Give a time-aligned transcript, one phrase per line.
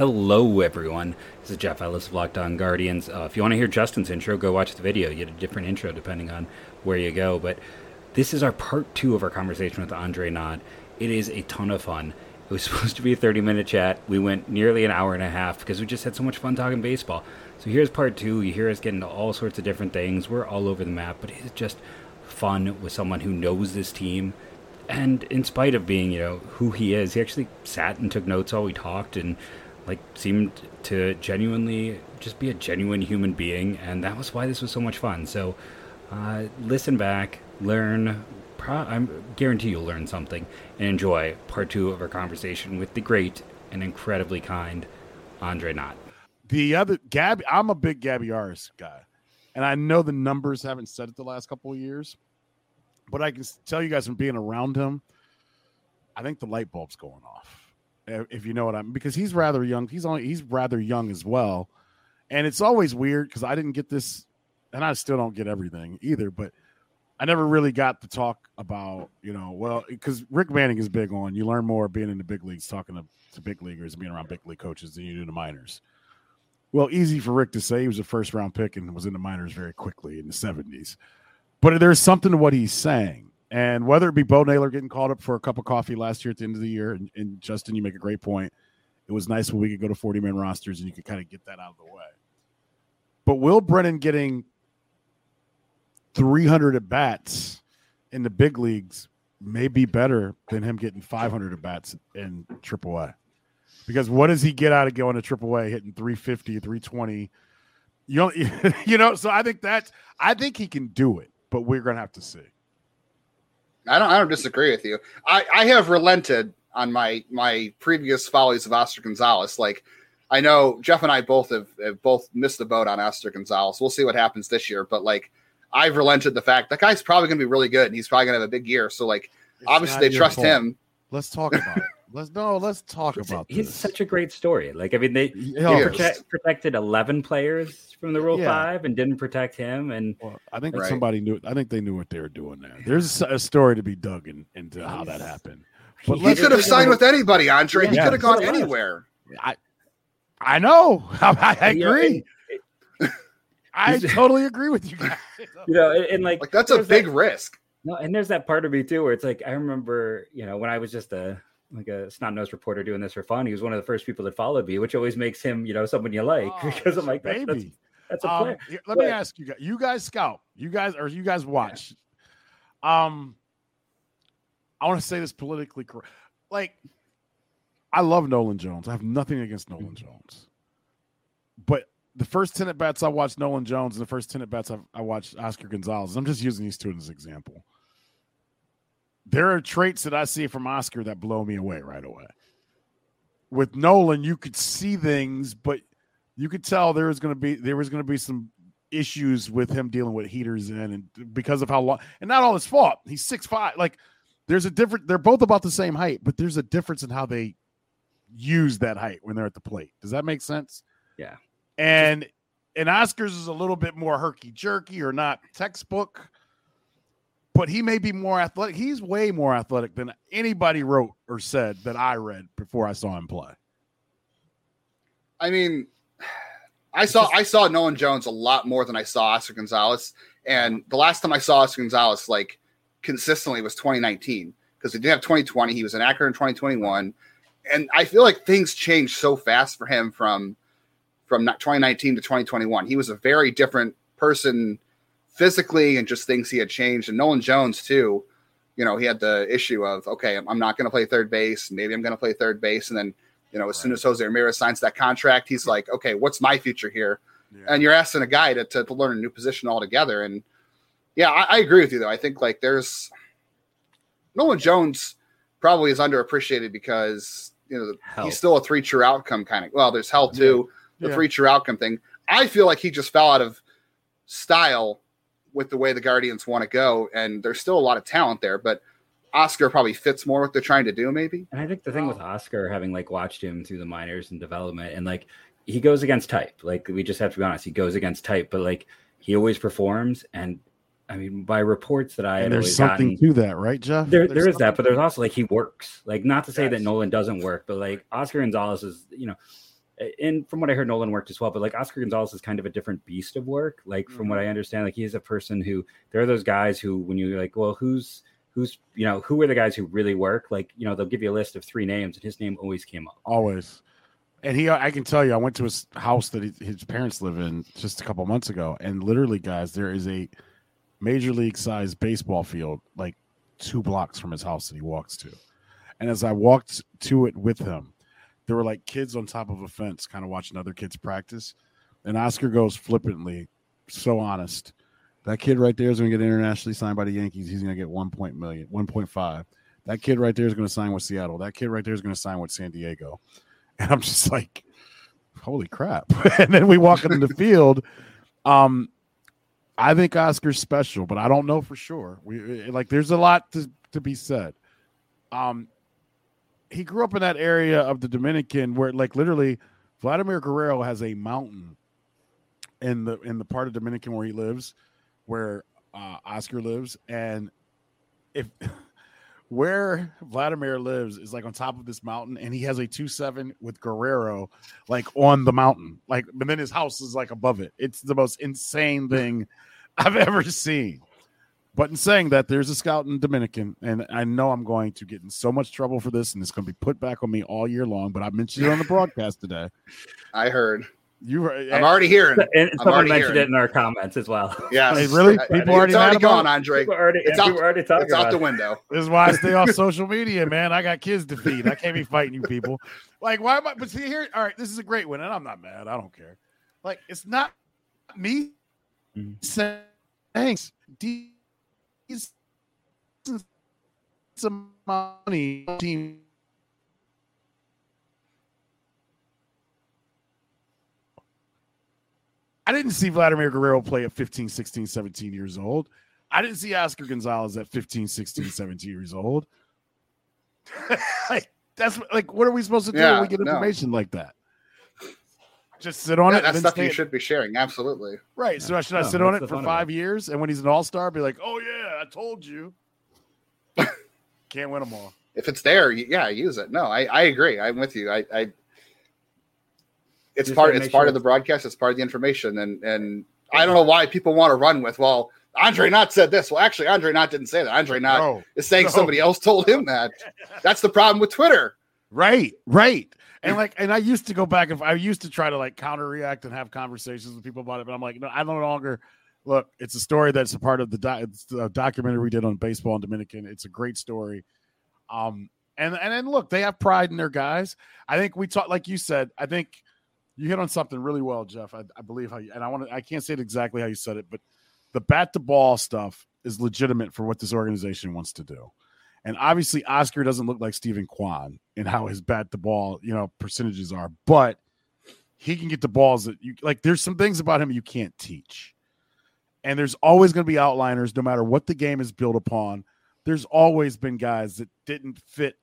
[0.00, 1.14] Hello, everyone.
[1.42, 3.10] This is Jeff Ellis of Locked On Guardians.
[3.10, 5.10] Uh, if you want to hear Justin's intro, go watch the video.
[5.10, 6.46] You get a different intro depending on
[6.84, 7.38] where you go.
[7.38, 7.58] But
[8.14, 10.60] this is our part two of our conversation with Andre Knott.
[10.98, 12.14] It is a ton of fun.
[12.48, 14.00] It was supposed to be a 30 minute chat.
[14.08, 16.56] We went nearly an hour and a half because we just had so much fun
[16.56, 17.22] talking baseball.
[17.58, 18.40] So here's part two.
[18.40, 20.30] You hear us get into all sorts of different things.
[20.30, 21.76] We're all over the map, but it's just
[22.24, 24.32] fun with someone who knows this team.
[24.88, 28.26] And in spite of being, you know, who he is, he actually sat and took
[28.26, 29.36] notes while we talked and
[29.90, 30.52] like seemed
[30.84, 34.80] to genuinely just be a genuine human being and that was why this was so
[34.80, 35.26] much fun.
[35.26, 35.56] So
[36.12, 38.24] uh, listen back learn
[38.56, 39.06] pro- i
[39.36, 40.46] guarantee you'll learn something
[40.78, 44.86] and enjoy part two of our conversation with the great and incredibly kind
[45.40, 45.96] andre knott.
[46.48, 49.00] The other gabby i'm a big gabby Arias guy
[49.54, 52.16] and i know the numbers haven't said it the last couple of years
[53.10, 55.02] but i can tell you guys from being around him
[56.16, 57.59] i think the light bulb's going off
[58.06, 59.88] if you know what I'm because he's rather young.
[59.88, 61.68] He's only he's rather young as well.
[62.30, 64.24] And it's always weird because I didn't get this
[64.72, 66.52] and I still don't get everything either, but
[67.18, 71.12] I never really got to talk about, you know, well, because Rick Manning is big
[71.12, 74.12] on you learn more being in the big leagues, talking to, to big leaguers, being
[74.12, 75.82] around big league coaches than you do the minors.
[76.72, 79.12] Well, easy for Rick to say he was a first round pick and was in
[79.12, 80.96] the minors very quickly in the 70s.
[81.60, 83.29] But there's something to what he's saying.
[83.50, 86.24] And whether it be Bo Naylor getting called up for a cup of coffee last
[86.24, 88.52] year at the end of the year, and, and Justin, you make a great point.
[89.08, 91.20] It was nice when we could go to 40 man rosters and you could kind
[91.20, 92.04] of get that out of the way.
[93.24, 94.44] But Will Brennan getting
[96.14, 97.60] 300 at bats
[98.12, 99.08] in the big leagues
[99.40, 103.14] may be better than him getting 500 at bats in AAA.
[103.86, 107.30] Because what does he get out of going to AAA hitting 350, 320?
[108.06, 108.32] You
[108.86, 111.98] you know, so I think that's I think he can do it, but we're gonna
[111.98, 112.40] have to see.
[113.90, 114.98] I don't I don't disagree with you.
[115.26, 119.58] I, I have relented on my my previous follies of Oscar Gonzalez.
[119.58, 119.84] Like
[120.30, 123.80] I know Jeff and I both have, have both missed the boat on Oscar Gonzalez.
[123.80, 125.30] We'll see what happens this year, but like
[125.72, 128.26] I've relented the fact that guy's probably going to be really good and he's probably
[128.26, 128.90] going to have a big year.
[128.90, 130.46] So like it's obviously they trust fault.
[130.46, 130.76] him.
[131.10, 131.82] Let's talk about it.
[132.12, 132.56] Let's no.
[132.56, 133.46] Let's talk about.
[133.48, 133.74] He's this.
[133.74, 134.72] such a great story.
[134.72, 138.46] Like I mean, they, they protect, protected eleven players from the Rule yeah.
[138.46, 139.90] Five and didn't protect him.
[139.90, 140.88] And well, I think right.
[140.88, 141.38] somebody knew.
[141.44, 142.78] I think they knew what they were doing there.
[142.84, 145.62] There's a story to be dug in, into how that happened.
[146.06, 147.84] But he could have signed with anybody, Andre.
[147.84, 149.06] Yeah, he could have gone anywhere.
[149.38, 149.56] I,
[150.40, 151.04] I know.
[151.20, 152.24] I, I agree.
[153.72, 155.16] I totally agree with you guys.
[155.66, 157.58] You know, and, and like, like that's a big that, risk.
[157.82, 160.58] No, and there's that part of me too, where it's like I remember, you know,
[160.58, 161.40] when I was just a
[161.72, 163.46] like a snot nosed reporter doing this for fun.
[163.46, 165.74] He was one of the first people that followed me, which always makes him, you
[165.74, 167.64] know, someone you like oh, because I'm like, that's, that's,
[168.08, 168.58] that's, a um, player.
[168.68, 171.94] Let but, me ask you guys, you guys scout, you guys, or you guys watch.
[172.82, 173.06] Yeah.
[173.06, 173.36] Um,
[174.80, 176.08] I want to say this politically correct.
[176.50, 176.76] Like,
[177.92, 178.88] I love Nolan Jones.
[178.88, 180.06] I have nothing against Nolan mm-hmm.
[180.06, 180.48] Jones,
[181.66, 181.84] but
[182.16, 184.70] the first 10 at bats I watched Nolan Jones and the first 10 at bats
[184.70, 186.16] I've, I watched Oscar Gonzalez.
[186.16, 187.64] I'm just using these two as an example
[189.26, 192.26] there are traits that I see from Oscar that blow me away right away.
[193.50, 195.80] With Nolan, you could see things, but
[196.36, 198.50] you could tell there was going to be there was going to be some
[198.90, 202.54] issues with him dealing with heaters in, and because of how long, and not all
[202.54, 202.98] his fault.
[203.06, 203.74] He's six five.
[203.76, 203.98] Like
[204.46, 205.06] there's a different.
[205.06, 207.56] They're both about the same height, but there's a difference in how they
[208.34, 209.92] use that height when they're at the plate.
[210.00, 210.82] Does that make sense?
[211.18, 211.36] Yeah.
[211.78, 212.26] And
[212.76, 216.28] and Oscars is a little bit more herky jerky or not textbook
[217.54, 218.76] but he may be more athletic.
[218.76, 223.16] He's way more athletic than anybody wrote or said that I read before I saw
[223.18, 223.52] him play.
[225.40, 225.86] I mean,
[226.92, 230.12] I saw I saw Nolan Jones a lot more than I saw Oscar Gonzalez,
[230.44, 232.58] and the last time I saw Oscar Gonzalez like
[233.02, 235.72] consistently was 2019 because he didn't have 2020.
[235.72, 237.14] He was an actor in 2021,
[237.72, 240.56] and I feel like things changed so fast for him from
[241.26, 242.86] from 2019 to 2021.
[242.86, 244.78] He was a very different person
[245.30, 247.08] physically and just things he had changed.
[247.08, 248.24] And Nolan Jones too,
[248.76, 251.70] you know, he had the issue of okay, I'm not going to play third base.
[251.70, 253.14] Maybe I'm going to play third base, and then
[253.52, 253.82] you know, as right.
[253.82, 257.20] soon as Jose Ramirez signs that contract, he's like, okay, what's my future here?
[257.54, 257.64] Yeah.
[257.68, 260.22] And you're asking a guy to, to, to learn a new position altogether.
[260.22, 260.42] And
[261.16, 262.08] yeah, I, I, agree with you though.
[262.08, 263.10] I think like there's
[264.36, 265.16] Nolan Jones
[265.60, 269.72] probably is underappreciated because you know he's still a three true outcome kind of.
[269.72, 271.06] Well, there's health too, yeah.
[271.06, 271.14] the yeah.
[271.14, 271.98] three true outcome thing.
[272.28, 273.60] I feel like he just fell out of
[274.26, 275.00] style
[275.52, 278.40] with the way the Guardians want to go, and there's still a lot of talent
[278.40, 278.82] there, but
[279.32, 281.46] Oscar probably fits more what they're trying to do, maybe.
[281.52, 284.40] And I think the thing with Oscar, having like watched him through the minors and
[284.40, 285.26] development, and like
[285.66, 286.60] he goes against type.
[286.62, 288.86] Like we just have to be honest, he goes against type, but like
[289.18, 290.24] he always performs.
[290.32, 290.58] And
[291.08, 294.08] I mean, by reports that I and there's something gotten, to that, right, Jeff?
[294.08, 296.02] There, there is that, but there's also like he works.
[296.04, 296.72] Like not to say yes.
[296.72, 299.36] that Nolan doesn't work, but like Oscar Gonzalez is, you know,
[300.20, 301.50] and from what I heard, Nolan worked as well.
[301.50, 303.82] But like Oscar Gonzalez is kind of a different beast of work.
[303.84, 304.30] Like from mm-hmm.
[304.30, 307.38] what I understand, like he's a person who there are those guys who, when you're
[307.38, 310.46] like, well, who's who's you know who are the guys who really work?
[310.50, 312.84] Like you know they'll give you a list of three names, and his name always
[312.84, 313.18] came up.
[313.24, 313.82] Always.
[314.42, 317.20] And he, I can tell you, I went to his house that he, his parents
[317.20, 320.30] live in just a couple months ago, and literally, guys, there is a
[321.00, 323.16] major league sized baseball field like
[323.58, 325.30] two blocks from his house that he walks to.
[326.00, 327.92] And as I walked to it with him,
[328.46, 331.54] there were like kids on top of a fence, kind of watching other kids practice.
[332.04, 333.48] And Oscar goes flippantly,
[333.88, 334.72] so honest.
[335.24, 337.48] That kid right there is going to get internationally signed by the Yankees.
[337.48, 339.44] He's going to get 1 point million, 1.5.
[339.86, 341.38] That kid right there is going to sign with Seattle.
[341.38, 343.20] That kid right there is going to sign with San Diego.
[343.78, 344.64] And I'm just like,
[345.40, 346.04] holy crap.
[346.38, 347.84] and then we walk into the field.
[348.44, 348.88] Um,
[349.76, 352.18] I think Oscar's special, but I don't know for sure.
[352.22, 354.54] We like there's a lot to, to be said.
[355.32, 355.68] Um,
[356.70, 359.58] he grew up in that area of the Dominican where like literally
[360.00, 361.76] Vladimir Guerrero has a mountain
[362.80, 364.74] in the in the part of Dominican where he lives,
[365.26, 367.50] where uh, Oscar lives, and
[368.34, 368.46] if
[369.48, 373.08] where Vladimir lives is like on top of this mountain, and he has a two
[373.08, 374.48] seven with Guerrero
[374.88, 377.72] like on the mountain, like but then his house is like above it.
[377.78, 379.46] It's the most insane thing
[379.98, 381.00] I've ever seen.
[381.74, 385.04] But in saying that, there's a scout in Dominican, and I know I'm going to
[385.04, 387.30] get in so much trouble for this, and it's going to be put back on
[387.30, 388.10] me all year long.
[388.10, 389.68] But I mentioned it on the broadcast today.
[390.34, 390.84] I heard.
[391.22, 392.38] You, I'm already hearing.
[392.54, 393.48] And someone mentioned hearing.
[393.48, 394.56] it in our comments as well.
[394.72, 395.36] Yeah, really?
[395.52, 396.86] People already, already gone, Andre.
[396.86, 398.76] Already, it's, out, already talking it's out the window.
[398.90, 400.72] This is why I stay off social media, man.
[400.72, 401.66] I got kids to feed.
[401.66, 402.80] I can't be fighting you people.
[403.20, 403.74] Like, why am I?
[403.74, 405.88] But see here, all right, this is a great one, and I'm not mad.
[405.88, 406.36] I don't care.
[406.82, 407.52] Like, it's not
[408.16, 408.52] me
[409.16, 409.32] mm-hmm.
[409.42, 409.80] saying
[410.34, 410.72] thanks.
[410.98, 411.30] These
[414.36, 416.20] some money team
[422.70, 425.88] I didn't see Vladimir Guerrero play at 15, 16, 17 years old.
[426.30, 429.46] I didn't see Oscar Gonzalez at 15, 16, 17 years old.
[431.30, 433.96] like, that's like, what are we supposed to do yeah, when we get information no.
[433.96, 434.36] like that?
[435.80, 436.42] Just sit on yeah, it.
[436.42, 437.56] That's stuff you should be sharing.
[437.56, 438.16] Absolutely.
[438.36, 438.60] Right.
[438.60, 438.66] Yeah.
[438.66, 440.28] So should I sit on it for five years?
[440.28, 442.72] And when he's an all star, be like, oh, yeah, I told you.
[444.48, 445.14] Can't win them all.
[445.34, 446.70] If it's there, yeah, use it.
[446.70, 447.58] No, I, I agree.
[447.58, 448.10] I'm with you.
[448.10, 448.52] I, I
[450.36, 451.66] it's Just part it's part sure of the broadcast.
[451.66, 454.82] It's part of the information, and and I don't know why people want to run
[454.82, 455.30] with well.
[455.56, 456.50] Andre Knott said this.
[456.50, 457.70] Well, actually, Andre Knott didn't say that.
[457.70, 458.90] Andre Knott no, is saying no.
[458.90, 460.12] somebody else told him that.
[460.62, 461.76] That's the problem with Twitter.
[462.10, 463.12] Right, right.
[463.42, 465.76] And like, and I used to go back and I used to try to like
[465.76, 468.58] counter react and have conversations with people about it, but I'm like, no, I no
[468.58, 469.00] longer
[469.44, 469.68] look.
[469.78, 472.96] It's a story that's a part of the, doc, the documentary we did on baseball
[472.96, 473.46] in Dominican.
[473.46, 474.44] It's a great story.
[475.08, 475.48] Um,
[475.80, 477.74] and and then look, they have pride in their guys.
[478.06, 479.30] I think we talked, like you said.
[479.38, 479.68] I think
[480.36, 481.72] you hit on something really well, Jeff.
[481.74, 482.94] I, I believe how you, and I want to.
[482.94, 484.40] I can't say it exactly how you said it, but
[484.92, 488.70] the bat to ball stuff is legitimate for what this organization wants to do.
[489.24, 493.12] And obviously, Oscar doesn't look like Steven Kwan in how his bat to ball, you
[493.12, 494.58] know, percentages are, but
[495.36, 496.82] he can get the balls that you like.
[496.82, 498.74] There's some things about him you can't teach.
[499.62, 502.84] And there's always going to be outliners, no matter what the game is built upon.
[503.26, 505.56] There's always been guys that didn't fit,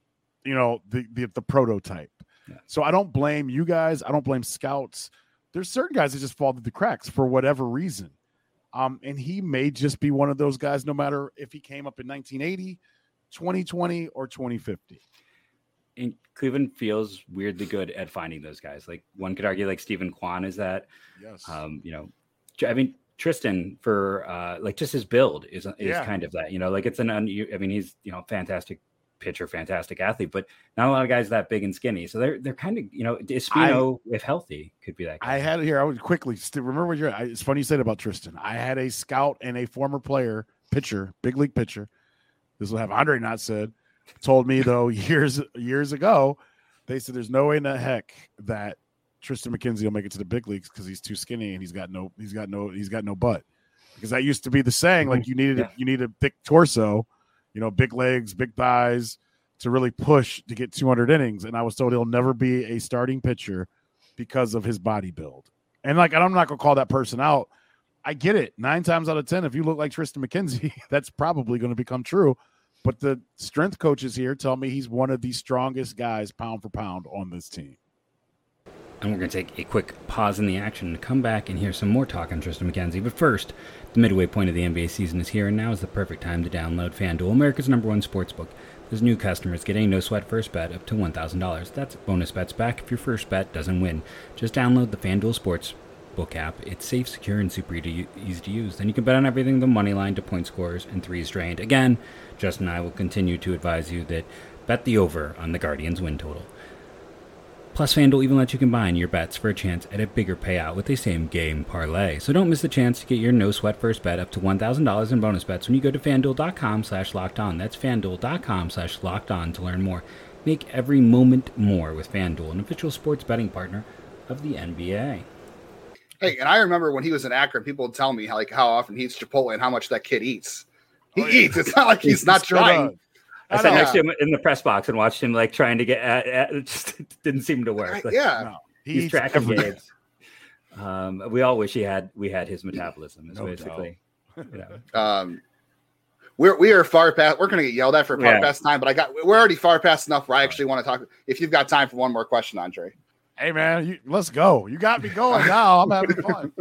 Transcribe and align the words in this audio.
you 0.45 0.53
know, 0.53 0.81
the 0.89 1.05
the, 1.11 1.31
the 1.33 1.41
prototype. 1.41 2.11
Yeah. 2.47 2.57
So 2.67 2.83
I 2.83 2.91
don't 2.91 3.11
blame 3.11 3.49
you 3.49 3.65
guys. 3.65 4.03
I 4.03 4.11
don't 4.11 4.23
blame 4.23 4.43
scouts. 4.43 5.09
There's 5.53 5.69
certain 5.69 5.95
guys 5.95 6.13
that 6.13 6.19
just 6.19 6.37
fall 6.37 6.53
through 6.53 6.61
the 6.61 6.71
cracks 6.71 7.09
for 7.09 7.25
whatever 7.25 7.67
reason. 7.67 8.11
Um, 8.73 8.99
and 9.01 9.19
he 9.19 9.41
may 9.41 9.71
just 9.71 9.99
be 9.99 10.11
one 10.11 10.29
of 10.29 10.37
those 10.37 10.57
guys, 10.57 10.85
no 10.85 10.93
matter 10.93 11.31
if 11.35 11.51
he 11.51 11.59
came 11.59 11.87
up 11.87 11.99
in 11.99 12.07
1980, 12.07 12.79
2020, 13.31 14.07
or 14.09 14.27
2050. 14.27 15.01
And 15.97 16.13
Cleveland 16.35 16.73
feels 16.73 17.23
weirdly 17.31 17.65
good 17.65 17.91
at 17.91 18.09
finding 18.09 18.41
those 18.41 18.59
guys. 18.59 18.87
Like 18.87 19.03
one 19.15 19.35
could 19.35 19.45
argue, 19.45 19.67
like 19.67 19.79
Steven 19.79 20.11
Kwan 20.11 20.45
is 20.45 20.55
that. 20.57 20.85
Yes. 21.21 21.47
Um, 21.49 21.81
you 21.83 21.91
know, 21.91 22.09
I 22.67 22.73
mean, 22.73 22.95
Tristan 23.17 23.77
for 23.81 24.29
uh, 24.29 24.59
like 24.61 24.77
just 24.77 24.93
his 24.93 25.05
build 25.05 25.45
is 25.51 25.65
is 25.65 25.73
yeah. 25.79 26.05
kind 26.05 26.23
of 26.23 26.31
that. 26.33 26.51
You 26.51 26.59
know, 26.59 26.69
like 26.69 26.85
it's 26.85 26.99
an 26.99 27.09
un. 27.09 27.23
I 27.53 27.57
mean, 27.57 27.69
he's 27.69 27.95
you 28.03 28.11
know 28.11 28.23
fantastic 28.27 28.79
pitcher, 29.19 29.47
fantastic 29.47 29.99
athlete, 29.99 30.31
but 30.31 30.45
not 30.77 30.87
a 30.87 30.91
lot 30.91 31.03
of 31.03 31.09
guys 31.09 31.29
that 31.29 31.49
big 31.49 31.63
and 31.63 31.73
skinny. 31.73 32.07
So 32.07 32.19
they're 32.19 32.39
they're 32.39 32.53
kind 32.53 32.77
of 32.77 32.85
you 32.91 33.03
know 33.03 33.17
Espino, 33.17 33.99
I, 34.11 34.15
if 34.15 34.21
healthy, 34.21 34.73
could 34.83 34.95
be 34.95 35.05
that. 35.05 35.19
Guy. 35.19 35.35
I 35.35 35.37
had 35.39 35.59
it 35.59 35.65
here. 35.65 35.79
I 35.79 35.83
would 35.83 35.99
quickly 36.01 36.37
remember 36.55 36.87
what 36.87 36.97
you're. 36.97 37.13
It's 37.19 37.41
funny 37.41 37.61
you 37.61 37.65
said 37.65 37.79
about 37.79 37.97
Tristan. 37.97 38.37
I 38.41 38.53
had 38.53 38.77
a 38.77 38.89
scout 38.89 39.37
and 39.41 39.57
a 39.57 39.65
former 39.65 39.99
player, 39.99 40.45
pitcher, 40.71 41.13
big 41.23 41.37
league 41.37 41.55
pitcher. 41.55 41.89
This 42.59 42.69
will 42.71 42.77
have 42.77 42.91
Andre 42.91 43.19
Knott 43.19 43.39
said. 43.39 43.71
Told 44.21 44.47
me 44.47 44.61
though 44.61 44.87
years 44.89 45.41
years 45.55 45.91
ago, 45.91 46.37
they 46.85 46.99
said 46.99 47.15
there's 47.15 47.29
no 47.29 47.47
way 47.47 47.57
in 47.57 47.63
the 47.63 47.77
heck 47.77 48.13
that 48.39 48.77
Tristan 49.21 49.55
McKenzie 49.55 49.83
will 49.83 49.91
make 49.91 50.05
it 50.05 50.11
to 50.13 50.17
the 50.17 50.25
big 50.25 50.47
leagues 50.47 50.69
because 50.69 50.85
he's 50.85 51.01
too 51.01 51.15
skinny 51.15 51.53
and 51.53 51.61
he's 51.61 51.71
got 51.71 51.91
no 51.91 52.11
he's 52.17 52.33
got 52.33 52.49
no 52.49 52.69
he's 52.69 52.89
got 52.89 53.03
no 53.03 53.15
butt. 53.15 53.43
Because 53.95 54.11
that 54.11 54.23
used 54.23 54.43
to 54.43 54.51
be 54.51 54.61
the 54.61 54.71
saying, 54.71 55.09
like 55.09 55.21
mm-hmm. 55.21 55.29
you 55.29 55.35
needed 55.35 55.57
yeah. 55.57 55.69
you 55.75 55.85
need 55.85 56.01
a 56.01 56.11
thick 56.21 56.35
torso, 56.45 57.05
you 57.53 57.61
know, 57.61 57.71
big 57.71 57.93
legs, 57.93 58.33
big 58.33 58.55
thighs 58.55 59.17
to 59.59 59.71
really 59.71 59.91
push 59.91 60.43
to 60.47 60.55
get 60.55 60.71
200 60.71 61.09
innings. 61.09 61.43
And 61.43 61.57
I 61.57 61.63
was 61.63 61.75
told 61.75 61.91
he'll 61.91 62.05
never 62.05 62.33
be 62.33 62.63
a 62.65 62.79
starting 62.79 63.21
pitcher 63.21 63.67
because 64.15 64.53
of 64.53 64.63
his 64.63 64.77
body 64.77 65.11
build. 65.11 65.49
And 65.83 65.97
like, 65.97 66.13
I'm 66.13 66.33
not 66.33 66.47
gonna 66.47 66.57
call 66.57 66.75
that 66.75 66.89
person 66.89 67.19
out. 67.19 67.49
I 68.07 68.13
get 68.13 68.37
it. 68.37 68.53
Nine 68.57 68.83
times 68.83 69.09
out 69.09 69.17
of 69.17 69.25
ten, 69.25 69.43
if 69.43 69.53
you 69.53 69.63
look 69.63 69.77
like 69.77 69.91
Tristan 69.91 70.25
McKenzie, 70.25 70.71
that's 70.89 71.09
probably 71.09 71.59
going 71.59 71.71
to 71.71 71.75
become 71.75 72.03
true. 72.03 72.37
But 72.81 73.01
the 73.01 73.19
strength 73.35 73.79
coaches 73.79 74.15
here 74.15 74.33
tell 74.33 74.55
me 74.55 74.69
he's 74.69 74.87
one 74.87 75.09
of 75.09 75.19
the 75.19 75.33
strongest 75.33 75.97
guys 75.97 76.31
pound 76.31 76.61
for 76.61 76.69
pound 76.69 77.05
on 77.11 77.31
this 77.31 77.49
team. 77.49 77.75
And 79.01 79.11
we're 79.11 79.17
going 79.17 79.29
to 79.29 79.43
take 79.43 79.59
a 79.59 79.65
quick 79.65 80.07
pause 80.07 80.39
in 80.39 80.47
the 80.47 80.55
action 80.55 80.93
to 80.93 80.97
come 80.97 81.21
back 81.21 81.49
and 81.49 81.59
hear 81.59 81.73
some 81.73 81.89
more 81.89 82.05
talk 82.05 82.31
on 82.31 82.39
Tristan 82.39 82.71
McKenzie. 82.71 83.03
But 83.03 83.11
first, 83.11 83.51
the 83.91 83.99
midway 83.99 84.25
point 84.25 84.47
of 84.47 84.55
the 84.55 84.63
NBA 84.63 84.89
season 84.89 85.19
is 85.19 85.27
here, 85.27 85.49
and 85.49 85.57
now 85.57 85.73
is 85.73 85.81
the 85.81 85.87
perfect 85.87 86.23
time 86.23 86.45
to 86.45 86.49
download 86.49 86.95
FanDuel, 86.95 87.29
America's 87.29 87.67
number 87.67 87.89
one 87.89 88.01
sportsbook. 88.01 88.47
As 88.89 89.01
new 89.01 89.17
customers 89.17 89.65
get 89.65 89.75
a 89.75 89.85
no 89.85 89.99
sweat 89.99 90.29
first 90.29 90.53
bet 90.53 90.71
up 90.71 90.85
to 90.85 90.95
$1,000. 90.95 91.73
That's 91.73 91.95
bonus 91.97 92.31
bets 92.31 92.53
back 92.53 92.83
if 92.83 92.89
your 92.89 92.97
first 92.97 93.29
bet 93.29 93.51
doesn't 93.51 93.81
win. 93.81 94.01
Just 94.37 94.53
download 94.53 94.91
the 94.91 94.97
FanDuel 94.97 95.35
Sports 95.35 95.73
book 96.17 96.35
app. 96.35 96.59
It's 96.67 96.85
safe, 96.85 97.07
secure, 97.07 97.39
and 97.39 97.49
super 97.49 97.75
easy 97.75 98.41
to 98.41 98.51
use. 98.51 98.75
Then 98.75 98.89
you 98.89 98.93
can 98.93 99.05
bet 99.05 99.15
on 99.15 99.25
everything 99.25 99.61
the 99.61 99.67
money 99.67 99.93
line 99.93 100.15
to 100.15 100.21
point 100.21 100.47
scores 100.47 100.85
and 100.91 101.01
threes 101.01 101.29
drained. 101.29 101.61
Again, 101.61 101.97
Justin 102.37 102.67
and 102.67 102.75
I 102.75 102.81
will 102.81 102.91
continue 102.91 103.37
to 103.37 103.53
advise 103.53 103.91
you 103.91 104.03
that 104.05 104.25
bet 104.65 104.83
the 104.83 104.97
over 104.97 105.35
on 105.39 105.53
the 105.53 105.59
Guardians 105.59 106.01
win 106.01 106.17
total. 106.17 106.45
Plus, 107.73 107.93
FanDuel 107.93 108.23
even 108.23 108.37
lets 108.37 108.53
you 108.53 108.59
combine 108.59 108.95
your 108.95 109.07
bets 109.07 109.37
for 109.37 109.49
a 109.49 109.53
chance 109.53 109.87
at 109.91 109.99
a 109.99 110.07
bigger 110.07 110.35
payout 110.35 110.75
with 110.75 110.89
a 110.89 110.97
same 110.97 111.27
game 111.27 111.63
parlay. 111.63 112.17
So 112.17 112.33
don't 112.33 112.49
miss 112.49 112.63
the 112.63 112.67
chance 112.67 112.99
to 112.99 113.05
get 113.05 113.19
your 113.19 113.31
no 113.31 113.51
sweat 113.51 113.79
first 113.79 114.01
bet 114.01 114.17
up 114.17 114.31
to 114.31 114.39
$1,000 114.39 115.11
in 115.11 115.19
bonus 115.19 115.43
bets 115.43 115.67
when 115.67 115.75
you 115.75 115.81
go 115.81 115.91
to 115.91 115.99
fanduel.com 115.99 116.83
slash 116.83 117.13
locked 117.13 117.39
on. 117.39 117.59
That's 117.59 117.77
fanduel.com 117.77 118.71
slash 118.71 119.03
locked 119.03 119.29
on 119.29 119.53
to 119.53 119.61
learn 119.61 119.83
more. 119.83 120.03
Make 120.43 120.67
every 120.73 120.99
moment 120.99 121.55
more 121.55 121.93
with 121.93 122.11
FanDuel, 122.11 122.51
an 122.51 122.59
official 122.59 122.89
sports 122.89 123.23
betting 123.23 123.49
partner 123.49 123.85
of 124.27 124.41
the 124.41 124.55
NBA. 124.55 125.21
Hey, 126.19 126.37
and 126.37 126.49
I 126.49 126.57
remember 126.57 126.91
when 126.91 127.03
he 127.03 127.11
was 127.11 127.25
in 127.25 127.31
Akron, 127.31 127.63
people 127.63 127.85
would 127.85 127.93
tell 127.95 128.11
me 128.13 128.25
how, 128.25 128.35
like 128.35 128.49
how 128.49 128.67
often 128.67 128.95
he 128.97 129.03
eats 129.03 129.17
Chipotle 129.19 129.53
and 129.53 129.61
how 129.61 129.69
much 129.69 129.89
that 129.89 130.03
kid 130.03 130.23
eats. 130.23 130.65
He 131.15 131.21
Oh, 131.23 131.27
yeah. 131.27 131.41
eats. 131.41 131.57
It's 131.57 131.75
not 131.75 131.87
like 131.87 132.01
he's, 132.01 132.25
not 132.25 132.43
trying. 132.43 132.99
I 133.49 133.55
I 133.57 133.61
sat 133.61 133.73
next 133.75 133.91
to 133.91 133.99
him 133.99 134.11
in 134.19 134.31
the 134.31 134.39
press 134.39 134.61
box 134.61 134.89
and 134.89 134.97
watched 134.97 135.21
him 135.23 135.31
like 135.33 135.53
trying 135.53 135.77
to 135.77 135.85
get 135.85 135.99
at, 135.99 136.27
at 136.27 136.51
it 136.53 136.65
just 136.65 137.01
didn't 137.23 137.41
seem 137.43 137.63
to 137.65 137.73
work. 137.73 138.03
Like, 138.03 138.13
yeah. 138.13 138.41
No, 138.43 138.57
he 138.83 138.93
he's 138.93 139.03
eats 139.05 139.11
tracking 139.11 139.35
everything. 139.43 139.71
games. 139.71 139.91
Um, 140.75 141.23
we 141.29 141.41
all 141.41 141.57
wish 141.57 141.73
he 141.73 141.81
had 141.81 142.09
we 142.15 142.29
had 142.29 142.47
his 142.47 142.63
metabolism. 142.63 143.29
Is 143.31 143.37
No 143.37 143.45
basically, 143.45 143.97
you 144.37 144.45
know. 144.93 144.99
Um, 144.99 145.41
we're 146.37 146.55
we 146.57 146.71
are 146.71 146.83
far 146.83 147.11
past. 147.13 147.39
We're 147.39 147.47
going 147.47 147.57
to 147.57 147.63
get 147.63 147.73
yelled 147.73 147.95
at 147.95 148.05
for 148.05 148.15
far 148.17 148.33
Yeah. 148.33 148.39
past 148.41 148.61
time, 148.61 148.79
but 148.79 148.87
I 148.89 148.93
got 148.93 149.11
we're 149.25 149.37
already 149.39 149.55
far 149.55 149.79
past 149.79 150.07
enough 150.07 150.27
where 150.27 150.37
I 150.37 150.43
actually 150.43 150.65
want 150.65 150.83
to 150.85 150.89
talk. 150.91 151.01
If 151.25 151.39
you've 151.41 151.49
got 151.49 151.67
time 151.67 151.89
for 151.89 151.95
one 151.95 152.11
more 152.13 152.25
question, 152.25 152.59
Andre. 152.59 152.91
Hey 153.37 153.51
man, 153.51 153.87
you, 153.87 153.99
let's 154.05 154.29
go. 154.29 154.67
You 154.67 154.77
got 154.77 155.01
me 155.03 155.09
going 155.09 155.45
now. 155.45 155.81
I'm 155.81 155.91
having 155.91 156.15
fun. 156.23 156.51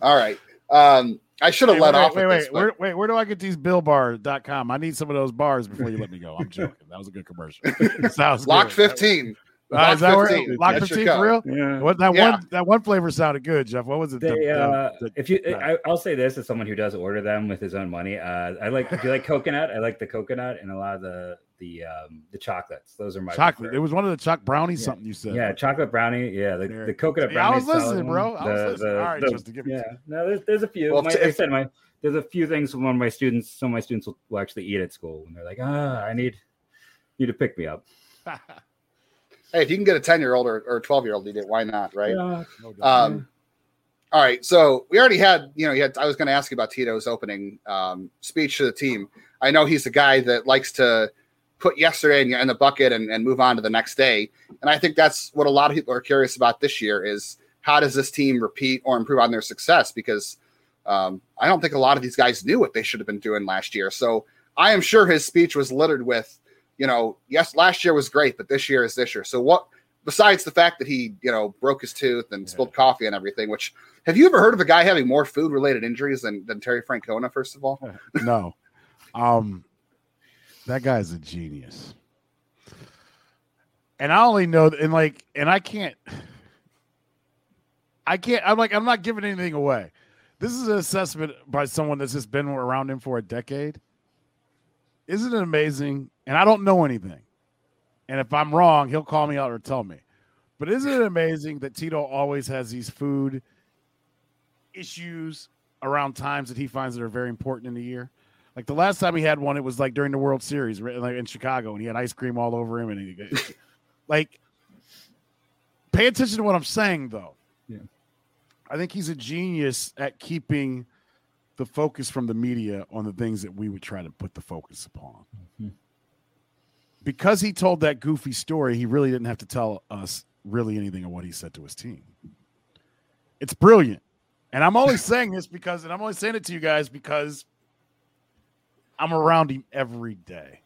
All 0.00 0.16
right. 0.16 0.38
Um, 0.70 1.20
I 1.42 1.50
should 1.50 1.68
have 1.68 1.76
Hey, 1.76 1.82
let 1.82 1.94
wait, 1.94 2.00
off. 2.00 2.14
Wait, 2.16 2.26
wait, 2.26 2.38
this, 2.40 2.50
where, 2.50 2.72
wait. 2.78 2.94
Where 2.94 3.06
do 3.06 3.16
I 3.16 3.24
get 3.24 3.38
these 3.38 3.56
builtbar.com? 3.56 4.70
I 4.70 4.76
need 4.78 4.96
some 4.96 5.10
of 5.10 5.16
those 5.16 5.32
bars 5.32 5.68
before 5.68 5.90
you 5.90 5.98
let 5.98 6.10
me 6.10 6.18
go. 6.18 6.34
I'm 6.36 6.48
joking. 6.48 6.86
That 6.88 6.98
was 6.98 7.08
a 7.08 7.10
good 7.10 7.26
commercial. 7.26 7.62
Sounds 8.10 8.46
Lock 8.46 8.68
good. 8.68 8.72
fifteen. 8.74 9.36
Uh, 9.72 9.90
is 9.94 10.00
that 10.00 10.16
where 10.16 10.56
Lock 10.58 10.74
That's 10.74 10.88
15 10.88 11.06
for 11.08 11.22
real? 11.24 11.42
Yeah. 11.44 11.80
What 11.80 11.98
that 11.98 12.14
Yeah. 12.14 12.30
one 12.32 12.48
that 12.52 12.66
one 12.66 12.82
flavor 12.82 13.10
sounded 13.10 13.42
good, 13.42 13.66
Jeff. 13.66 13.84
What 13.84 13.98
was 13.98 14.12
it? 14.12 14.20
They, 14.20 14.28
the- 14.30 14.50
uh, 14.60 14.92
the- 15.00 15.12
if 15.16 15.28
you, 15.28 15.40
yeah. 15.44 15.56
I, 15.56 15.76
I'll 15.84 15.96
say 15.96 16.14
this 16.14 16.38
as 16.38 16.46
someone 16.46 16.68
who 16.68 16.76
does 16.76 16.94
order 16.94 17.20
them 17.20 17.48
with 17.48 17.60
his 17.60 17.74
own 17.74 17.90
money. 17.90 18.16
Uh, 18.16 18.54
I 18.62 18.68
like 18.68 18.92
if 18.92 19.02
you 19.02 19.10
like 19.10 19.24
coconut, 19.26 19.70
I 19.72 19.78
like 19.80 19.98
the 19.98 20.06
coconut 20.06 20.58
and 20.62 20.70
a 20.70 20.76
lot 20.76 20.94
of 20.94 21.00
the 21.02 21.36
the 21.58 21.84
um, 21.84 22.22
the 22.30 22.38
chocolates. 22.38 22.94
Those 22.94 23.16
are 23.16 23.22
my 23.22 23.32
chocolate. 23.34 23.70
preferred. 23.70 23.74
It 23.76 23.80
was 23.80 23.92
one 23.92 24.04
of 24.04 24.10
the 24.12 24.16
choc 24.16 24.44
brownies. 24.44 24.80
Yeah. 24.82 24.84
Something 24.84 25.06
you 25.06 25.12
said. 25.14 25.34
Yeah, 25.34 25.52
chocolate 25.52 25.90
brownie. 25.90 26.28
Yeah, 26.28 26.56
the, 26.56 26.68
There. 26.68 26.86
the 26.86 26.94
coconut 26.94 27.30
See, 27.30 27.36
I 27.36 27.48
brownie. 27.50 27.54
was 27.56 27.64
is 27.64 27.68
a 27.68 27.72
solid 27.72 27.86
listening, 27.88 28.06
bro. 28.12 28.34
I 28.34 28.44
was 28.52 28.60
The- 28.62 28.68
listening. 28.70 28.92
the- 28.92 28.98
All 29.00 29.04
right, 29.06 29.20
the- 29.20 29.30
Justin, 29.30 29.54
give 29.54 29.66
me 29.66 29.72
yeah, 29.72 29.82
no, 30.06 30.26
there's, 30.28 30.40
there's 30.46 30.62
a 30.62 30.68
few. 30.68 30.92
Well, 30.92 31.02
my, 31.02 31.10
t- 31.10 31.18
like 31.18 31.26
I 31.26 31.30
said 31.32 31.50
my 31.50 31.68
there's 32.02 32.14
a 32.14 32.22
few 32.22 32.46
things 32.46 32.70
from 32.70 32.84
one 32.84 32.94
of 32.94 33.00
my 33.00 33.08
students, 33.08 33.50
some 33.50 33.70
of 33.70 33.72
my 33.72 33.80
students 33.80 34.06
will, 34.06 34.16
will 34.28 34.38
actually 34.38 34.64
eat 34.64 34.80
at 34.80 34.92
school, 34.92 35.24
and 35.26 35.34
they're 35.36 35.44
like, 35.44 35.58
ah, 35.60 36.04
I 36.04 36.12
need 36.12 36.36
you 37.18 37.26
to 37.26 37.32
pick 37.32 37.58
me 37.58 37.66
up. 37.66 37.84
Hey, 39.52 39.62
if 39.62 39.70
you 39.70 39.76
can 39.76 39.84
get 39.84 39.96
a 39.96 40.00
ten 40.00 40.20
year 40.20 40.34
old 40.34 40.46
or, 40.46 40.64
or 40.66 40.80
twelve 40.80 41.04
year 41.04 41.14
old, 41.14 41.26
eat 41.28 41.36
it. 41.36 41.46
Why 41.46 41.64
not? 41.64 41.94
Right. 41.94 42.14
Yeah. 42.14 42.44
Um, 42.82 43.28
all 44.12 44.22
right. 44.22 44.44
So 44.44 44.86
we 44.90 44.98
already 44.98 45.18
had, 45.18 45.50
you 45.54 45.66
know, 45.66 45.72
you 45.72 45.82
had, 45.82 45.98
I 45.98 46.06
was 46.06 46.16
going 46.16 46.26
to 46.26 46.32
ask 46.32 46.50
you 46.50 46.54
about 46.54 46.70
Tito's 46.70 47.06
opening 47.06 47.58
um, 47.66 48.10
speech 48.20 48.58
to 48.58 48.64
the 48.64 48.72
team. 48.72 49.08
I 49.42 49.50
know 49.50 49.66
he's 49.66 49.84
a 49.86 49.90
guy 49.90 50.20
that 50.20 50.46
likes 50.46 50.72
to 50.72 51.10
put 51.58 51.76
yesterday 51.76 52.22
in, 52.22 52.32
in 52.32 52.46
the 52.46 52.54
bucket 52.54 52.92
and, 52.92 53.10
and 53.10 53.24
move 53.24 53.40
on 53.40 53.56
to 53.56 53.62
the 53.62 53.70
next 53.70 53.96
day. 53.96 54.30
And 54.62 54.70
I 54.70 54.78
think 54.78 54.94
that's 54.94 55.30
what 55.34 55.46
a 55.46 55.50
lot 55.50 55.70
of 55.70 55.74
people 55.74 55.92
are 55.92 56.00
curious 56.00 56.36
about 56.36 56.60
this 56.60 56.80
year 56.80 57.04
is 57.04 57.38
how 57.60 57.80
does 57.80 57.94
this 57.94 58.10
team 58.10 58.40
repeat 58.40 58.80
or 58.84 58.96
improve 58.96 59.18
on 59.18 59.30
their 59.30 59.42
success? 59.42 59.90
Because 59.90 60.38
um, 60.86 61.20
I 61.38 61.48
don't 61.48 61.60
think 61.60 61.74
a 61.74 61.78
lot 61.78 61.96
of 61.96 62.02
these 62.02 62.16
guys 62.16 62.44
knew 62.44 62.60
what 62.60 62.74
they 62.74 62.82
should 62.82 63.00
have 63.00 63.06
been 63.06 63.18
doing 63.18 63.44
last 63.44 63.74
year. 63.74 63.90
So 63.90 64.24
I 64.56 64.72
am 64.72 64.80
sure 64.80 65.06
his 65.06 65.26
speech 65.26 65.56
was 65.56 65.72
littered 65.72 66.06
with, 66.06 66.38
you 66.78 66.86
know, 66.86 67.16
yes, 67.28 67.54
last 67.54 67.84
year 67.84 67.94
was 67.94 68.08
great, 68.08 68.36
but 68.36 68.48
this 68.48 68.68
year 68.68 68.84
is 68.84 68.94
this 68.94 69.14
year. 69.14 69.24
So 69.24 69.40
what, 69.40 69.66
besides 70.04 70.44
the 70.44 70.50
fact 70.50 70.78
that 70.78 70.88
he, 70.88 71.14
you 71.22 71.30
know, 71.30 71.54
broke 71.60 71.80
his 71.80 71.92
tooth 71.92 72.26
and 72.32 72.48
spilled 72.48 72.72
coffee 72.72 73.06
and 73.06 73.14
everything, 73.14 73.48
which 73.48 73.74
have 74.06 74.16
you 74.16 74.26
ever 74.26 74.38
heard 74.38 74.54
of 74.54 74.60
a 74.60 74.64
guy 74.64 74.84
having 74.84 75.06
more 75.06 75.24
food 75.24 75.52
related 75.52 75.84
injuries 75.84 76.22
than, 76.22 76.44
than 76.46 76.60
Terry 76.60 76.82
Francona, 76.82 77.32
first 77.32 77.56
of 77.56 77.64
all? 77.64 77.80
no. 78.14 78.54
Um, 79.14 79.64
that 80.66 80.82
guy's 80.82 81.12
a 81.12 81.18
genius. 81.18 81.94
And 83.98 84.12
I 84.12 84.24
only 84.24 84.46
know, 84.46 84.66
and 84.66 84.92
like, 84.92 85.24
and 85.34 85.48
I 85.48 85.58
can't, 85.58 85.94
I 88.06 88.18
can't, 88.18 88.42
I'm 88.46 88.58
like, 88.58 88.74
I'm 88.74 88.84
not 88.84 89.02
giving 89.02 89.24
anything 89.24 89.54
away. 89.54 89.90
This 90.38 90.52
is 90.52 90.68
an 90.68 90.76
assessment 90.76 91.32
by 91.46 91.64
someone 91.64 91.98
that's 91.98 92.12
just 92.12 92.30
been 92.30 92.46
around 92.46 92.90
him 92.90 93.00
for 93.00 93.16
a 93.16 93.22
decade. 93.22 93.80
Isn't 95.06 95.32
it 95.32 95.42
amazing? 95.42 96.10
And 96.26 96.36
I 96.36 96.44
don't 96.44 96.64
know 96.64 96.84
anything. 96.84 97.20
And 98.08 98.20
if 98.20 98.32
I'm 98.32 98.54
wrong, 98.54 98.88
he'll 98.88 99.02
call 99.04 99.26
me 99.26 99.36
out 99.36 99.50
or 99.50 99.58
tell 99.58 99.84
me. 99.84 99.96
But 100.58 100.70
isn't 100.70 100.90
it 100.90 101.02
amazing 101.02 101.58
that 101.60 101.74
Tito 101.74 102.02
always 102.02 102.46
has 102.48 102.70
these 102.70 102.88
food 102.88 103.42
issues 104.74 105.48
around 105.82 106.14
times 106.14 106.48
that 106.48 106.58
he 106.58 106.66
finds 106.66 106.96
that 106.96 107.02
are 107.02 107.08
very 107.08 107.28
important 107.28 107.66
in 107.68 107.74
the 107.74 107.82
year? 107.82 108.10
Like 108.54 108.66
the 108.66 108.74
last 108.74 108.98
time 108.98 109.14
he 109.14 109.22
had 109.22 109.38
one, 109.38 109.56
it 109.56 109.64
was 109.64 109.78
like 109.78 109.92
during 109.92 110.12
the 110.12 110.18
World 110.18 110.42
Series, 110.42 110.80
like 110.80 111.16
in 111.16 111.26
Chicago, 111.26 111.72
and 111.72 111.80
he 111.80 111.86
had 111.86 111.94
ice 111.96 112.12
cream 112.14 112.38
all 112.38 112.54
over 112.54 112.80
him. 112.80 112.88
And 112.88 113.00
he, 113.00 113.54
like, 114.08 114.40
pay 115.92 116.06
attention 116.06 116.38
to 116.38 116.42
what 116.42 116.54
I'm 116.54 116.64
saying, 116.64 117.10
though. 117.10 117.34
Yeah. 117.68 117.78
I 118.70 118.76
think 118.76 118.92
he's 118.92 119.10
a 119.10 119.14
genius 119.14 119.92
at 119.98 120.18
keeping 120.18 120.86
the 121.56 121.66
focus 121.66 122.10
from 122.10 122.26
the 122.26 122.34
media 122.34 122.86
on 122.90 123.04
the 123.04 123.12
things 123.12 123.42
that 123.42 123.54
we 123.54 123.68
would 123.68 123.82
try 123.82 124.02
to 124.02 124.10
put 124.10 124.34
the 124.34 124.40
focus 124.40 124.86
upon. 124.86 125.24
Mhm. 125.60 125.72
Because 127.06 127.40
he 127.40 127.52
told 127.52 127.82
that 127.82 128.00
goofy 128.00 128.32
story, 128.32 128.76
he 128.76 128.84
really 128.84 129.12
didn't 129.12 129.28
have 129.28 129.38
to 129.38 129.46
tell 129.46 129.84
us 129.88 130.24
really 130.44 130.76
anything 130.76 131.04
of 131.04 131.12
what 131.12 131.24
he 131.24 131.30
said 131.30 131.54
to 131.54 131.62
his 131.62 131.72
team. 131.72 132.02
It's 133.38 133.54
brilliant. 133.54 134.02
And 134.52 134.64
I'm 134.64 134.76
only 134.76 134.96
saying 134.96 135.30
this 135.30 135.46
because, 135.46 135.84
and 135.84 135.92
I'm 135.92 136.00
only 136.00 136.14
saying 136.14 136.34
it 136.34 136.42
to 136.46 136.52
you 136.52 136.58
guys 136.58 136.88
because 136.88 137.44
I'm 138.98 139.14
around 139.14 139.52
him 139.52 139.62
every 139.72 140.16
day. 140.16 140.62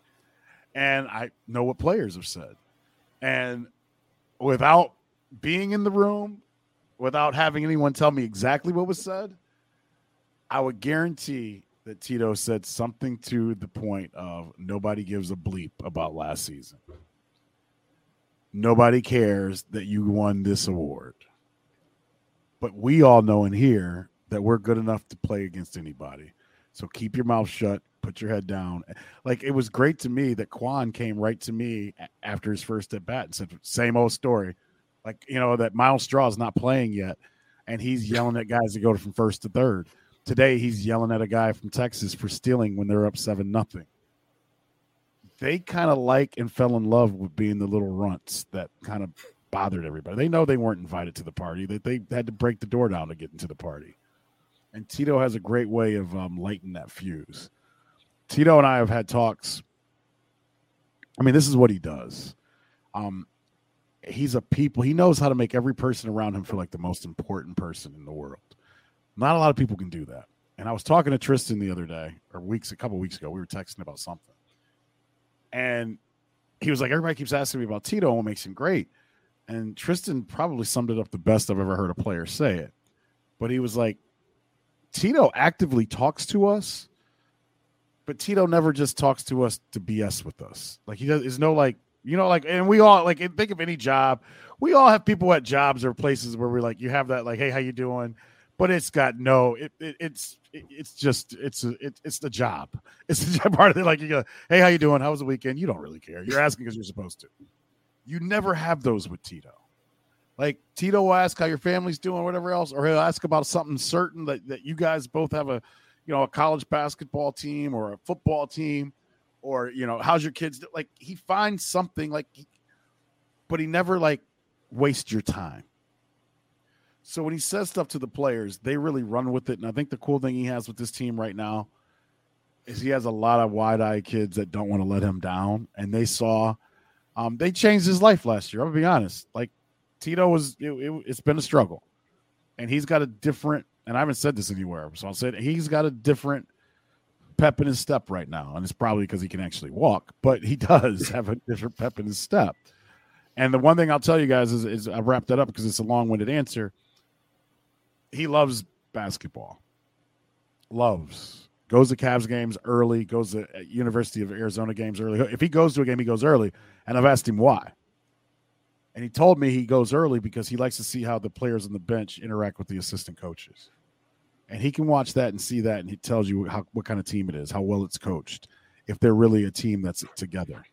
And 0.75 1.09
I 1.09 1.31
know 1.47 1.65
what 1.65 1.77
players 1.77 2.15
have 2.15 2.27
said. 2.27 2.57
And 3.21 3.67
without 4.41 4.95
being 5.43 5.73
in 5.73 5.85
the 5.85 5.91
room, 5.91 6.41
without 6.97 7.35
having 7.35 7.67
anyone 7.67 7.93
tell 7.93 8.13
me 8.13 8.25
exactly 8.25 8.73
what 8.73 8.87
was 8.87 8.99
said, 8.99 9.37
I 10.51 10.61
would 10.61 10.81
guarantee 10.81 11.65
that 11.91 12.01
Tito 12.01 12.35
said 12.35 12.65
something 12.65 13.19
to 13.19 13.57
the 13.57 13.67
point 13.67 14.15
of 14.15 14.53
nobody 14.57 15.03
gives 15.03 15.33
a 15.33 15.35
bleep 15.35 15.73
about 15.83 16.15
last 16.15 16.45
season. 16.45 16.79
Nobody 18.53 19.03
cares 19.03 19.65
that 19.73 19.87
you 19.87 20.05
won 20.05 20.45
this 20.45 20.69
award. 20.69 21.17
But 22.61 22.75
we 22.77 23.03
all 23.03 23.23
know 23.23 23.45
in 23.45 23.53
here 23.53 24.09
that 24.29 24.41
we're 24.41 24.59
good 24.59 24.79
enough 24.79 25.05
to 25.09 25.17
play 25.17 25.43
against 25.43 25.77
anybody. 25.77 26.33
So 26.75 26.87
keep 26.87 27.17
your 27.17 27.25
mouth 27.25 27.49
shut, 27.49 27.83
put 28.03 28.21
your 28.21 28.31
head 28.31 28.47
down. 28.47 28.85
Like 29.25 29.43
it 29.43 29.51
was 29.51 29.69
great 29.69 29.99
to 30.01 30.09
me 30.09 30.35
that 30.35 30.49
Kwan 30.49 30.93
came 30.93 31.19
right 31.19 31.41
to 31.41 31.53
me 31.53 31.95
after 32.23 32.53
his 32.53 32.63
first 32.63 32.95
at 32.95 33.05
bat 33.05 33.25
and 33.25 33.35
said, 33.35 33.51
same 33.63 33.97
old 33.97 34.13
story. 34.13 34.55
Like, 35.05 35.25
you 35.29 35.41
know, 35.41 35.57
that 35.57 35.75
Myles 35.75 36.05
Straw 36.05 36.29
is 36.29 36.39
not 36.39 36.55
playing 36.55 36.93
yet. 36.93 37.19
And 37.67 37.83
he's 37.83 38.09
yelling 38.09 38.37
at 38.37 38.47
guys 38.47 38.75
to 38.75 38.81
go 38.81 38.97
from 38.97 39.13
first 39.13 39.43
to 39.43 39.49
third. 39.49 39.89
Today 40.25 40.59
he's 40.59 40.87
yelling 40.87 41.13
at 41.13 41.23
a 41.23 41.27
guy 41.27 41.53
from 41.53 41.71
Texas 41.71 42.15
for 42.15 42.29
stealing 42.29 42.77
when 42.77 42.89
they're 42.89 43.07
up 43.07 43.17
seven 43.17 43.51
nothing. 43.51 43.87
They 45.39 45.59
kind 45.59 45.91
of 45.91 45.99
like 45.99 46.35
and 46.37 46.53
fell 46.53 46.77
in 46.77 46.85
love 46.85 47.15
with 47.15 47.35
being 47.35 47.59
the 47.59 47.67
little 47.67 47.91
runts 47.91 48.47
that 48.53 48.71
kind 48.85 49.03
of 49.03 49.11
bothered 49.51 49.85
everybody. 49.85 50.17
They 50.17 50.29
know 50.29 50.45
they 50.45 50.57
weren't 50.57 50.81
invited 50.81 51.15
to 51.17 51.25
the 51.25 51.33
party. 51.33 51.67
That 51.67 51.85
they, 51.85 52.01
had 52.11 52.27
to 52.27 52.33
break 52.33 52.61
the 52.61 52.67
door 52.67 52.89
down 52.89 53.09
to 53.09 53.15
get 53.15 53.33
into 53.33 53.47
the 53.47 53.55
party. 53.55 53.97
And 54.73 54.89
Tito 54.89 55.19
has 55.19 55.35
a 55.35 55.41
great 55.41 55.69
way 55.69 55.95
of 55.95 56.15
um, 56.15 56.39
lighting 56.39 56.75
that 56.75 56.91
fuse. 56.91 57.51
Tito 58.29 58.59
and 58.59 58.67
I 58.67 58.77
have 58.77 58.89
had 58.89 59.09
talks. 59.09 59.63
I 61.19 61.23
mean, 61.23 61.35
this 61.35 61.49
is 61.49 61.57
what 61.57 61.71
he 61.71 61.79
does. 61.79 62.35
Um, 62.95 63.27
he's 64.07 64.35
a 64.35 64.43
people. 64.43 64.83
He 64.83 64.95
knows 64.95 65.19
how 65.19 65.29
to 65.29 65.35
make 65.35 65.55
every 65.55 65.75
person 65.75 66.09
around 66.09 66.37
him 66.37 66.45
feel 66.45 66.57
like 66.57 66.71
the 66.71 66.79
most 66.79 67.05
important 67.05 67.57
person 67.57 67.95
in 67.97 68.05
the 68.05 68.13
world. 68.13 68.50
Not 69.21 69.37
a 69.37 69.39
lot 69.39 69.51
of 69.51 69.57
people 69.57 69.77
can 69.77 69.91
do 69.91 70.05
that. 70.07 70.25
And 70.59 70.69
I 70.69 70.73
was 70.73 70.83
talking 70.83 71.13
to 71.13 71.19
Tristan 71.19 71.59
the 71.59 71.71
other 71.71 71.87
day, 71.87 72.15
or 72.35 72.41
weeks, 72.41 72.73
a 72.73 72.77
couple 72.77 72.99
weeks 72.99 73.17
ago. 73.17 73.31
We 73.31 73.41
were 73.41 73.47
texting 73.47 73.81
about 73.81 73.99
something, 73.99 74.35
and 75.53 75.99
he 76.61 76.71
was 76.71 76.81
like, 76.81 76.91
"Everybody 76.91 77.15
keeps 77.15 77.33
asking 77.33 77.61
me 77.61 77.67
about 77.67 77.85
Tito 77.85 78.09
and 78.09 78.17
what 78.17 78.25
makes 78.25 78.45
him 78.45 78.55
great." 78.55 78.89
And 79.49 79.77
Tristan 79.77 80.25
probably 80.25 80.65
summed 80.65 80.91
it 80.91 80.99
up 80.99 81.11
the 81.11 81.19
best 81.19 81.51
I've 81.51 81.59
ever 81.59 81.77
heard 81.77 81.91
a 81.91 81.95
player 81.95 82.25
say 82.25 82.57
it. 82.57 82.73
But 83.39 83.51
he 83.51 83.59
was 83.59 83.77
like, 83.77 83.99
Tito 84.93 85.31
actively 85.35 85.87
talks 85.87 86.27
to 86.27 86.47
us, 86.47 86.89
but 88.07 88.19
Tito 88.19 88.47
never 88.47 88.73
just 88.73 88.99
talks 88.99 89.25
to 89.25 89.43
us 89.43 89.61
to 89.73 89.81
BS 89.81 90.25
with 90.25 90.43
us. 90.43 90.79
Like 90.87 90.99
he 90.99 91.07
does 91.07 91.23
is 91.23 91.39
no 91.39 91.53
like 91.53 91.77
you 92.05 92.17
know 92.17 92.29
like 92.29 92.45
and 92.47 92.69
we 92.69 92.81
all 92.81 93.05
like 93.05 93.19
think 93.37 93.51
of 93.51 93.61
any 93.61 93.77
job. 93.77 94.23
We 94.61 94.75
all 94.75 94.89
have 94.89 95.05
people 95.05 95.33
at 95.33 95.43
jobs 95.43 95.85
or 95.85 95.95
places 95.95 96.37
where 96.37 96.49
we're 96.49 96.61
like 96.61 96.81
you 96.81 96.91
have 96.91 97.09
that 97.09 97.25
like 97.25 97.39
hey 97.39 97.51
how 97.51 97.59
you 97.59 97.73
doing, 97.73 98.15
but 98.61 98.71
it's 98.71 98.91
got 98.91 99.19
no 99.19 99.55
it, 99.55 99.73
it 99.81 99.97
it's 99.99 100.37
it, 100.53 100.67
it's 100.69 100.93
just 100.93 101.33
it's 101.33 101.65
a, 101.65 101.71
it, 101.81 101.99
it's 102.05 102.19
the 102.19 102.29
job. 102.29 102.69
It's 103.09 103.39
the 103.39 103.51
part 103.51 103.71
of 103.71 103.77
it. 103.79 103.85
Like 103.85 104.01
you 104.01 104.09
go 104.09 104.23
hey 104.51 104.61
how 104.61 104.69
you 104.69 104.77
doing 104.77 105.01
how 105.01 105.11
was 105.11 105.21
the 105.21 105.25
weekend 105.25 105.59
you 105.59 105.67
don't 105.67 105.79
really 105.79 105.99
care 105.99 106.23
you're 106.23 106.39
asking 106.39 106.67
because 106.67 106.77
you're 106.77 106.85
supposed 106.85 107.21
to. 107.21 107.29
You 108.05 108.21
never 108.21 108.53
have 108.55 108.83
those 108.83 109.09
with 109.09 109.23
Tito. 109.23 109.51
Like 110.37 110.59
Tito 110.77 111.03
will 111.03 111.15
ask 111.15 111.39
how 111.39 111.47
your 111.47 111.59
family's 111.59 111.99
doing, 111.99 112.23
whatever 112.23 112.53
else, 112.53 112.71
or 112.73 112.87
he'll 112.87 113.01
ask 113.01 113.25
about 113.25 113.47
something 113.47 113.79
certain 113.79 114.27
that, 114.27 114.47
that 114.47 114.65
you 114.65 114.75
guys 114.75 115.07
both 115.07 115.33
have 115.33 115.49
a 115.49 115.63
you 116.07 116.15
know, 116.15 116.23
a 116.23 116.29
college 116.29 116.69
basketball 116.69 117.33
team 117.33 117.73
or 117.75 117.95
a 117.95 117.99
football 118.05 118.47
team, 118.47 118.93
or 119.41 119.71
you 119.71 119.87
know, 119.87 119.99
how's 119.99 120.23
your 120.23 120.33
kids? 120.33 120.63
Like 120.75 120.89
he 120.99 121.15
finds 121.15 121.65
something 121.65 122.11
like, 122.11 122.27
but 123.49 123.59
he 123.59 123.67
never 123.67 123.99
like 123.99 124.21
waste 124.71 125.11
your 125.11 125.23
time. 125.23 125.65
So 127.11 127.23
when 127.23 127.33
he 127.33 127.41
says 127.41 127.69
stuff 127.69 127.89
to 127.89 127.99
the 127.99 128.07
players, 128.07 128.59
they 128.59 128.77
really 128.77 129.03
run 129.03 129.33
with 129.33 129.51
it. 129.51 129.59
And 129.59 129.67
I 129.67 129.73
think 129.73 129.91
the 129.91 129.97
cool 129.97 130.21
thing 130.21 130.35
he 130.35 130.45
has 130.45 130.69
with 130.69 130.77
this 130.77 130.91
team 130.91 131.19
right 131.19 131.35
now 131.35 131.69
is 132.67 132.81
he 132.81 132.91
has 132.91 133.05
a 133.05 133.11
lot 133.11 133.41
of 133.41 133.51
wide-eyed 133.51 134.05
kids 134.05 134.37
that 134.37 134.53
don't 134.53 134.69
want 134.69 134.81
to 134.81 134.89
let 134.89 135.03
him 135.03 135.19
down, 135.19 135.67
and 135.77 135.93
they 135.93 136.05
saw. 136.05 136.55
Um, 137.17 137.37
they 137.37 137.51
changed 137.51 137.85
his 137.87 138.01
life 138.01 138.25
last 138.25 138.53
year. 138.53 138.65
I'll 138.65 138.71
be 138.71 138.85
honest. 138.85 139.27
Like 139.35 139.51
Tito 139.99 140.29
was, 140.29 140.57
it, 140.61 140.71
it, 140.71 141.03
it's 141.05 141.21
been 141.21 141.37
a 141.37 141.43
struggle, 141.43 141.83
and 142.59 142.71
he's 142.71 142.85
got 142.85 143.03
a 143.03 143.07
different 143.07 143.67
and 143.91 143.97
I 143.97 144.01
haven't 144.01 144.15
said 144.15 144.37
this 144.37 144.53
anywhere, 144.53 144.89
so 144.95 145.09
I'll 145.09 145.15
say 145.15 145.29
it. 145.29 145.35
He's 145.41 145.67
got 145.67 145.85
a 145.85 145.91
different 145.91 146.47
pep 147.37 147.61
in 147.61 147.67
his 147.67 147.81
step 147.81 148.09
right 148.09 148.29
now, 148.29 148.53
and 148.55 148.63
it's 148.63 148.73
probably 148.73 149.03
because 149.03 149.21
he 149.21 149.27
can 149.27 149.41
actually 149.41 149.73
walk, 149.73 150.13
but 150.23 150.45
he 150.45 150.55
does 150.57 151.09
have 151.09 151.29
a 151.29 151.35
different 151.49 151.77
pep 151.77 151.99
in 151.99 152.07
his 152.07 152.19
step. 152.19 152.55
And 153.37 153.53
the 153.53 153.59
one 153.59 153.77
thing 153.77 153.91
I'll 153.91 153.99
tell 153.99 154.21
you 154.21 154.29
guys 154.29 154.53
is, 154.53 154.65
is 154.65 154.87
I 154.87 155.01
wrapped 155.01 155.27
that 155.29 155.41
up 155.41 155.49
because 155.49 155.67
it's 155.67 155.81
a 155.81 155.83
long-winded 155.83 156.29
answer. 156.29 156.73
He 158.13 158.27
loves 158.27 158.65
basketball. 158.93 159.63
Loves 160.71 161.49
goes 161.69 161.89
to 161.89 161.97
Cavs 161.97 162.27
games 162.29 162.59
early. 162.65 163.05
Goes 163.05 163.33
to 163.33 163.43
uh, 163.57 163.61
University 163.61 164.23
of 164.23 164.33
Arizona 164.33 164.75
games 164.75 165.01
early. 165.01 165.21
If 165.21 165.41
he 165.41 165.49
goes 165.49 165.75
to 165.75 165.83
a 165.83 165.85
game, 165.85 165.99
he 165.99 166.05
goes 166.05 166.25
early. 166.25 166.53
And 166.87 166.99
I've 166.99 167.05
asked 167.05 167.29
him 167.29 167.37
why. 167.37 167.73
And 168.95 169.05
he 169.05 169.11
told 169.11 169.39
me 169.39 169.51
he 169.51 169.67
goes 169.67 169.95
early 169.95 170.19
because 170.19 170.49
he 170.49 170.57
likes 170.57 170.77
to 170.77 170.85
see 170.85 171.03
how 171.03 171.19
the 171.19 171.31
players 171.31 171.67
on 171.67 171.73
the 171.73 171.79
bench 171.79 172.19
interact 172.19 172.59
with 172.59 172.67
the 172.67 172.79
assistant 172.79 173.17
coaches 173.17 173.71
and 174.51 174.61
he 174.61 174.73
can 174.73 174.87
watch 174.87 175.15
that 175.15 175.29
and 175.29 175.41
see 175.41 175.61
that, 175.61 175.81
and 175.81 175.89
he 175.89 175.97
tells 175.97 176.29
you 176.29 176.45
how, 176.45 176.67
what 176.73 176.85
kind 176.85 176.99
of 176.99 177.07
team 177.07 177.29
it 177.29 177.37
is, 177.37 177.51
how 177.51 177.63
well 177.63 177.85
it's 177.85 177.97
coached, 177.97 178.49
if 178.89 178.99
they're 178.99 179.15
really 179.15 179.45
a 179.45 179.51
team 179.51 179.81
that's 179.81 180.05
together. 180.17 180.65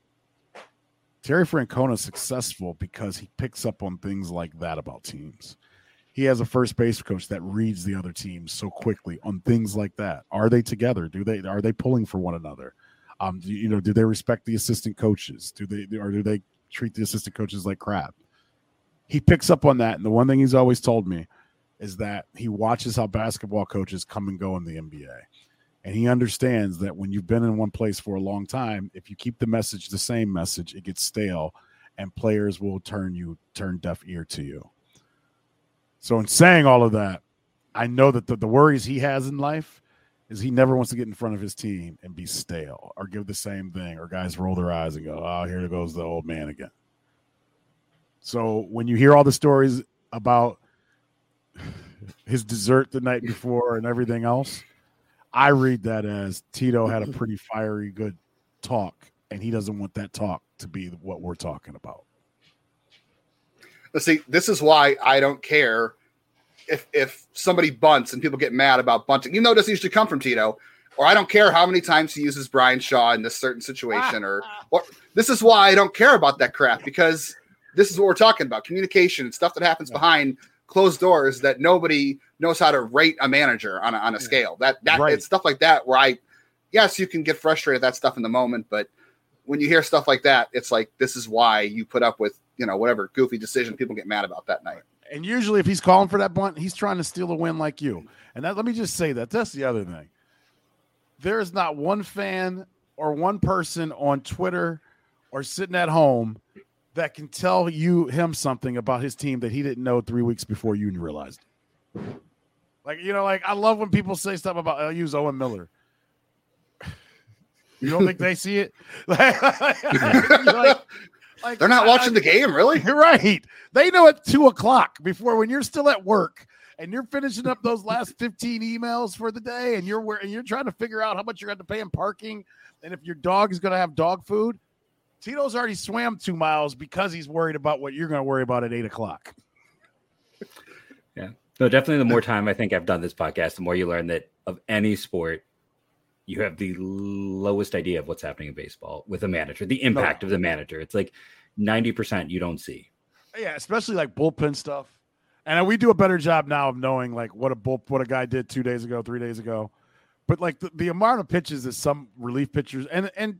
Terry 1.22 1.46
Francona 1.46 1.94
is 1.94 2.01
successful 2.01 2.74
because 2.75 3.17
he 3.17 3.29
picks 3.38 3.65
up 3.65 3.84
on 3.84 3.98
things 4.00 4.32
like 4.32 4.58
that 4.60 4.79
about 4.79 5.03
teams. 5.03 5.58
He 6.17 6.24
has 6.24 6.41
a 6.41 6.45
first 6.45 6.75
base 6.75 7.00
coach 7.00 7.27
that 7.27 7.43
reads 7.43 7.83
the 7.83 7.93
other 7.93 8.12
teams 8.12 8.51
so 8.51 8.71
quickly 8.71 9.19
on 9.21 9.39
things 9.41 9.75
like 9.75 9.95
that. 9.97 10.24
Are 10.31 10.50
they 10.50 10.63
together? 10.63 11.07
Do 11.07 11.24
they 11.24 11.47
are 11.47 11.62
they 11.62 11.71
pulling 11.71 12.07
for 12.07 12.17
one 12.17 12.33
another? 12.33 12.74
Um, 13.19 13.39
do, 13.39 13.53
you 13.53 13.69
know, 13.69 13.79
do 13.79 13.93
they 13.93 14.03
respect 14.03 14.43
the 14.43 14.55
assistant 14.55 14.97
coaches? 14.97 15.51
Do 15.51 15.67
they 15.67 15.95
or 15.95 16.09
do 16.09 16.24
they 16.24 16.41
treat 16.71 16.95
the 16.95 17.03
assistant 17.03 17.36
coaches 17.36 17.67
like 17.67 17.77
crap? 17.77 18.15
He 19.05 19.19
picks 19.19 19.51
up 19.51 19.63
on 19.63 19.77
that, 19.77 19.97
and 19.97 20.03
the 20.03 20.09
one 20.09 20.27
thing 20.27 20.39
he's 20.39 20.55
always 20.55 20.81
told 20.81 21.07
me 21.07 21.27
is 21.77 21.97
that 21.97 22.25
he 22.36 22.47
watches 22.47 22.95
how 22.95 23.05
basketball 23.05 23.67
coaches 23.67 24.03
come 24.03 24.27
and 24.27 24.39
go 24.39 24.57
in 24.57 24.65
the 24.65 24.77
NBA. 24.77 25.19
And 25.83 25.93
he 25.93 26.07
understands 26.07 26.79
that 26.79 26.97
when 26.97 27.12
you've 27.12 27.27
been 27.27 27.43
in 27.43 27.57
one 27.57 27.69
place 27.69 28.00
for 28.00 28.15
a 28.15 28.19
long 28.19 28.47
time, 28.47 28.89
if 28.95 29.12
you 29.12 29.15
keep 29.15 29.38
the 29.38 29.45
message 29.45 29.89
the 29.89 30.00
same 30.00 30.33
message, 30.33 30.74
it 30.74 30.83
gets 30.83 31.03
stale 31.03 31.53
and 32.00 32.15
players 32.15 32.59
will 32.59 32.79
turn 32.79 33.13
you 33.13 33.38
turn 33.53 33.77
deaf 33.77 34.01
ear 34.07 34.25
to 34.29 34.41
you. 34.41 34.67
So 36.08 36.18
in 36.20 36.28
saying 36.28 36.66
all 36.66 36.84
of 36.84 36.94
that, 36.94 37.22
I 37.76 37.88
know 37.88 38.12
that 38.12 38.28
the, 38.28 38.38
the 38.38 38.48
worries 38.48 38.86
he 38.86 39.00
has 39.00 39.28
in 39.28 39.38
life 39.38 39.82
is 40.30 40.39
he 40.39 40.52
never 40.52 40.74
wants 40.74 40.89
to 40.91 40.96
get 40.96 41.06
in 41.06 41.13
front 41.13 41.36
of 41.36 41.41
his 41.41 41.54
team 41.54 42.00
and 42.02 42.15
be 42.15 42.26
stale 42.26 42.93
or 42.96 43.08
give 43.08 43.28
the 43.28 43.34
same 43.34 43.72
thing 43.72 44.00
or 44.00 44.08
guys 44.08 44.39
roll 44.39 44.56
their 44.56 44.72
eyes 44.72 44.96
and 44.96 45.04
go, 45.04 45.22
"Oh, 45.22 45.43
here 45.46 45.67
goes 45.67 45.93
the 45.93 46.04
old 46.04 46.26
man 46.26 46.48
again." 46.48 46.72
So 48.22 48.67
when 48.70 48.88
you 48.88 48.96
hear 48.96 49.17
all 49.17 49.26
the 49.26 49.34
stories 49.34 49.84
about 50.13 50.60
his 52.26 52.46
dessert 52.46 52.89
the 52.89 53.02
night 53.02 53.24
before 53.24 53.76
and 53.76 53.86
everything 53.86 54.24
else. 54.24 54.63
I 55.34 55.50
read 55.50 55.84
that 55.84 56.06
as 56.06 56.41
Tito 56.54 56.88
had 56.88 57.04
a 57.04 57.08
pretty 57.08 57.36
fiery 57.36 57.91
good 57.91 58.15
talk, 58.62 58.96
and 59.30 59.43
he 59.43 59.52
doesn't 59.52 59.78
want 59.78 59.93
that 59.96 60.13
talk 60.13 60.41
to 60.60 60.70
be 60.70 60.88
what 61.02 61.20
we're 61.20 61.36
talking 61.36 61.76
about. 61.76 62.06
Let's 63.93 64.06
see. 64.06 64.22
This 64.30 64.48
is 64.48 64.62
why 64.62 64.96
I 65.04 65.20
don't 65.20 65.41
care 65.41 65.96
if 66.67 66.88
if 66.93 67.25
somebody 67.34 67.69
bunts 67.69 68.13
and 68.13 68.21
people 68.21 68.38
get 68.38 68.53
mad 68.53 68.80
about 68.80 69.08
bunting, 69.08 69.34
even 69.34 69.43
though 69.43 69.51
it 69.51 69.56
doesn't 69.56 69.71
usually 69.71 69.89
come 69.89 70.08
from 70.08 70.19
Tito. 70.19 70.58
Or 70.97 71.06
I 71.06 71.13
don't 71.13 71.30
care 71.30 71.51
how 71.51 71.67
many 71.67 71.80
times 71.80 72.15
he 72.15 72.23
uses 72.23 72.47
Bryan 72.47 72.80
Shaw 72.80 73.13
in 73.13 73.21
this 73.21 73.38
certain 73.38 73.62
situation, 73.62 74.23
or 74.23 74.41
or 74.71 74.82
this 75.13 75.30
is 75.30 75.43
why 75.43 75.69
I 75.69 75.75
don't 75.75 75.93
care 75.93 76.15
about 76.15 76.39
that 76.39 76.56
crap 76.56 76.84
because 76.84 77.36
this 77.75 77.91
is 77.91 77.99
what 77.99 78.08
we're 78.08 78.15
talking 78.15 78.47
about: 78.47 78.63
communication 78.63 79.27
and 79.27 79.34
stuff 79.34 79.53
that 79.53 79.63
happens 79.63 79.91
behind 79.91 80.38
closed 80.65 80.99
doors 80.99 81.39
that 81.41 81.60
nobody 81.60 82.19
knows 82.39 82.60
how 82.60 82.71
to 82.71 82.82
rate 82.82 83.17
a 83.21 83.27
manager 83.27 83.82
on 83.82 83.93
a, 83.93 83.97
on 83.97 84.15
a 84.15 84.19
scale. 84.19 84.58
That 84.60 84.84
that 84.84 84.99
right. 84.99 85.13
it's 85.13 85.25
stuff 85.25 85.45
like 85.45 85.60
that 85.60 85.88
where 85.88 85.97
I, 85.97 86.17
yes, 86.71 86.99
you 86.99 87.08
can 87.08 87.23
get 87.23 87.38
frustrated 87.38 87.84
at 87.84 87.88
that 87.88 87.95
stuff 87.95 88.17
in 88.17 88.23
the 88.23 88.30
moment, 88.30 88.67
but 88.69 88.89
when 89.45 89.62
you 89.62 89.67
hear 89.67 89.82
stuff 89.82 90.08
like 90.08 90.23
that, 90.23 90.49
it's 90.51 90.71
like 90.71 90.91
this 90.97 91.15
is 91.15 91.27
why 91.27 91.62
you 91.62 91.86
put 91.86 92.03
up 92.03 92.19
with 92.19 92.39
you 92.58 92.65
know 92.65 92.77
whatever 92.77 93.10
goofy 93.13 93.38
decision 93.38 93.75
people 93.75 93.95
get 93.95 94.08
mad 94.08 94.25
about 94.25 94.45
that 94.47 94.63
night. 94.63 94.82
And 95.12 95.26
usually, 95.26 95.60
if 95.60 95.65
he's 95.65 95.82
calling 95.82 96.10
for 96.10 96.20
that 96.20 96.34
bunt, 96.34 96.58
he's 96.58 96.74
trying 96.74 96.98
to 96.98 97.04
steal 97.04 97.32
a 97.32 97.36
win 97.36 97.58
like 97.58 97.82
you. 97.82 98.08
And 98.36 98.43
that, 98.43 98.56
let 98.56 98.65
me 98.65 98.74
just 98.74 98.96
say 98.96 99.13
that 99.13 99.30
that's 99.30 99.52
the 99.52 99.63
other 99.63 99.84
thing. 99.84 100.10
There 101.20 101.39
is 101.39 101.54
not 101.54 101.76
one 101.76 102.04
fan 102.04 102.65
or 102.96 103.13
one 103.13 103.39
person 103.39 103.91
on 103.93 104.22
Twitter 104.22 104.82
or 105.32 105.43
sitting 105.43 105.76
at 105.76 105.89
home 105.89 106.39
that 106.96 107.13
can 107.13 107.28
tell 107.28 107.70
you 107.70 108.08
him 108.08 108.34
something 108.34 108.76
about 108.76 109.02
his 109.02 109.15
team 109.15 109.39
that 109.39 109.52
he 109.52 109.63
didn't 109.63 109.84
know 109.84 110.02
three 110.02 110.22
weeks 110.22 110.43
before 110.43 110.76
you 110.76 110.91
realized. 110.91 111.39
Like 112.86 113.00
you 113.02 113.13
know, 113.13 113.24
like 113.24 113.43
I 113.46 113.54
love 113.54 113.78
when 113.78 113.89
people 113.89 114.15
say 114.15 114.36
stuff 114.36 114.58
about 114.58 114.80
I'll 114.80 114.91
use 114.91 115.15
Owen 115.15 115.38
Miller. 115.38 115.70
You 117.80 117.89
don't 117.91 118.06
think 118.06 118.17
they 118.17 118.34
see 118.34 118.58
it? 118.58 118.74
like, 119.08 119.41
like, 120.46 120.78
They're 121.58 121.67
not 121.67 121.88
watching 121.88 122.12
I, 122.12 122.15
the 122.15 122.21
game, 122.21 122.54
really. 122.54 122.82
You're 122.82 122.97
right. 122.97 123.43
They 123.73 123.89
know 123.91 124.08
at 124.08 124.26
two 124.26 124.47
o'clock 124.47 124.97
before 125.04 125.36
when 125.38 125.50
you're 125.50 125.63
still 125.63 125.89
at 125.89 126.04
work 126.04 126.47
and 126.80 126.91
you're 126.91 127.04
finishing 127.04 127.47
up 127.47 127.62
those 127.63 127.84
last 127.84 128.17
15 128.19 128.62
emails 128.62 129.15
for 129.15 129.32
the 129.32 129.41
day 129.41 129.76
and 129.76 129.88
you're 129.88 130.02
where 130.02 130.17
and 130.17 130.32
you're 130.32 130.43
trying 130.43 130.65
to 130.65 130.71
figure 130.71 131.02
out 131.02 131.17
how 131.17 131.23
much 131.23 131.41
you're 131.41 131.47
going 131.47 131.58
to 131.58 131.63
pay 131.63 131.80
in 131.80 131.89
parking 131.89 132.43
and 132.84 132.93
if 132.93 133.04
your 133.04 133.15
dog 133.15 133.52
is 133.52 133.60
going 133.60 133.71
to 133.71 133.78
have 133.78 133.95
dog 133.95 134.26
food 134.26 134.58
Tito's 135.21 135.56
already 135.56 135.76
swam 135.76 136.17
two 136.17 136.36
miles 136.36 136.76
because 136.76 137.12
he's 137.12 137.28
worried 137.28 137.56
about 137.56 137.80
what 137.80 137.93
you're 137.93 138.08
going 138.08 138.19
to 138.19 138.23
worry 138.23 138.43
about 138.43 138.63
at 138.63 138.73
eight 138.73 138.86
o'clock. 138.86 139.34
Yeah. 141.15 141.30
No, 141.60 141.69
definitely 141.69 141.97
the 141.97 142.06
more 142.06 142.21
time 142.21 142.47
I 142.47 142.54
think 142.54 142.71
I've 142.71 142.86
done 142.86 143.02
this 143.02 143.13
podcast, 143.13 143.56
the 143.56 143.63
more 143.63 143.76
you 143.76 143.88
learn 143.88 144.08
that 144.08 144.30
of 144.45 144.60
any 144.69 144.95
sport, 144.95 145.43
you 146.28 146.42
have 146.42 146.58
the 146.58 146.76
lowest 146.78 147.74
idea 147.74 148.00
of 148.00 148.08
what's 148.08 148.22
happening 148.22 148.50
in 148.50 148.54
baseball 148.54 149.06
with 149.08 149.24
a 149.24 149.28
manager, 149.28 149.66
the 149.66 149.82
impact 149.82 150.22
no. 150.22 150.28
of 150.28 150.30
the 150.30 150.38
manager. 150.38 150.80
It's 150.80 150.94
like 150.94 151.13
90% 151.58 152.30
you 152.30 152.40
don't 152.40 152.60
see. 152.60 152.92
Yeah, 153.38 153.56
especially 153.56 153.96
like 153.96 154.13
bullpen 154.13 154.56
stuff. 154.56 154.88
And 155.46 155.66
we 155.66 155.78
do 155.78 155.90
a 155.90 155.96
better 155.96 156.18
job 156.18 156.46
now 156.46 156.68
of 156.68 156.76
knowing 156.78 157.16
like 157.16 157.34
what 157.34 157.54
a 157.54 157.56
bull, 157.56 157.82
what 157.88 158.02
a 158.02 158.06
guy 158.06 158.26
did 158.26 158.50
two 158.50 158.62
days 158.62 158.84
ago, 158.84 159.02
three 159.02 159.20
days 159.20 159.40
ago. 159.40 159.72
But 160.28 160.42
like 160.42 160.60
the, 160.60 160.70
the 160.76 160.90
amount 160.90 161.22
of 161.22 161.30
pitches 161.30 161.63
that 161.63 161.74
some 161.74 162.10
relief 162.18 162.52
pitchers 162.52 162.86
and 162.88 163.10
and 163.16 163.40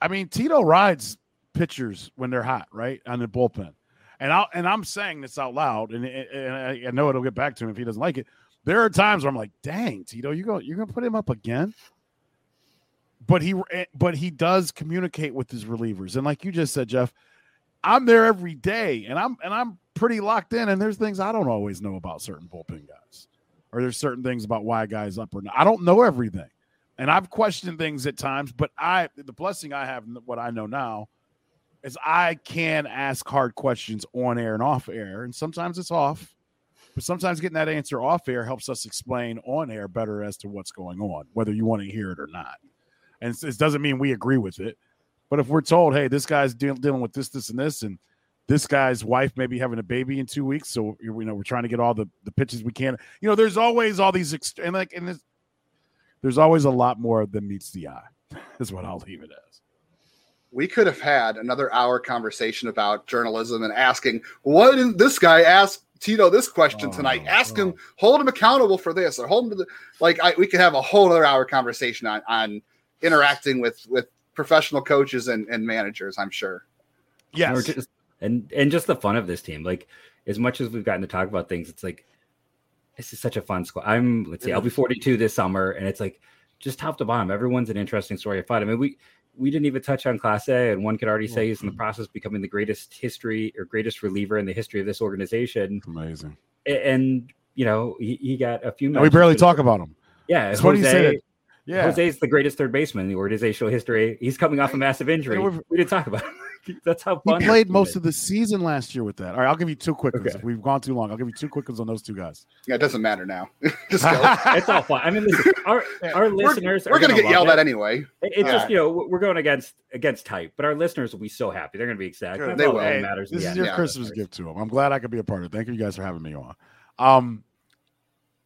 I 0.00 0.08
mean, 0.08 0.28
Tito 0.28 0.62
rides 0.62 1.18
pitchers 1.52 2.10
when 2.16 2.30
they're 2.30 2.42
hot, 2.42 2.68
right 2.72 3.02
on 3.06 3.18
the 3.18 3.28
bullpen, 3.28 3.74
and 4.18 4.32
I 4.32 4.46
and 4.54 4.66
I'm 4.66 4.84
saying 4.84 5.20
this 5.20 5.36
out 5.36 5.52
loud, 5.52 5.92
and, 5.92 6.06
and 6.06 6.88
I 6.88 6.90
know 6.92 7.10
it'll 7.10 7.22
get 7.22 7.34
back 7.34 7.56
to 7.56 7.64
him 7.64 7.70
if 7.70 7.76
he 7.76 7.84
doesn't 7.84 8.00
like 8.00 8.16
it. 8.16 8.26
There 8.66 8.82
are 8.82 8.90
times 8.90 9.24
where 9.24 9.30
I'm 9.30 9.36
like, 9.36 9.52
"Dang, 9.62 10.04
Tito, 10.04 10.30
you 10.32 10.44
go, 10.44 10.58
you're 10.58 10.76
gonna 10.76 10.92
put 10.92 11.04
him 11.04 11.14
up 11.14 11.30
again." 11.30 11.72
But 13.26 13.40
he, 13.40 13.54
eh, 13.70 13.86
but 13.94 14.14
he 14.14 14.30
does 14.30 14.70
communicate 14.70 15.34
with 15.34 15.50
his 15.50 15.64
relievers, 15.64 16.16
and 16.16 16.26
like 16.26 16.44
you 16.44 16.52
just 16.52 16.74
said, 16.74 16.88
Jeff, 16.88 17.14
I'm 17.82 18.04
there 18.04 18.26
every 18.26 18.54
day, 18.54 19.06
and 19.08 19.18
I'm 19.18 19.38
and 19.42 19.54
I'm 19.54 19.78
pretty 19.94 20.20
locked 20.20 20.52
in. 20.52 20.68
And 20.68 20.80
there's 20.82 20.98
things 20.98 21.18
I 21.18 21.32
don't 21.32 21.48
always 21.48 21.80
know 21.80 21.94
about 21.94 22.20
certain 22.20 22.46
bullpen 22.46 22.86
guys, 22.86 23.28
or 23.72 23.80
there's 23.80 23.96
certain 23.96 24.22
things 24.22 24.44
about 24.44 24.64
why 24.64 24.82
a 24.84 24.86
guy's 24.86 25.16
up 25.16 25.34
or 25.34 25.40
not. 25.40 25.54
I 25.56 25.64
don't 25.64 25.82
know 25.82 26.02
everything 26.02 26.50
and 26.98 27.10
I've 27.10 27.30
questioned 27.30 27.78
things 27.78 28.06
at 28.06 28.16
times, 28.16 28.52
but 28.52 28.70
I 28.78 29.08
the 29.16 29.32
blessing 29.32 29.72
I 29.72 29.86
have 29.86 30.04
what 30.24 30.38
I 30.38 30.50
know 30.50 30.66
now 30.66 31.08
is 31.82 31.96
I 32.04 32.36
can 32.36 32.86
ask 32.86 33.26
hard 33.28 33.54
questions 33.54 34.04
on 34.12 34.38
air 34.38 34.54
and 34.54 34.62
off 34.62 34.88
air, 34.88 35.24
and 35.24 35.34
sometimes 35.34 35.78
it's 35.78 35.90
off, 35.90 36.34
but 36.96 37.04
sometimes 37.04 37.40
getting 37.40 37.54
that 37.54 37.68
answer 37.68 38.00
off 38.00 38.26
air 38.28 38.42
helps 38.44 38.68
us 38.68 38.86
explain 38.86 39.38
on 39.44 39.70
air 39.70 39.86
better 39.86 40.24
as 40.24 40.36
to 40.38 40.48
what's 40.48 40.72
going 40.72 40.98
on, 40.98 41.26
whether 41.34 41.52
you 41.52 41.64
want 41.66 41.82
to 41.82 41.88
hear 41.88 42.10
it 42.10 42.18
or 42.18 42.26
not. 42.26 42.56
and 43.20 43.36
it 43.42 43.58
doesn't 43.58 43.82
mean 43.82 43.98
we 43.98 44.12
agree 44.12 44.38
with 44.38 44.58
it. 44.58 44.78
But 45.28 45.38
if 45.40 45.48
we're 45.48 45.60
told, 45.60 45.94
hey, 45.94 46.08
this 46.08 46.24
guy's 46.24 46.54
deal, 46.54 46.74
dealing 46.74 47.00
with 47.02 47.12
this, 47.12 47.28
this, 47.28 47.50
and 47.50 47.58
this, 47.58 47.82
and 47.82 47.98
this 48.48 48.66
guy's 48.66 49.04
wife 49.04 49.36
may 49.36 49.46
be 49.46 49.58
having 49.58 49.78
a 49.78 49.82
baby 49.82 50.20
in 50.20 50.26
two 50.26 50.44
weeks, 50.44 50.70
so 50.70 50.96
you 51.00 51.12
know 51.24 51.34
we're 51.34 51.42
trying 51.42 51.64
to 51.64 51.68
get 51.68 51.80
all 51.80 51.92
the 51.94 52.08
the 52.24 52.32
pitches 52.32 52.64
we 52.64 52.72
can. 52.72 52.96
You 53.20 53.28
know, 53.28 53.34
there's 53.34 53.56
always 53.58 54.00
all 54.00 54.12
these 54.12 54.32
ext- 54.32 54.64
and 54.64 54.72
like 54.72 54.92
and 54.94 55.08
this, 55.08 55.18
there's 56.22 56.38
always 56.38 56.64
a 56.64 56.70
lot 56.70 56.98
more 57.00 57.26
than 57.26 57.46
meets 57.46 57.70
the 57.72 57.88
eye. 57.88 58.06
Is 58.60 58.72
what 58.72 58.84
I'll 58.84 59.02
leave 59.06 59.22
it 59.22 59.30
as. 59.30 59.60
we 60.52 60.66
could 60.68 60.86
have 60.86 61.00
had 61.00 61.36
another 61.36 61.72
hour 61.74 61.98
conversation 61.98 62.68
about 62.68 63.06
journalism 63.06 63.64
and 63.64 63.72
asking 63.72 64.22
what 64.42 64.76
didn't 64.76 64.96
this 64.96 65.18
guy 65.18 65.42
ask 65.42 65.82
Tito 66.06 66.30
this 66.30 66.48
question 66.48 66.88
oh, 66.88 66.92
tonight? 66.92 67.22
Oh, 67.24 67.30
Ask 67.30 67.56
him, 67.56 67.74
hold 67.96 68.20
him 68.20 68.28
accountable 68.28 68.78
for 68.78 68.94
this, 68.94 69.18
or 69.18 69.26
hold 69.26 69.46
him 69.46 69.50
to 69.50 69.56
the 69.56 69.66
like. 69.98 70.22
I, 70.22 70.34
we 70.38 70.46
could 70.46 70.60
have 70.60 70.74
a 70.74 70.80
whole 70.80 71.10
other 71.10 71.24
hour 71.24 71.44
conversation 71.44 72.06
on 72.06 72.22
on 72.28 72.62
interacting 73.02 73.60
with 73.60 73.84
with 73.88 74.06
professional 74.32 74.82
coaches 74.82 75.26
and, 75.26 75.48
and 75.48 75.66
managers. 75.66 76.16
I'm 76.16 76.30
sure. 76.30 76.54
Or 76.54 76.64
Yes, 77.32 77.64
just, 77.64 77.88
and 78.20 78.50
and 78.56 78.70
just 78.70 78.86
the 78.86 78.94
fun 78.94 79.16
of 79.16 79.26
this 79.26 79.42
team. 79.42 79.64
Like 79.64 79.88
as 80.28 80.38
much 80.38 80.60
as 80.60 80.68
we've 80.68 80.84
gotten 80.84 81.00
to 81.00 81.08
talk 81.08 81.26
about 81.26 81.48
things, 81.48 81.68
it's 81.68 81.82
like 81.82 82.06
this 82.96 83.12
is 83.12 83.18
such 83.18 83.36
a 83.36 83.42
fun 83.42 83.64
squad. 83.64 83.84
I'm 83.84 84.22
let's 84.30 84.44
see, 84.44 84.52
I'll 84.52 84.60
be 84.60 84.70
42 84.70 85.16
this 85.16 85.34
summer, 85.34 85.72
and 85.72 85.88
it's 85.88 85.98
like 85.98 86.20
just 86.60 86.78
top 86.78 86.98
to 86.98 87.04
bottom, 87.04 87.32
everyone's 87.32 87.68
an 87.68 87.76
interesting 87.76 88.16
story 88.16 88.38
of 88.38 88.46
fun. 88.46 88.62
I 88.62 88.64
mean, 88.64 88.78
we 88.78 88.96
we 89.36 89.50
didn't 89.50 89.66
even 89.66 89.82
touch 89.82 90.06
on 90.06 90.18
Clase, 90.18 90.72
and 90.72 90.84
one 90.84 90.98
could 90.98 91.08
already 91.08 91.28
say 91.28 91.48
he's 91.48 91.60
in 91.60 91.66
the 91.66 91.72
mm-hmm. 91.72 91.78
process 91.78 92.06
of 92.06 92.12
becoming 92.12 92.42
the 92.42 92.48
greatest 92.48 92.94
history 92.94 93.52
or 93.58 93.64
greatest 93.64 94.02
reliever 94.02 94.38
in 94.38 94.46
the 94.46 94.52
history 94.52 94.80
of 94.80 94.86
this 94.86 95.00
organization. 95.00 95.80
amazing. 95.86 96.36
And 96.66 97.30
you 97.54 97.64
know, 97.64 97.96
he, 97.98 98.16
he 98.16 98.36
got 98.36 98.64
a 98.64 98.72
few. 98.72 98.90
We 98.90 99.08
barely 99.08 99.36
talk 99.36 99.58
about 99.58 99.80
him. 99.80 99.94
Yeah, 100.28 100.50
That's 100.50 100.62
what 100.62 100.76
he 100.76 100.82
Jose- 100.82 100.92
said. 100.92 101.14
Yeah, 101.64 101.90
Jose's 101.90 102.18
the 102.18 102.28
greatest 102.28 102.56
third 102.58 102.70
baseman 102.70 103.06
in 103.06 103.08
the 103.08 103.16
organizational 103.16 103.72
history. 103.72 104.18
He's 104.20 104.38
coming 104.38 104.60
off 104.60 104.72
a 104.72 104.76
massive 104.76 105.08
injury. 105.08 105.38
We 105.38 105.76
didn't 105.76 105.90
talk 105.90 106.06
about 106.06 106.22
it. 106.22 106.30
That's 106.84 107.02
how 107.02 107.16
he 107.24 107.30
fun 107.30 107.38
this 107.40 107.48
played 107.48 107.70
most 107.70 107.96
of 107.96 108.02
the 108.02 108.12
season 108.12 108.60
last 108.62 108.94
year 108.94 109.04
with 109.04 109.16
that. 109.16 109.34
All 109.34 109.40
right, 109.40 109.48
I'll 109.48 109.56
give 109.56 109.68
you 109.68 109.74
two 109.74 109.94
quick 109.94 110.14
ones. 110.14 110.34
Okay. 110.34 110.40
We've 110.44 110.60
gone 110.60 110.80
too 110.80 110.94
long, 110.94 111.10
I'll 111.10 111.16
give 111.16 111.26
you 111.28 111.32
two 111.32 111.48
quick 111.48 111.68
ones 111.68 111.80
on 111.80 111.86
those 111.86 112.02
two 112.02 112.14
guys. 112.14 112.46
Yeah, 112.66 112.74
it 112.76 112.78
doesn't 112.78 113.00
matter 113.02 113.24
now. 113.26 113.48
Just 113.90 114.04
go. 114.04 114.34
It's 114.56 114.68
all 114.68 114.82
fun. 114.82 115.00
I 115.04 115.10
mean, 115.10 115.24
listen, 115.24 115.52
our 115.64 115.84
our 116.14 116.28
listeners 116.30 116.86
We're 116.86 116.96
are 116.96 116.98
gonna 117.00 117.14
get 117.14 117.30
yelled 117.30 117.48
it. 117.48 117.52
at 117.52 117.58
anyway. 117.58 118.00
It- 118.22 118.32
It's 118.36 118.46
Yeah. 118.46 118.52
just 118.52 118.70
you 118.70 118.76
know 118.76 119.06
we're 119.08 119.18
going 119.18 119.36
against 119.36 119.74
against 119.92 120.26
type, 120.26 120.52
but 120.56 120.64
our 120.64 120.74
listeners 120.74 121.12
will 121.12 121.20
be 121.20 121.28
so 121.28 121.50
happy. 121.50 121.78
They're 121.78 121.86
going 121.86 121.96
to 121.96 122.00
be 122.00 122.08
ecstatic. 122.08 122.38
Good. 122.40 122.50
That's 122.50 122.58
They 122.58 122.68
will. 122.68 122.80
Hey, 122.80 123.00
matters. 123.00 123.30
in 123.30 123.36
This 123.38 123.44
the 123.44 123.50
is 123.50 123.50
end. 123.52 123.56
your 123.58 123.66
Yeah. 123.66 123.74
Christmas 123.76 124.10
gift 124.10 124.32
to 124.34 124.44
them. 124.44 124.56
I'm 124.58 124.68
glad 124.68 124.92
I 124.92 124.98
could 124.98 125.10
be 125.10 125.18
a 125.18 125.24
part 125.24 125.40
of 125.40 125.46
it. 125.46 125.56
Thank 125.56 125.68
you 125.68 125.76
guys 125.76 125.96
for 125.96 126.02
having 126.02 126.20
me 126.22 126.34
on. 126.34 126.54
Um, 126.98 127.44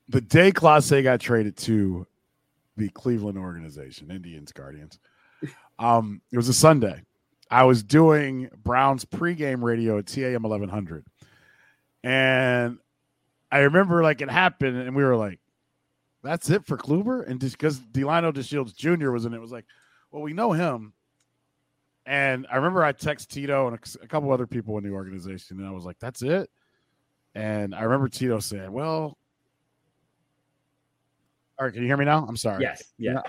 the 0.08 0.20
day 0.20 0.52
Clase 0.52 1.02
got 1.02 1.20
traded 1.20 1.56
to 1.58 2.06
the 2.76 2.88
Cleveland 2.90 3.38
organization, 3.38 4.10
Indians 4.10 4.52
Guardians, 4.52 4.98
um, 5.78 6.20
it 6.32 6.36
was 6.36 6.48
a 6.48 6.54
Sunday. 6.54 7.02
I 7.50 7.64
was 7.64 7.82
doing 7.82 8.48
Browns 8.62 9.04
pregame 9.04 9.62
radio 9.62 9.98
at 9.98 10.06
TAM 10.06 10.42
1100, 10.42 11.04
and 12.04 12.78
I 13.50 13.58
remember 13.60 14.02
like 14.02 14.20
it 14.20 14.30
happened, 14.30 14.76
and 14.76 14.94
we 14.94 15.02
were 15.02 15.16
like, 15.16 15.40
"That's 16.22 16.48
it 16.50 16.64
for 16.66 16.76
Kluber," 16.76 17.26
and 17.26 17.40
just 17.40 17.58
because 17.58 17.80
Delino 17.80 18.32
DeShields 18.32 18.74
Jr. 18.76 19.10
was 19.10 19.24
in 19.24 19.32
it, 19.32 19.36
it 19.36 19.40
was 19.40 19.52
like, 19.52 19.66
"Well, 20.10 20.22
we 20.22 20.32
know 20.32 20.52
him." 20.52 20.92
And 22.06 22.46
I 22.50 22.56
remember 22.56 22.82
I 22.82 22.92
text 22.92 23.30
Tito 23.30 23.66
and 23.66 23.76
a, 23.76 24.04
a 24.04 24.06
couple 24.06 24.32
other 24.32 24.46
people 24.46 24.78
in 24.78 24.84
the 24.84 24.90
organization, 24.90 25.58
and 25.58 25.66
I 25.66 25.72
was 25.72 25.84
like, 25.84 25.98
"That's 25.98 26.22
it." 26.22 26.50
And 27.34 27.74
I 27.74 27.82
remember 27.82 28.08
Tito 28.08 28.38
saying, 28.38 28.70
"Well, 28.70 29.18
all 31.60 31.66
right, 31.66 31.74
can 31.74 31.82
you 31.82 31.88
hear 31.88 31.98
me 31.98 32.06
now? 32.06 32.24
I'm 32.26 32.38
sorry. 32.38 32.62
Yes. 32.62 32.84
Yeah. 32.96 33.20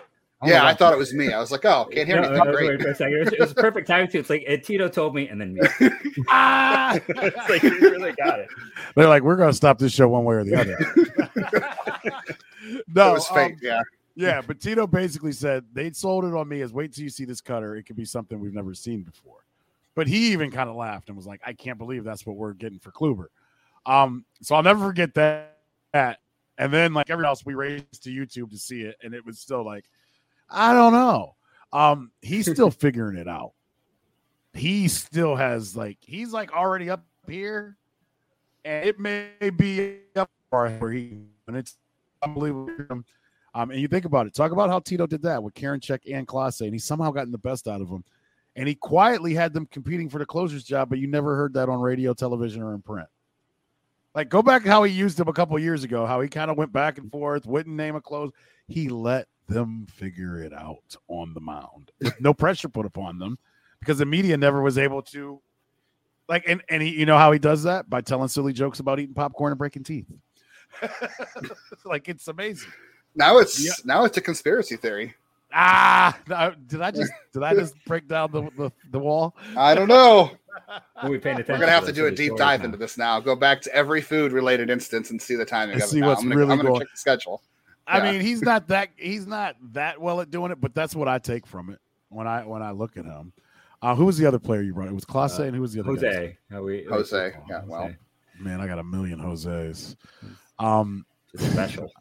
Oh, 0.43 0.47
Yeah, 0.47 0.65
I 0.65 0.73
thought 0.73 0.91
it 0.93 0.97
was 0.97 1.13
me. 1.13 1.31
I 1.31 1.39
was 1.39 1.51
like, 1.51 1.63
oh, 1.65 1.85
can't 1.91 2.07
hear 2.07 2.19
No, 2.19 2.29
anything. 2.29 2.45
no, 2.45 2.51
Great. 2.51 2.69
wait 2.69 2.81
for 2.81 2.89
a 2.89 2.95
second. 2.95 3.13
It 3.13 3.19
was, 3.25 3.33
it 3.33 3.39
was 3.39 3.53
perfect 3.53 3.87
time 3.87 4.07
too. 4.07 4.19
It's 4.19 4.29
like 4.29 4.43
and 4.47 4.63
Tito 4.63 4.87
told 4.89 5.13
me, 5.13 5.27
and 5.27 5.39
then 5.39 5.53
me. 5.53 5.61
Ah! 6.29 6.95
it's 7.07 7.49
like 7.49 7.63
you 7.63 7.79
really 7.79 8.11
got 8.13 8.39
it. 8.39 8.47
They're 8.95 9.07
like, 9.07 9.23
we're 9.23 9.35
going 9.35 9.49
to 9.51 9.55
stop 9.55 9.77
this 9.79 9.93
show 9.93 10.07
one 10.09 10.23
way 10.25 10.35
or 10.35 10.43
the 10.43 10.55
other. 10.59 10.77
no, 12.93 13.09
it 13.09 13.13
was 13.13 13.27
fake. 13.27 13.53
um, 13.53 13.59
yeah. 13.61 13.81
yeah, 14.15 14.41
but 14.45 14.59
Tito 14.59 14.87
basically 14.87 15.31
said 15.31 15.63
they 15.73 15.91
sold 15.91 16.25
it 16.25 16.33
on 16.33 16.47
me 16.47 16.61
as 16.61 16.73
wait 16.73 16.93
till 16.93 17.03
you 17.03 17.09
see 17.09 17.25
this 17.25 17.41
cutter. 17.41 17.75
It 17.75 17.83
could 17.83 17.95
be 17.95 18.05
something 18.05 18.39
we've 18.39 18.53
never 18.53 18.73
seen 18.73 19.03
before. 19.03 19.45
But 19.95 20.07
he 20.07 20.31
even 20.31 20.51
kind 20.51 20.69
of 20.69 20.75
laughed 20.75 21.09
and 21.09 21.17
was 21.17 21.27
like, 21.27 21.41
I 21.45 21.53
can't 21.53 21.77
believe 21.77 22.03
that's 22.03 22.25
what 22.25 22.35
we're 22.35 22.53
getting 22.53 22.79
for 22.79 22.91
Kluber. 22.91 23.25
Um, 23.85 24.25
so 24.41 24.55
I'll 24.55 24.63
never 24.63 24.85
forget 24.85 25.13
that. 25.15 25.57
that. 25.93 26.19
And 26.57 26.71
then, 26.71 26.93
like 26.93 27.09
everyone 27.09 27.29
else, 27.29 27.45
we 27.45 27.55
raced 27.55 28.03
to 28.03 28.09
YouTube 28.09 28.51
to 28.51 28.57
see 28.57 28.81
it, 28.81 28.95
and 29.03 29.13
it 29.13 29.25
was 29.25 29.39
still 29.39 29.65
like, 29.65 29.85
I 30.51 30.73
don't 30.73 30.93
know. 30.93 31.35
Um, 31.73 32.11
he's 32.21 32.51
still 32.51 32.71
figuring 32.71 33.17
it 33.17 33.27
out. 33.27 33.53
He 34.53 34.89
still 34.89 35.35
has 35.35 35.75
like 35.75 35.97
he's 36.01 36.33
like 36.33 36.51
already 36.51 36.89
up 36.89 37.05
here, 37.27 37.77
and 38.65 38.85
it 38.85 38.99
may 38.99 39.29
be 39.55 39.99
up 40.15 40.29
where 40.49 40.91
he 40.91 41.17
and 41.47 41.55
it's 41.55 41.77
unbelievable. 42.21 42.69
Um, 43.53 43.71
and 43.71 43.79
you 43.79 43.87
think 43.87 44.05
about 44.05 44.27
it. 44.27 44.33
Talk 44.33 44.51
about 44.51 44.69
how 44.69 44.79
Tito 44.79 45.07
did 45.07 45.23
that 45.23 45.41
with 45.41 45.53
Karinchak 45.53 45.99
and 46.13 46.27
Clase, 46.27 46.61
and 46.61 46.73
he 46.73 46.79
somehow 46.79 47.11
gotten 47.11 47.31
the 47.31 47.37
best 47.37 47.67
out 47.67 47.81
of 47.81 47.89
them. 47.89 48.03
And 48.55 48.67
he 48.67 48.75
quietly 48.75 49.33
had 49.33 49.53
them 49.53 49.65
competing 49.65 50.09
for 50.09 50.19
the 50.19 50.25
closer's 50.25 50.63
job, 50.63 50.89
but 50.89 50.99
you 50.99 51.07
never 51.07 51.35
heard 51.35 51.53
that 51.53 51.69
on 51.69 51.79
radio, 51.79 52.13
television, 52.13 52.61
or 52.61 52.73
in 52.73 52.81
print. 52.81 53.07
Like 54.13 54.27
go 54.27 54.41
back 54.41 54.65
how 54.65 54.83
he 54.83 54.91
used 54.91 55.17
them 55.17 55.29
a 55.29 55.33
couple 55.33 55.57
years 55.57 55.85
ago, 55.85 56.05
how 56.05 56.19
he 56.19 56.27
kind 56.27 56.51
of 56.51 56.57
went 56.57 56.73
back 56.73 56.97
and 56.97 57.09
forth, 57.09 57.45
wouldn't 57.45 57.75
name 57.75 57.95
a 57.95 58.01
close. 58.01 58.31
He 58.67 58.89
let 58.89 59.27
them 59.47 59.85
figure 59.93 60.41
it 60.41 60.53
out 60.53 60.95
on 61.07 61.33
the 61.33 61.41
mound 61.41 61.91
with 62.01 62.19
no 62.21 62.33
pressure 62.33 62.69
put 62.69 62.85
upon 62.85 63.19
them 63.19 63.37
because 63.79 63.97
the 63.97 64.05
media 64.05 64.37
never 64.37 64.61
was 64.61 64.77
able 64.77 65.01
to 65.01 65.41
like 66.29 66.43
and, 66.47 66.61
and 66.69 66.81
he 66.81 66.89
you 66.89 67.05
know 67.05 67.17
how 67.17 67.31
he 67.31 67.39
does 67.39 67.63
that 67.63 67.89
by 67.89 67.99
telling 67.99 68.27
silly 68.29 68.53
jokes 68.53 68.79
about 68.79 68.99
eating 68.99 69.13
popcorn 69.13 69.51
and 69.51 69.59
breaking 69.59 69.83
teeth 69.83 70.05
like 71.85 72.07
it's 72.07 72.27
amazing 72.27 72.71
Now 73.15 73.37
it's 73.39 73.59
Yeah. 73.63 73.71
now 73.83 74.05
it's 74.05 74.17
a 74.17 74.21
conspiracy 74.21 74.77
theory. 74.77 75.15
ah 75.53 76.17
did 76.67 76.81
i 76.81 76.91
just 76.91 77.11
did 77.33 77.43
i 77.43 77.53
just 77.53 77.75
break 77.85 78.07
down 78.07 78.31
the 78.31 78.43
the, 78.57 78.71
the 78.91 78.99
wall 78.99 79.35
I 79.57 79.75
don't 79.75 79.87
know. 79.89 80.31
We're 81.03 81.19
paying 81.19 81.35
attention. 81.37 81.53
We're 81.53 81.59
gonna 81.59 81.71
have 81.71 81.83
to 81.85 81.87
those 81.87 81.95
do 81.95 82.05
a 82.07 82.11
deep 82.11 82.35
dive 82.37 82.59
now. 82.59 82.65
into 82.67 82.77
this 82.77 82.97
now. 82.97 83.19
Go 83.21 83.35
back 83.35 83.61
to 83.61 83.73
every 83.73 84.01
food 84.01 84.31
related 84.33 84.69
instance 84.69 85.09
and 85.09 85.21
see 85.21 85.35
the 85.35 85.45
timing 85.45 85.75
And 85.75 85.83
of 85.83 85.89
see 85.89 85.97
it. 85.97 86.01
Now. 86.01 86.07
what's 86.09 86.21
I'm 86.21 86.27
gonna, 86.29 86.39
really 86.39 86.51
I'm 86.51 86.57
gonna 86.57 86.69
going- 86.69 86.81
check 86.81 86.91
the 86.91 86.97
schedule. 86.97 87.41
I 87.87 87.97
Yeah. 87.97 88.11
mean 88.11 88.21
he's 88.21 88.41
not 88.41 88.67
that 88.69 88.89
he's 88.97 89.27
not 89.27 89.55
that 89.73 89.99
well 90.01 90.21
at 90.21 90.29
doing 90.31 90.51
it 90.51 90.61
but 90.61 90.73
that's 90.73 90.95
what 90.95 91.07
i 91.07 91.17
take 91.19 91.45
from 91.47 91.69
it 91.69 91.79
when 92.09 92.27
i 92.27 92.45
when 92.45 92.61
i 92.61 92.71
look 92.71 92.95
at 92.97 93.05
him 93.05 93.33
uh 93.81 93.95
who 93.95 94.05
was 94.05 94.17
the 94.17 94.25
other 94.25 94.39
player 94.39 94.61
you 94.61 94.73
brought 94.73 94.87
it 94.87 94.93
was 94.93 95.05
Clase 95.05 95.39
Uh, 95.39 95.43
and 95.43 95.55
who 95.55 95.61
was 95.61 95.73
the 95.73 95.79
other? 95.81 95.89
Jose. 95.89 96.37
How 96.51 96.61
we, 96.63 96.85
Jose, 96.85 97.33
oh, 97.37 97.43
yeah, 97.49 97.61
well. 97.65 97.91
man 98.39 98.61
i 98.61 98.67
got 98.67 98.79
a 98.79 98.83
million 98.83 99.19
jose's 99.19 99.95
um 100.59 101.05
Just 101.35 101.51
special. 101.51 101.91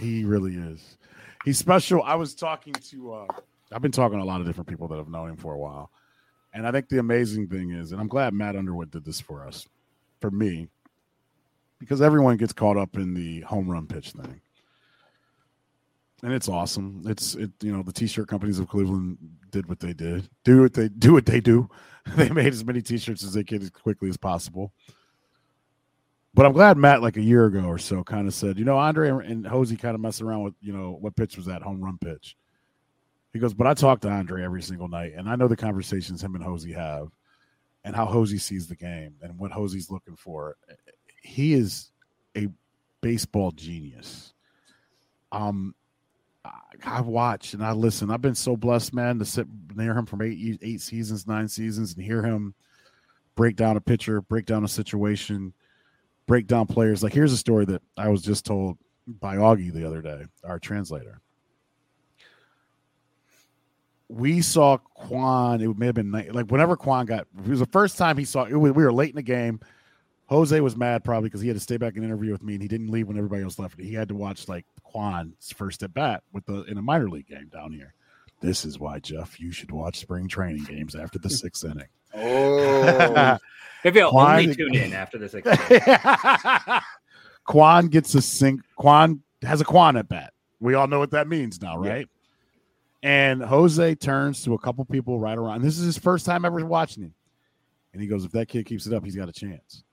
He 0.00 0.24
really 0.24 0.54
is. 0.54 0.98
He's 1.44 1.58
special. 1.58 2.02
I 2.02 2.14
was 2.16 2.34
talking 2.34 2.72
to 2.74 3.12
uh 3.12 3.26
I've 3.72 3.82
been 3.82 3.92
talking 3.92 4.18
to 4.18 4.24
a 4.24 4.26
lot 4.26 4.40
of 4.40 4.46
different 4.46 4.68
people 4.68 4.88
that 4.88 4.96
have 4.96 5.08
known 5.08 5.30
him 5.30 5.36
for 5.36 5.54
a 5.54 5.58
while. 5.58 5.90
And 6.54 6.66
I 6.66 6.70
think 6.70 6.88
the 6.88 6.98
amazing 6.98 7.48
thing 7.48 7.70
is, 7.72 7.92
and 7.92 8.00
I'm 8.00 8.06
glad 8.08 8.32
Matt 8.32 8.56
Underwood 8.56 8.90
did 8.90 9.04
this 9.04 9.20
for 9.20 9.46
us, 9.46 9.66
for 10.20 10.30
me, 10.30 10.68
because 11.78 12.00
everyone 12.00 12.36
gets 12.36 12.52
caught 12.52 12.76
up 12.76 12.96
in 12.96 13.12
the 13.14 13.40
home 13.40 13.68
run 13.70 13.86
pitch 13.86 14.12
thing. 14.12 14.40
And 16.22 16.32
it's 16.32 16.48
awesome. 16.48 17.02
It's 17.06 17.34
it, 17.34 17.50
you 17.60 17.72
know, 17.72 17.82
the 17.82 17.92
t-shirt 17.92 18.28
companies 18.28 18.58
of 18.58 18.68
Cleveland 18.68 19.18
did 19.50 19.68
what 19.68 19.80
they 19.80 19.92
did. 19.92 20.28
Do 20.44 20.62
what 20.62 20.72
they 20.72 20.88
do 20.88 21.12
what 21.12 21.26
they 21.26 21.40
do. 21.40 21.68
They 22.14 22.30
made 22.30 22.52
as 22.52 22.64
many 22.64 22.82
t-shirts 22.82 23.24
as 23.24 23.32
they 23.32 23.42
could 23.42 23.62
as 23.64 23.70
quickly 23.70 24.08
as 24.08 24.16
possible. 24.16 24.72
But 26.34 26.46
I'm 26.46 26.52
glad 26.52 26.76
Matt, 26.76 27.02
like 27.02 27.16
a 27.16 27.20
year 27.20 27.46
ago 27.46 27.64
or 27.64 27.78
so, 27.78 28.04
kind 28.04 28.28
of 28.28 28.34
said, 28.34 28.60
you 28.60 28.64
know, 28.64 28.78
Andre 28.78 29.08
and, 29.08 29.44
Hosey 29.44 29.74
kind 29.74 29.96
of 29.96 30.02
mess 30.02 30.20
around 30.20 30.42
with, 30.42 30.54
you 30.60 30.72
know, 30.72 30.98
what 31.00 31.16
pitch 31.16 31.36
was 31.36 31.46
that 31.46 31.62
home 31.62 31.80
run 31.82 31.98
pitch. 31.98 32.36
He 33.32 33.40
goes, 33.40 33.54
but 33.54 33.66
I 33.66 33.74
talk 33.74 34.00
to 34.02 34.08
Andre 34.08 34.44
every 34.44 34.62
single 34.62 34.86
night, 34.86 35.14
and 35.16 35.28
I 35.28 35.34
know 35.34 35.48
the 35.48 35.56
conversations 35.56 36.22
him 36.22 36.36
and 36.36 36.44
Hosey 36.44 36.72
have, 36.74 37.08
and 37.84 37.96
how 37.96 38.04
Hosey 38.04 38.38
sees 38.38 38.68
the 38.68 38.76
game 38.76 39.14
and 39.22 39.38
what 39.38 39.50
Hosey's 39.50 39.90
looking 39.90 40.14
for. 40.14 40.56
He 41.22 41.54
is 41.54 41.90
a 42.36 42.48
baseball 43.00 43.50
genius. 43.50 44.34
Um, 45.32 45.74
I, 46.84 46.98
I 46.98 47.00
watch 47.00 47.54
and 47.54 47.64
I 47.64 47.72
listen. 47.72 48.10
I've 48.10 48.22
been 48.22 48.34
so 48.34 48.56
blessed, 48.56 48.94
man, 48.94 49.18
to 49.18 49.24
sit 49.24 49.46
near 49.74 49.96
him 49.96 50.06
from 50.06 50.22
eight 50.22 50.58
eight 50.62 50.80
seasons, 50.80 51.26
nine 51.26 51.48
seasons, 51.48 51.94
and 51.94 52.04
hear 52.04 52.22
him 52.22 52.54
break 53.34 53.56
down 53.56 53.76
a 53.76 53.80
pitcher, 53.80 54.20
break 54.20 54.46
down 54.46 54.64
a 54.64 54.68
situation 54.68 55.52
break 56.26 56.46
down 56.46 56.66
players. 56.66 57.02
Like 57.02 57.12
here's 57.12 57.32
a 57.32 57.36
story 57.36 57.64
that 57.66 57.82
I 57.96 58.08
was 58.08 58.22
just 58.22 58.44
told 58.44 58.76
by 59.06 59.36
Augie 59.36 59.72
the 59.72 59.86
other 59.86 60.02
day, 60.02 60.24
our 60.44 60.58
translator. 60.58 61.20
We 64.08 64.40
saw 64.40 64.76
Kwan. 64.76 65.60
It 65.60 65.78
may 65.78 65.86
have 65.86 65.94
been 65.94 66.12
like 66.12 66.50
whenever 66.50 66.76
Kwan 66.76 67.06
got. 67.06 67.26
It 67.44 67.48
was 67.48 67.60
the 67.60 67.66
first 67.66 67.98
time 67.98 68.16
he 68.16 68.24
saw. 68.24 68.44
It 68.44 68.54
was, 68.54 68.72
we 68.72 68.84
were 68.84 68.92
late 68.92 69.10
in 69.10 69.16
the 69.16 69.22
game. 69.22 69.60
Jose 70.26 70.60
was 70.60 70.76
mad 70.76 71.04
probably 71.04 71.28
because 71.28 71.40
he 71.40 71.48
had 71.48 71.56
to 71.56 71.62
stay 71.62 71.76
back 71.76 71.94
and 71.96 72.04
interview 72.04 72.32
with 72.32 72.42
me, 72.42 72.54
and 72.54 72.62
he 72.62 72.68
didn't 72.68 72.90
leave 72.90 73.06
when 73.08 73.16
everybody 73.16 73.42
else 73.42 73.58
left. 73.58 73.80
He 73.80 73.94
had 73.94 74.08
to 74.08 74.14
watch 74.14 74.48
like 74.48 74.64
Kwan's 74.96 75.52
first 75.54 75.82
at 75.82 75.92
bat 75.92 76.22
with 76.32 76.46
the 76.46 76.62
in 76.64 76.78
a 76.78 76.82
minor 76.82 77.10
league 77.10 77.26
game 77.26 77.50
down 77.52 77.70
here. 77.72 77.92
This 78.40 78.64
is 78.64 78.78
why, 78.78 78.98
Jeff, 78.98 79.38
you 79.38 79.52
should 79.52 79.70
watch 79.70 79.98
spring 79.98 80.26
training 80.26 80.64
games 80.64 80.94
after 80.94 81.18
the 81.18 81.28
sixth 81.28 81.64
inning. 81.64 81.86
Oh, 82.18 83.36
Maybe 83.84 84.00
I'll 84.00 84.10
Why 84.12 84.40
only 84.40 84.54
tune 84.56 84.74
in 84.74 84.94
after 84.94 85.18
the 85.18 85.28
this. 85.28 86.82
Kwan 87.44 87.88
gets 87.88 88.14
a 88.14 88.22
sink. 88.22 88.62
Kwan 88.76 89.20
has 89.42 89.60
a 89.60 89.64
Kwan 89.66 89.98
at 89.98 90.08
bat. 90.08 90.32
We 90.60 90.72
all 90.74 90.86
know 90.86 90.98
what 90.98 91.10
that 91.10 91.28
means 91.28 91.60
now, 91.60 91.82
Yeah. 91.84 91.90
right? 91.90 92.08
And 93.02 93.42
Jose 93.42 93.94
turns 93.96 94.42
to 94.44 94.54
a 94.54 94.58
couple 94.58 94.82
people 94.86 95.20
right 95.20 95.36
around. 95.36 95.60
This 95.62 95.78
is 95.78 95.84
his 95.84 95.98
first 95.98 96.24
time 96.24 96.46
ever 96.46 96.64
watching 96.64 97.02
him. 97.02 97.14
And 97.92 98.00
he 98.00 98.08
goes, 98.08 98.24
If 98.24 98.32
that 98.32 98.48
kid 98.48 98.64
keeps 98.64 98.86
it 98.86 98.94
up, 98.94 99.04
he's 99.04 99.14
got 99.14 99.28
a 99.28 99.32
chance. 99.32 99.84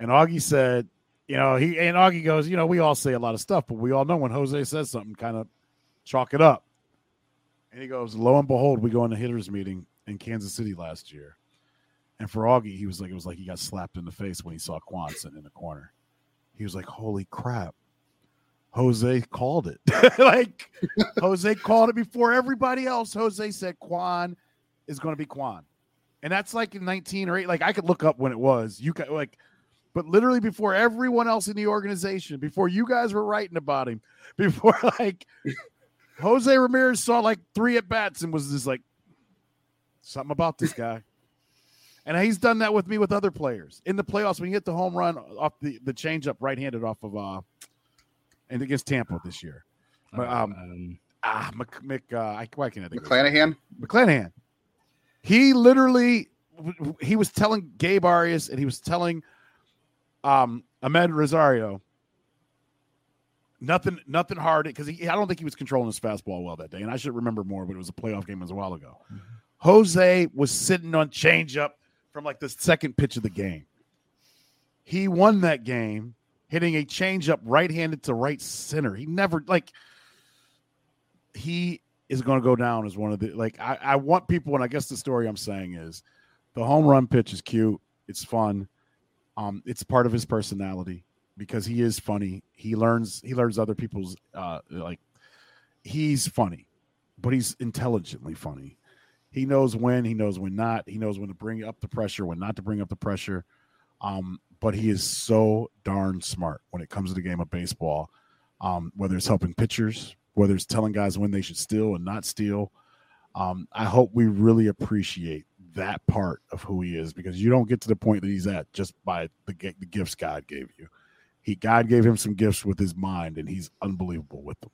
And 0.00 0.10
Augie 0.10 0.42
said, 0.42 0.88
You 1.32 1.38
know, 1.38 1.56
he 1.56 1.78
and 1.78 1.96
Augie 1.96 2.22
goes, 2.22 2.46
You 2.46 2.58
know, 2.58 2.66
we 2.66 2.80
all 2.80 2.94
say 2.94 3.14
a 3.14 3.18
lot 3.18 3.32
of 3.32 3.40
stuff, 3.40 3.64
but 3.66 3.78
we 3.78 3.90
all 3.90 4.04
know 4.04 4.18
when 4.18 4.30
Jose 4.30 4.64
says 4.64 4.90
something, 4.90 5.14
kind 5.14 5.34
of 5.34 5.46
chalk 6.04 6.34
it 6.34 6.42
up. 6.42 6.66
And 7.72 7.80
he 7.80 7.88
goes, 7.88 8.14
Lo 8.14 8.38
and 8.38 8.46
behold, 8.46 8.80
we 8.80 8.90
go 8.90 9.06
in 9.06 9.14
a 9.14 9.16
hitters 9.16 9.50
meeting 9.50 9.86
in 10.06 10.18
Kansas 10.18 10.52
City 10.52 10.74
last 10.74 11.10
year. 11.10 11.38
And 12.20 12.30
for 12.30 12.42
Augie, 12.42 12.76
he 12.76 12.84
was 12.84 13.00
like, 13.00 13.10
It 13.10 13.14
was 13.14 13.24
like 13.24 13.38
he 13.38 13.46
got 13.46 13.58
slapped 13.58 13.96
in 13.96 14.04
the 14.04 14.12
face 14.12 14.44
when 14.44 14.52
he 14.52 14.58
saw 14.58 14.78
Kwan 14.80 15.08
in 15.24 15.42
the 15.42 15.48
corner. 15.48 15.94
He 16.54 16.64
was 16.64 16.74
like, 16.74 16.84
Holy 16.84 17.26
crap. 17.30 17.74
Jose 18.72 19.22
called 19.30 19.68
it. 19.68 19.80
like 20.18 20.70
Jose 21.18 21.54
called 21.54 21.88
it 21.88 21.96
before 21.96 22.34
everybody 22.34 22.84
else. 22.84 23.14
Jose 23.14 23.52
said 23.52 23.78
Kwan 23.78 24.36
is 24.86 24.98
going 24.98 25.14
to 25.14 25.18
be 25.18 25.24
Kwan. 25.24 25.64
And 26.22 26.30
that's 26.30 26.52
like 26.52 26.74
in 26.74 26.84
19 26.84 27.30
or 27.30 27.38
8. 27.38 27.48
Like 27.48 27.62
I 27.62 27.72
could 27.72 27.86
look 27.86 28.04
up 28.04 28.18
when 28.18 28.32
it 28.32 28.38
was. 28.38 28.78
You 28.78 28.92
could 28.92 29.08
like, 29.08 29.38
but 29.94 30.06
literally 30.06 30.40
before 30.40 30.74
everyone 30.74 31.28
else 31.28 31.48
in 31.48 31.56
the 31.56 31.66
organization, 31.66 32.38
before 32.38 32.68
you 32.68 32.86
guys 32.86 33.12
were 33.12 33.24
writing 33.24 33.56
about 33.56 33.88
him, 33.88 34.00
before 34.36 34.76
like 34.98 35.26
Jose 36.20 36.56
Ramirez 36.56 37.00
saw 37.02 37.20
like 37.20 37.38
three 37.54 37.76
at 37.76 37.88
bats 37.88 38.22
and 38.22 38.32
was 38.32 38.50
just 38.50 38.66
like 38.66 38.82
something 40.02 40.32
about 40.32 40.58
this 40.58 40.72
guy. 40.72 41.02
And 42.04 42.16
he's 42.16 42.38
done 42.38 42.58
that 42.58 42.74
with 42.74 42.88
me 42.88 42.98
with 42.98 43.12
other 43.12 43.30
players 43.30 43.80
in 43.86 43.94
the 43.94 44.02
playoffs. 44.02 44.40
When 44.40 44.48
he 44.48 44.52
hit 44.52 44.64
the 44.64 44.72
home 44.72 44.94
run 44.94 45.16
off 45.16 45.52
the 45.60 45.78
the 45.84 45.92
changeup 45.92 46.36
right 46.40 46.58
handed 46.58 46.82
off 46.82 47.02
of 47.02 47.16
uh 47.16 47.40
and 48.50 48.60
against 48.60 48.86
Tampa 48.86 49.20
this 49.24 49.42
year. 49.42 49.64
But, 50.12 50.28
um, 50.28 50.52
um, 50.52 50.98
Ah, 51.24 51.50
Mc, 51.54 51.82
Mc 51.82 52.02
uh, 52.12 52.18
I, 52.18 52.48
why 52.54 52.70
can't 52.70 52.84
I 52.84 52.88
think 52.88 53.02
of 53.02 53.08
his 53.08 53.18
McClanahan. 53.18 53.56
McClanahan. 53.80 54.32
He 55.22 55.52
literally 55.52 56.28
he 57.00 57.16
was 57.16 57.30
telling 57.30 57.70
Gabe 57.78 58.04
Arias 58.04 58.48
and 58.48 58.58
he 58.58 58.64
was 58.64 58.80
telling 58.80 59.22
um 60.24 60.64
Amed 60.82 61.14
Rosario 61.14 61.80
nothing 63.62 64.00
nothing 64.06 64.36
hard 64.36 64.66
because 64.66 64.88
I 64.88 65.14
don't 65.14 65.28
think 65.28 65.38
he 65.38 65.44
was 65.44 65.54
controlling 65.54 65.86
his 65.86 66.00
fastball 66.00 66.44
well 66.44 66.56
that 66.56 66.70
day. 66.70 66.82
And 66.82 66.90
I 66.90 66.96
should 66.96 67.14
remember 67.14 67.44
more, 67.44 67.64
but 67.64 67.74
it 67.74 67.78
was 67.78 67.88
a 67.88 67.92
playoff 67.92 68.26
game 68.26 68.40
was 68.40 68.50
a 68.50 68.54
while 68.54 68.74
ago. 68.74 68.98
Jose 69.58 70.28
was 70.34 70.50
sitting 70.50 70.94
on 70.94 71.08
changeup 71.08 71.70
from 72.12 72.24
like 72.24 72.40
the 72.40 72.48
second 72.48 72.96
pitch 72.96 73.16
of 73.16 73.22
the 73.22 73.30
game. 73.30 73.64
He 74.82 75.06
won 75.06 75.42
that 75.42 75.62
game 75.64 76.14
hitting 76.48 76.74
a 76.74 76.84
changeup 76.84 77.38
right-handed 77.44 78.02
to 78.02 78.14
right 78.14 78.40
center. 78.40 78.94
He 78.94 79.06
never 79.06 79.42
like 79.46 79.70
he 81.32 81.80
is 82.08 82.20
going 82.20 82.40
to 82.40 82.44
go 82.44 82.56
down 82.56 82.84
as 82.84 82.96
one 82.96 83.12
of 83.12 83.20
the 83.20 83.28
like 83.30 83.58
I, 83.60 83.78
I 83.80 83.96
want 83.96 84.28
people 84.28 84.54
and 84.54 84.64
I 84.64 84.66
guess 84.66 84.88
the 84.88 84.96
story 84.96 85.28
I'm 85.28 85.36
saying 85.36 85.74
is 85.74 86.02
the 86.54 86.64
home 86.64 86.84
run 86.84 87.06
pitch 87.06 87.32
is 87.32 87.40
cute. 87.40 87.80
It's 88.08 88.24
fun. 88.24 88.68
Um, 89.36 89.62
it's 89.66 89.82
part 89.82 90.06
of 90.06 90.12
his 90.12 90.24
personality 90.24 91.04
because 91.36 91.66
he 91.66 91.80
is 91.80 91.98
funny. 91.98 92.42
He 92.52 92.76
learns 92.76 93.20
he 93.24 93.34
learns 93.34 93.58
other 93.58 93.74
people's 93.74 94.16
uh 94.34 94.60
like 94.70 95.00
he's 95.82 96.26
funny, 96.28 96.66
but 97.18 97.32
he's 97.32 97.56
intelligently 97.60 98.34
funny. 98.34 98.76
He 99.30 99.46
knows 99.46 99.74
when, 99.74 100.04
he 100.04 100.12
knows 100.12 100.38
when 100.38 100.54
not. 100.54 100.88
He 100.88 100.98
knows 100.98 101.18
when 101.18 101.28
to 101.28 101.34
bring 101.34 101.64
up 101.64 101.80
the 101.80 101.88
pressure, 101.88 102.26
when 102.26 102.38
not 102.38 102.56
to 102.56 102.62
bring 102.62 102.82
up 102.82 102.90
the 102.90 102.96
pressure. 102.96 103.44
Um, 104.02 104.40
but 104.60 104.74
he 104.74 104.90
is 104.90 105.02
so 105.02 105.70
darn 105.84 106.20
smart 106.20 106.60
when 106.70 106.82
it 106.82 106.90
comes 106.90 107.10
to 107.10 107.14
the 107.14 107.22
game 107.22 107.40
of 107.40 107.50
baseball. 107.50 108.10
Um, 108.60 108.92
whether 108.94 109.16
it's 109.16 109.26
helping 109.26 109.54
pitchers, 109.54 110.14
whether 110.34 110.54
it's 110.54 110.66
telling 110.66 110.92
guys 110.92 111.18
when 111.18 111.30
they 111.30 111.40
should 111.40 111.56
steal 111.56 111.94
and 111.96 112.04
not 112.04 112.24
steal. 112.24 112.70
Um, 113.34 113.66
I 113.72 113.84
hope 113.84 114.10
we 114.12 114.26
really 114.26 114.66
appreciate 114.66 115.46
that 115.74 116.06
part 116.06 116.42
of 116.52 116.62
who 116.62 116.82
he 116.82 116.96
is 116.96 117.12
because 117.12 117.42
you 117.42 117.50
don't 117.50 117.68
get 117.68 117.80
to 117.82 117.88
the 117.88 117.96
point 117.96 118.22
that 118.22 118.28
he's 118.28 118.46
at 118.46 118.72
just 118.72 118.94
by 119.04 119.28
the, 119.46 119.54
the 119.78 119.86
gifts 119.86 120.14
God 120.14 120.46
gave 120.46 120.68
you. 120.78 120.86
He 121.40 121.54
God 121.56 121.88
gave 121.88 122.04
him 122.06 122.16
some 122.16 122.34
gifts 122.34 122.64
with 122.64 122.78
his 122.78 122.94
mind, 122.94 123.38
and 123.38 123.48
he's 123.48 123.70
unbelievable 123.80 124.42
with 124.42 124.60
them. 124.60 124.70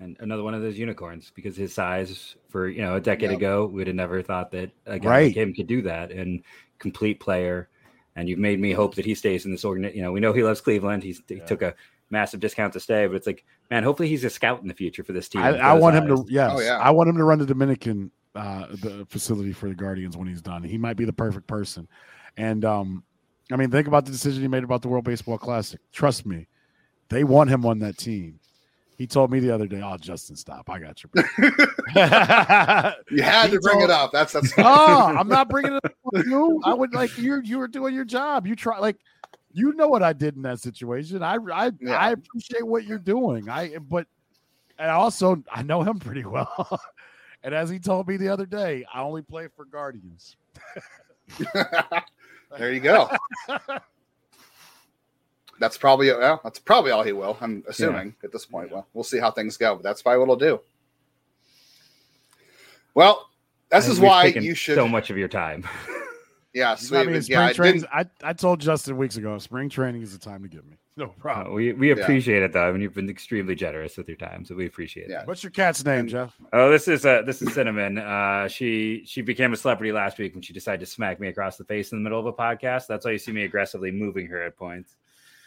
and 0.00 0.16
another 0.20 0.42
one 0.42 0.52
of 0.54 0.60
those 0.62 0.76
unicorns 0.78 1.30
because 1.34 1.56
his 1.56 1.72
size 1.72 2.36
for 2.48 2.68
you 2.68 2.82
know 2.82 2.96
a 2.96 3.00
decade 3.00 3.30
Yep. 3.30 3.38
ago 3.38 3.66
we'd 3.66 3.86
have 3.86 3.96
never 3.96 4.20
thought 4.22 4.50
that 4.50 4.70
a 4.86 4.98
guy 4.98 5.08
Right. 5.08 5.26
like 5.28 5.36
him 5.36 5.54
could 5.54 5.66
do 5.66 5.82
that 5.82 6.10
and 6.12 6.42
complete 6.78 7.20
player 7.20 7.68
and 8.16 8.28
you've 8.28 8.38
made 8.38 8.58
me 8.60 8.72
hope 8.72 8.94
that 8.96 9.04
he 9.06 9.14
stays 9.14 9.44
in 9.46 9.52
this 9.52 9.64
organ 9.64 9.90
you 9.94 10.02
know 10.02 10.12
we 10.12 10.20
know 10.20 10.32
he 10.34 10.42
loves 10.42 10.60
cleveland 10.60 11.02
He's, 11.02 11.22
he 11.28 11.36
Yeah. 11.36 11.44
took 11.44 11.62
a 11.62 11.74
massive 12.10 12.40
discount 12.40 12.72
to 12.74 12.80
stay 12.80 13.06
but 13.06 13.14
it's 13.16 13.26
like 13.26 13.44
man 13.70 13.82
hopefully 13.84 14.08
he's 14.08 14.24
a 14.24 14.30
scout 14.30 14.60
in 14.60 14.68
the 14.68 14.74
future 14.74 15.02
for 15.04 15.12
this 15.12 15.28
team 15.28 15.40
I, 15.42 15.56
I 15.56 15.72
those 15.74 15.82
want 15.82 15.96
him 15.96 16.06
to 16.08 16.24
yes, 16.28 16.52
Oh, 16.54 16.60
yeah. 16.60 16.78
I 16.78 16.90
want 16.90 17.08
him 17.08 17.16
to 17.16 17.24
run 17.24 17.38
the 17.38 17.46
Dominican 17.46 18.10
uh, 18.36 18.66
the 18.68 19.06
facility 19.08 19.52
for 19.52 19.68
the 19.68 19.74
Guardians 19.74 20.16
when 20.16 20.28
he's 20.28 20.42
done. 20.42 20.62
He 20.62 20.78
might 20.78 20.96
be 20.96 21.04
the 21.04 21.12
perfect 21.12 21.46
person. 21.46 21.88
And 22.36 22.64
um, 22.64 23.02
I 23.50 23.56
mean, 23.56 23.70
think 23.70 23.88
about 23.88 24.04
the 24.04 24.12
decision 24.12 24.42
he 24.42 24.48
made 24.48 24.64
about 24.64 24.82
the 24.82 24.88
World 24.88 25.04
Baseball 25.04 25.38
Classic. 25.38 25.80
Trust 25.92 26.26
me, 26.26 26.46
they 27.08 27.24
want 27.24 27.50
him 27.50 27.64
on 27.64 27.78
that 27.80 27.96
team. 27.96 28.38
He 28.98 29.06
told 29.06 29.30
me 29.30 29.40
the 29.40 29.50
other 29.50 29.66
day, 29.66 29.82
"Oh, 29.84 29.96
Justin, 29.98 30.36
stop! 30.36 30.70
I 30.70 30.78
got 30.78 31.02
you." 31.02 31.10
bro." 31.12 31.22
You 33.10 33.22
had 33.22 33.50
to 33.50 33.60
bring 33.60 33.78
told- 33.80 33.84
it 33.84 33.90
up. 33.90 34.10
That's 34.10 34.32
that's. 34.32 34.52
oh, 34.58 35.14
I'm 35.16 35.28
not 35.28 35.48
bringing 35.48 35.74
it 35.74 35.84
up 35.84 35.92
with 36.04 36.26
you. 36.26 36.60
I 36.64 36.72
would 36.72 36.94
like 36.94 37.16
you. 37.18 37.40
You 37.44 37.58
were 37.58 37.68
doing 37.68 37.94
your 37.94 38.06
job. 38.06 38.46
You 38.46 38.56
try 38.56 38.78
like 38.78 38.96
you 39.52 39.74
know 39.74 39.88
what 39.88 40.02
I 40.02 40.12
did 40.12 40.36
in 40.36 40.42
that 40.42 40.60
situation. 40.60 41.22
I 41.22 41.36
I 41.52 41.72
Yeah. 41.80 41.96
I 41.96 42.12
appreciate 42.12 42.66
what 42.66 42.84
you're 42.84 42.98
doing. 42.98 43.48
I 43.50 43.76
but 43.78 44.06
and 44.78 44.90
also 44.90 45.42
I 45.52 45.62
know 45.62 45.82
him 45.82 45.98
pretty 45.98 46.24
well. 46.24 46.80
and 47.46 47.54
as 47.54 47.70
he 47.70 47.78
told 47.78 48.08
me 48.08 48.16
the 48.16 48.28
other 48.28 48.44
day, 48.44 48.84
I 48.92 49.00
only 49.02 49.22
play 49.22 49.46
for 49.54 49.64
Guardians. 49.64 50.36
there 52.58 52.72
you 52.72 52.80
go. 52.80 53.08
That's 55.60 55.78
probably 55.78 56.10
well, 56.12 56.40
that's 56.42 56.58
probably 56.58 56.90
all 56.90 57.04
he 57.04 57.12
will. 57.12 57.38
I'm 57.40 57.62
assuming 57.68 58.16
at 58.24 58.32
this 58.32 58.44
point. 58.44 58.72
Well, 58.72 58.88
we'll 58.94 59.04
see 59.04 59.18
how 59.20 59.30
things 59.30 59.56
go, 59.56 59.76
but 59.76 59.84
that's 59.84 60.02
probably 60.02 60.18
what 60.18 60.26
he'll 60.26 60.56
do. 60.56 60.60
Well, 62.94 63.30
this 63.70 63.84
And 63.84 63.92
is 63.92 64.00
why 64.00 64.24
you 64.26 64.56
should. 64.56 64.74
so 64.74 64.88
much 64.88 65.10
of 65.10 65.16
your 65.16 65.28
time 65.28 65.64
Yeah, 66.52 66.70
I 66.70 67.04
mean, 67.04 67.22
spring 67.22 67.22
yeah, 67.28 67.46
I 67.46 67.52
training. 67.52 67.80
didn't, 67.82 67.92
I, 67.92 68.30
I 68.30 68.32
told 68.32 68.60
Justin 68.60 68.96
weeks 68.96 69.16
ago, 69.16 69.38
spring 69.38 69.68
training 69.68 70.02
is 70.02 70.12
the 70.12 70.18
time 70.18 70.42
to 70.42 70.48
get 70.48 70.66
me. 70.66 70.78
No 70.98 71.08
problem. 71.08 71.54
we, 71.54 71.72
we 71.74 71.92
Yeah. 71.92 72.02
appreciate 72.02 72.42
it 72.42 72.52
though 72.52 72.66
I 72.68 72.72
mean, 72.72 72.80
you've 72.80 72.94
been 72.94 73.10
extremely 73.10 73.54
generous 73.54 73.96
with 73.98 74.08
your 74.08 74.16
time 74.16 74.44
so 74.44 74.54
we 74.54 74.64
appreciate 74.66 75.10
Yeah. 75.10 75.22
it 75.22 75.26
What's 75.28 75.42
your 75.42 75.50
cat's 75.50 75.84
name, 75.84 76.08
Jeff? 76.08 76.34
Oh, 76.52 76.70
this 76.70 76.88
is 76.88 77.04
uh 77.04 77.22
this 77.22 77.42
is 77.42 77.52
Cinnamon. 77.52 77.98
Uh 77.98 78.48
she 78.48 79.02
she 79.04 79.20
became 79.20 79.52
a 79.52 79.56
celebrity 79.56 79.92
last 79.92 80.18
week 80.18 80.34
when 80.34 80.42
she 80.42 80.52
decided 80.54 80.80
to 80.80 80.86
smack 80.86 81.20
me 81.20 81.28
across 81.28 81.56
the 81.58 81.64
face 81.64 81.92
in 81.92 81.98
the 81.98 82.02
middle 82.02 82.18
of 82.20 82.26
a 82.26 82.32
podcast. 82.32 82.86
That's 82.86 83.04
why 83.04 83.10
you 83.12 83.18
see 83.18 83.32
me 83.32 83.42
aggressively 83.44 83.90
moving 83.90 84.26
her 84.28 84.42
at 84.42 84.56
points. 84.56 84.96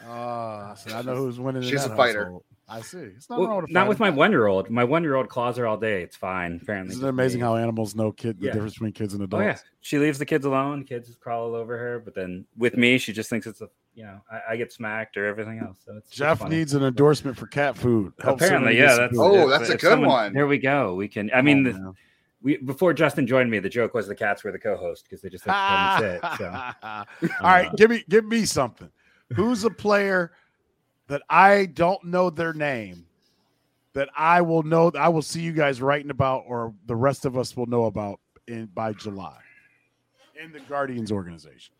Uh, 0.07 0.75
so 0.75 0.95
I 0.95 1.01
know 1.01 1.15
who's 1.15 1.39
winning. 1.41 1.61
She's 1.61 1.83
that 1.83 1.91
a 1.91 1.95
fighter. 1.95 2.19
household. 2.23 2.43
I 2.69 2.81
see. 2.81 2.99
It's 2.99 3.29
not, 3.29 3.39
Well, 3.39 3.49
wrong 3.49 3.61
with 3.63 3.71
not 3.71 3.87
with 3.89 3.99
my 3.99 4.09
one 4.11 4.31
year 4.31 4.45
old. 4.47 4.69
My 4.69 4.83
one 4.85 5.03
year 5.03 5.15
old 5.15 5.27
claws 5.27 5.57
her 5.57 5.65
all 5.67 5.75
day. 5.75 6.03
It's 6.03 6.15
fine. 6.15 6.59
Apparently, 6.61 6.93
Isn't 6.93 7.05
it 7.05 7.09
amazing 7.09 7.41
me. 7.41 7.45
how 7.47 7.55
animals 7.57 7.95
know 7.95 8.11
kid 8.13 8.39
the 8.39 8.45
Yeah. 8.45 8.51
difference 8.53 8.75
between 8.75 8.91
kids 8.93 9.13
and 9.13 9.21
Oh 9.23 9.25
adults? 9.25 9.43
yeah, 9.43 9.57
she 9.81 9.97
leaves 9.97 10.19
the 10.19 10.25
kids 10.25 10.45
alone. 10.45 10.83
Kids 10.85 11.13
crawl 11.19 11.47
all 11.47 11.55
over 11.55 11.77
her. 11.77 11.99
But 11.99 12.13
then 12.15 12.45
with 12.55 12.77
me, 12.77 12.97
she 12.99 13.11
just 13.11 13.29
thinks 13.29 13.45
it's 13.47 13.59
a 13.61 13.69
you 13.99 14.05
know 14.05 14.21
I, 14.31 14.53
I 14.53 14.55
get 14.55 14.71
smacked 14.71 15.17
or 15.17 15.25
everything 15.25 15.59
else. 15.59 15.77
So 15.85 15.97
it's 15.97 16.07
it's 16.07 16.15
Jeff 16.15 16.39
funny. 16.39 16.55
needs 16.55 16.73
an 16.73 16.83
endorsement 16.83 17.37
for 17.37 17.47
cat 17.47 17.77
food. 17.77 18.13
Helps 18.21 18.41
Apparently, 18.41 18.77
yeah. 18.77 18.95
That's. 18.95 19.17
Oh, 19.19 19.43
if- 19.43 19.49
that's 19.49 19.69
a 19.69 19.73
if 19.73 19.81
good 19.81 19.99
one. 19.99 20.33
There 20.33 20.47
we 20.47 20.57
go. 20.57 20.95
We 20.95 21.09
can. 21.09 21.29
I 21.35 21.41
mean, 21.41 21.67
on 21.67 21.73
the, 21.73 21.93
we 22.41 22.57
before 22.57 22.93
Justin 22.93 23.27
joined 23.27 23.51
me, 23.51 23.59
the 23.59 23.67
joke 23.67 23.93
was 23.93 24.07
the 24.07 24.15
cats 24.15 24.45
were 24.45 24.53
the 24.53 24.59
co-host 24.59 25.03
because 25.03 25.21
they 25.21 25.27
just 25.27 25.43
had 25.43 25.51
to 25.51 25.99
come 25.99 26.31
and 26.31 26.39
sit. 26.39 27.27
So. 27.27 27.29
All 27.43 27.51
right, 27.51 27.67
Uh, 27.67 27.73
give 27.75 27.89
me 27.89 28.05
give 28.07 28.23
me 28.23 28.45
something. 28.45 28.89
Who's 29.35 29.65
a 29.65 29.69
player 29.69 30.31
that 31.07 31.21
I 31.29 31.65
don't 31.65 32.01
know 32.05 32.29
their 32.29 32.53
name 32.53 33.05
that 33.93 34.07
I 34.15 34.39
will 34.41 34.63
know 34.63 34.93
I 34.97 35.09
will 35.09 35.21
see 35.21 35.41
you 35.41 35.51
guys 35.51 35.81
writing 35.81 36.09
about 36.09 36.45
or 36.47 36.73
the 36.85 36.95
rest 36.95 37.25
of 37.25 37.37
us 37.37 37.57
will 37.57 37.65
know 37.65 37.83
about 37.85 38.21
in 38.47 38.67
by 38.67 38.93
July 38.93 39.39
in 40.41 40.53
the 40.53 40.61
Guardians 40.61 41.11
organization. 41.11 41.73